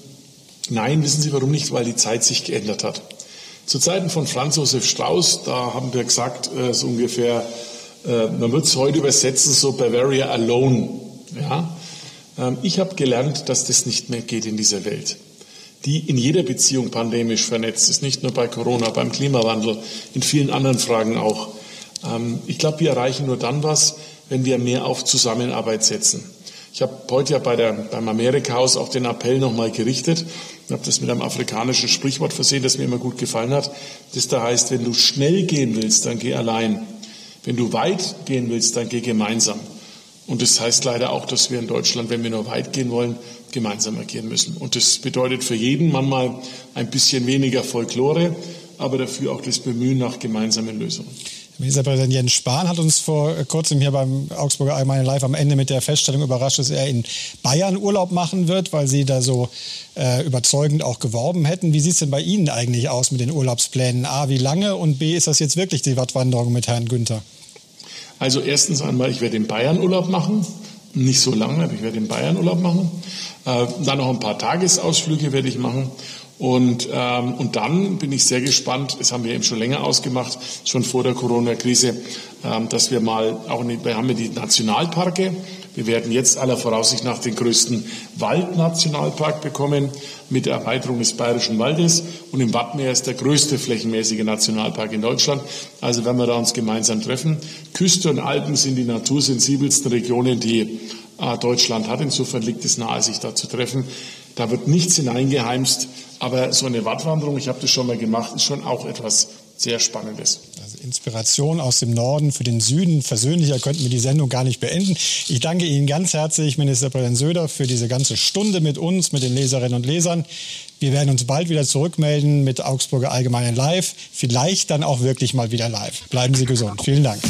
Nein, 0.69 1.03
wissen 1.03 1.23
Sie 1.23 1.33
warum 1.33 1.51
nicht? 1.51 1.73
Weil 1.73 1.85
die 1.85 1.97
Zeit 1.97 2.23
sich 2.23 2.45
geändert 2.45 2.85
hat. 2.85 3.03
Zu 3.67 3.79
Zeiten 3.79 4.11
von 4.11 4.27
Franz 4.27 4.57
Josef 4.57 4.85
Strauß, 4.85 5.45
da 5.45 5.75
haben 5.75 5.95
wir 5.95 6.05
gesagt, 6.05 6.51
äh, 6.55 6.75
so 6.75 6.89
ungefähr, 6.89 7.47
äh, 8.07 8.27
man 8.27 8.53
wird 8.53 8.65
es 8.65 8.77
heute 8.77 8.99
übersetzen, 8.99 9.53
so 9.53 9.73
Bavaria 9.73 10.29
alone. 10.29 10.89
Ja? 11.41 11.77
Ähm, 12.39 12.59
ich 12.63 12.79
habe 12.79 12.95
gelernt, 12.97 13.49
dass 13.49 13.67
das 13.67 13.87
nicht 13.87 14.11
mehr 14.11 14.23
geht 14.23 14.45
in 14.45 14.57
dieser 14.57 14.85
Welt, 14.85 15.17
die 15.85 16.01
in 16.01 16.17
jeder 16.17 16.43
Beziehung 16.43 16.91
pandemisch 16.91 17.45
vernetzt 17.45 17.89
ist, 17.91 18.03
nicht 18.03 18.23
nur 18.23 18.33
bei 18.33 18.49
Corona, 18.49 18.91
beim 18.91 19.13
Klimawandel, 19.13 19.79
in 20.15 20.23
vielen 20.23 20.51
anderen 20.51 20.79
Fragen 20.79 21.17
auch. 21.17 21.49
Ähm, 22.05 22.41
ich 22.47 22.59
glaube, 22.59 22.81
wir 22.81 22.91
erreichen 22.91 23.27
nur 23.27 23.37
dann 23.37 23.63
was, 23.63 23.97
wenn 24.29 24.45
wir 24.45 24.59
mehr 24.59 24.85
auf 24.85 25.05
Zusammenarbeit 25.05 25.85
setzen. 25.85 26.25
Ich 26.73 26.83
habe 26.83 26.95
heute 27.11 27.33
ja 27.33 27.39
bei 27.39 27.57
der, 27.57 27.73
beim 27.73 28.09
Amerika-Haus 28.09 28.77
auch 28.77 28.89
den 28.89 29.05
Appell 29.05 29.39
nochmal 29.39 29.71
gerichtet. 29.73 30.25
Ich 30.67 30.73
habe 30.73 30.83
das 30.85 31.01
mit 31.01 31.11
einem 31.11 31.23
afrikanischen 31.23 31.89
Sprichwort 31.89 32.33
versehen, 32.33 32.63
das 32.63 32.79
mir 32.79 32.85
immer 32.85 32.99
gut 32.99 33.19
gefallen 33.19 33.51
hat. 33.51 33.71
Das 34.15 34.29
da 34.29 34.43
heißt, 34.43 34.71
wenn 34.71 34.85
du 34.85 34.95
schnell 34.95 35.43
gehen 35.45 35.75
willst, 35.75 36.07
dann 36.07 36.19
geh 36.19 36.35
allein. 36.35 36.87
Wenn 37.45 37.57
du 37.57 37.73
weit 37.73 38.15
gehen 38.25 38.51
willst, 38.51 38.77
dann 38.77 38.89
geh 38.89 39.01
gemeinsam. 39.01 39.59
Und 40.29 40.43
das 40.43 40.61
heißt 40.61 40.85
leider 40.85 41.11
auch, 41.11 41.25
dass 41.25 41.51
wir 41.51 41.59
in 41.59 41.67
Deutschland, 41.67 42.09
wenn 42.09 42.23
wir 42.23 42.31
nur 42.31 42.47
weit 42.47 42.73
gehen 42.73 42.91
wollen, 42.91 43.17
gemeinsam 43.51 43.99
agieren 43.99 44.29
müssen. 44.29 44.57
Und 44.59 44.77
das 44.77 44.99
bedeutet 44.99 45.43
für 45.43 45.57
jeden 45.57 45.91
manchmal 45.91 46.37
ein 46.75 46.89
bisschen 46.89 47.27
weniger 47.27 47.65
Folklore, 47.65 48.37
aber 48.79 48.99
dafür 48.99 49.33
auch 49.33 49.41
das 49.41 49.59
Bemühen 49.59 49.99
nach 49.99 50.21
gemeinsamen 50.21 50.79
Lösungen. 50.79 51.11
Ministerpräsident 51.61 52.11
Jens 52.11 52.33
Spahn 52.33 52.69
hat 52.69 52.79
uns 52.79 53.01
vor 53.01 53.35
kurzem 53.45 53.81
hier 53.81 53.91
beim 53.91 54.29
Augsburger 54.35 54.77
Allgemeinen 54.77 55.05
Live 55.05 55.23
am 55.25 55.35
Ende 55.35 55.57
mit 55.57 55.69
der 55.69 55.83
Feststellung 55.83 56.23
überrascht, 56.23 56.59
dass 56.59 56.71
er 56.71 56.87
in 56.87 57.05
Bayern 57.43 57.77
Urlaub 57.77 58.13
machen 58.13 58.49
wird, 58.49 58.73
weil 58.73 58.87
Sie 58.87 59.05
da 59.05 59.21
so 59.21 59.51
äh, 59.95 60.25
überzeugend 60.25 60.83
auch 60.83 61.01
geworben 61.01 61.45
hätten. 61.45 61.75
Wie 61.75 61.81
sieht 61.81 61.93
es 61.93 61.99
denn 61.99 62.11
bei 62.11 62.23
Ihnen 62.23 62.49
eigentlich 62.49 62.89
aus 62.89 63.11
mit 63.11 63.21
den 63.21 63.31
Urlaubsplänen? 63.31 64.07
A, 64.07 64.31
wie 64.31 64.39
lange 64.39 64.75
und 64.75 64.99
B, 64.99 65.15
ist 65.15 65.27
das 65.27 65.39
jetzt 65.39 65.59
wirklich 65.59 65.83
die 65.83 65.99
Wattwanderung 65.99 66.51
mit 66.51 66.67
Herrn 66.67 66.89
Günther? 66.89 67.21
Also 68.19 68.41
erstens 68.41 68.81
einmal, 68.81 69.11
ich 69.11 69.21
werde 69.21 69.37
in 69.37 69.47
Bayern 69.47 69.81
Urlaub 69.81 70.09
machen. 70.09 70.47
Nicht 70.95 71.21
so 71.21 71.35
lange, 71.35 71.65
aber 71.65 71.75
ich 71.75 71.83
werde 71.83 71.99
in 71.99 72.09
Bayern 72.09 72.39
Urlaub 72.39 72.61
machen. 72.63 72.91
Äh, 73.45 73.67
dann 73.85 73.99
noch 73.99 74.09
ein 74.09 74.19
paar 74.19 74.39
Tagesausflüge 74.39 75.33
werde 75.33 75.49
ich 75.49 75.59
machen. 75.59 75.91
Und, 76.41 76.89
ähm, 76.91 77.35
und 77.35 77.55
dann 77.57 77.99
bin 77.99 78.13
ich 78.13 78.25
sehr 78.25 78.41
gespannt, 78.41 78.97
das 78.99 79.13
haben 79.13 79.25
wir 79.25 79.35
eben 79.35 79.43
schon 79.43 79.59
länger 79.59 79.85
ausgemacht, 79.85 80.39
schon 80.65 80.83
vor 80.83 81.03
der 81.03 81.13
Corona-Krise, 81.13 81.95
ähm, 82.43 82.67
dass 82.71 82.91
wir 82.91 83.01
mal 83.01 83.37
auch, 83.47 83.63
nicht, 83.63 83.85
wir 83.85 83.95
haben 83.95 84.09
ja 84.09 84.15
die 84.15 84.31
Nationalparke, 84.31 85.35
wir 85.75 85.87
werden 85.87 86.11
jetzt 86.11 86.39
aller 86.39 86.57
Voraussicht 86.57 87.05
nach 87.05 87.19
den 87.19 87.37
größten 87.37 87.85
Waldnationalpark 88.17 89.43
bekommen 89.43 89.91
mit 90.31 90.47
der 90.47 90.55
Erweiterung 90.55 90.99
des 90.99 91.13
Bayerischen 91.13 91.59
Waldes. 91.59 92.03
Und 92.33 92.41
im 92.41 92.55
Wattmeer 92.55 92.91
ist 92.91 93.07
der 93.07 93.15
größte 93.15 93.59
flächenmäßige 93.59 94.25
Nationalpark 94.25 94.93
in 94.93 95.03
Deutschland. 95.03 95.43
Also 95.83 96.07
werden 96.07 96.17
wir 96.17 96.27
da 96.27 96.37
uns 96.37 96.55
gemeinsam 96.55 97.03
treffen. 97.03 97.37
Küste 97.75 98.09
und 98.09 98.19
Alpen 98.19 98.57
sind 98.57 98.77
die 98.77 98.85
natursensibelsten 98.85 99.93
Regionen, 99.93 100.41
die 100.41 100.81
äh, 101.19 101.39
Deutschland 101.39 101.87
hat. 101.89 102.01
Insofern 102.01 102.43
liegt 102.43 102.65
es 102.65 102.79
nahe, 102.79 103.03
sich 103.03 103.19
da 103.19 103.35
zu 103.35 103.47
treffen. 103.47 103.85
Da 104.35 104.51
wird 104.51 104.69
nichts 104.69 104.97
hineingeheimst. 104.97 105.89
Aber 106.19 106.53
so 106.53 106.67
eine 106.67 106.85
Wattwanderung, 106.85 107.39
ich 107.39 107.49
habe 107.49 107.59
das 107.61 107.71
schon 107.71 107.87
mal 107.87 107.97
gemacht, 107.97 108.35
ist 108.37 108.45
schon 108.45 108.63
auch 108.63 108.87
etwas 108.87 109.29
sehr 109.57 109.79
Spannendes. 109.79 110.41
Also 110.63 110.79
Inspiration 110.83 111.61
aus 111.61 111.81
dem 111.81 111.93
Norden 111.93 112.33
für 112.33 112.45
den 112.45 112.61
Süden. 112.61 113.03
Versöhnlicher 113.03 113.59
könnten 113.59 113.83
wir 113.83 113.91
die 113.91 113.99
Sendung 113.99 114.31
gar 114.31 114.45
nicht 114.45 114.61
beenden. 114.61 114.97
Ich 115.29 115.41
danke 115.41 115.67
Ihnen 115.67 115.87
ganz 115.87 116.15
herzlich, 116.15 116.57
Ministerpräsident 116.57 117.19
Söder, 117.19 117.49
für 117.49 117.67
diese 117.67 117.87
ganze 117.87 118.17
Stunde 118.17 118.61
mit 118.61 118.79
uns, 118.79 119.13
mit 119.13 119.23
den 119.23 119.35
Leserinnen 119.35 119.75
und 119.75 119.85
Lesern. 119.85 120.25
Wir 120.79 120.93
werden 120.93 121.11
uns 121.11 121.25
bald 121.25 121.51
wieder 121.51 121.65
zurückmelden 121.67 122.43
mit 122.43 122.65
Augsburger 122.65 123.13
Allgemeinen 123.13 123.55
Live. 123.55 123.95
Vielleicht 124.13 124.71
dann 124.71 124.83
auch 124.83 125.01
wirklich 125.01 125.35
mal 125.35 125.51
wieder 125.51 125.69
live. 125.69 126.09
Bleiben 126.09 126.35
Sie 126.35 126.47
gesund. 126.47 126.81
Vielen 126.83 127.05
Dank. 127.05 127.21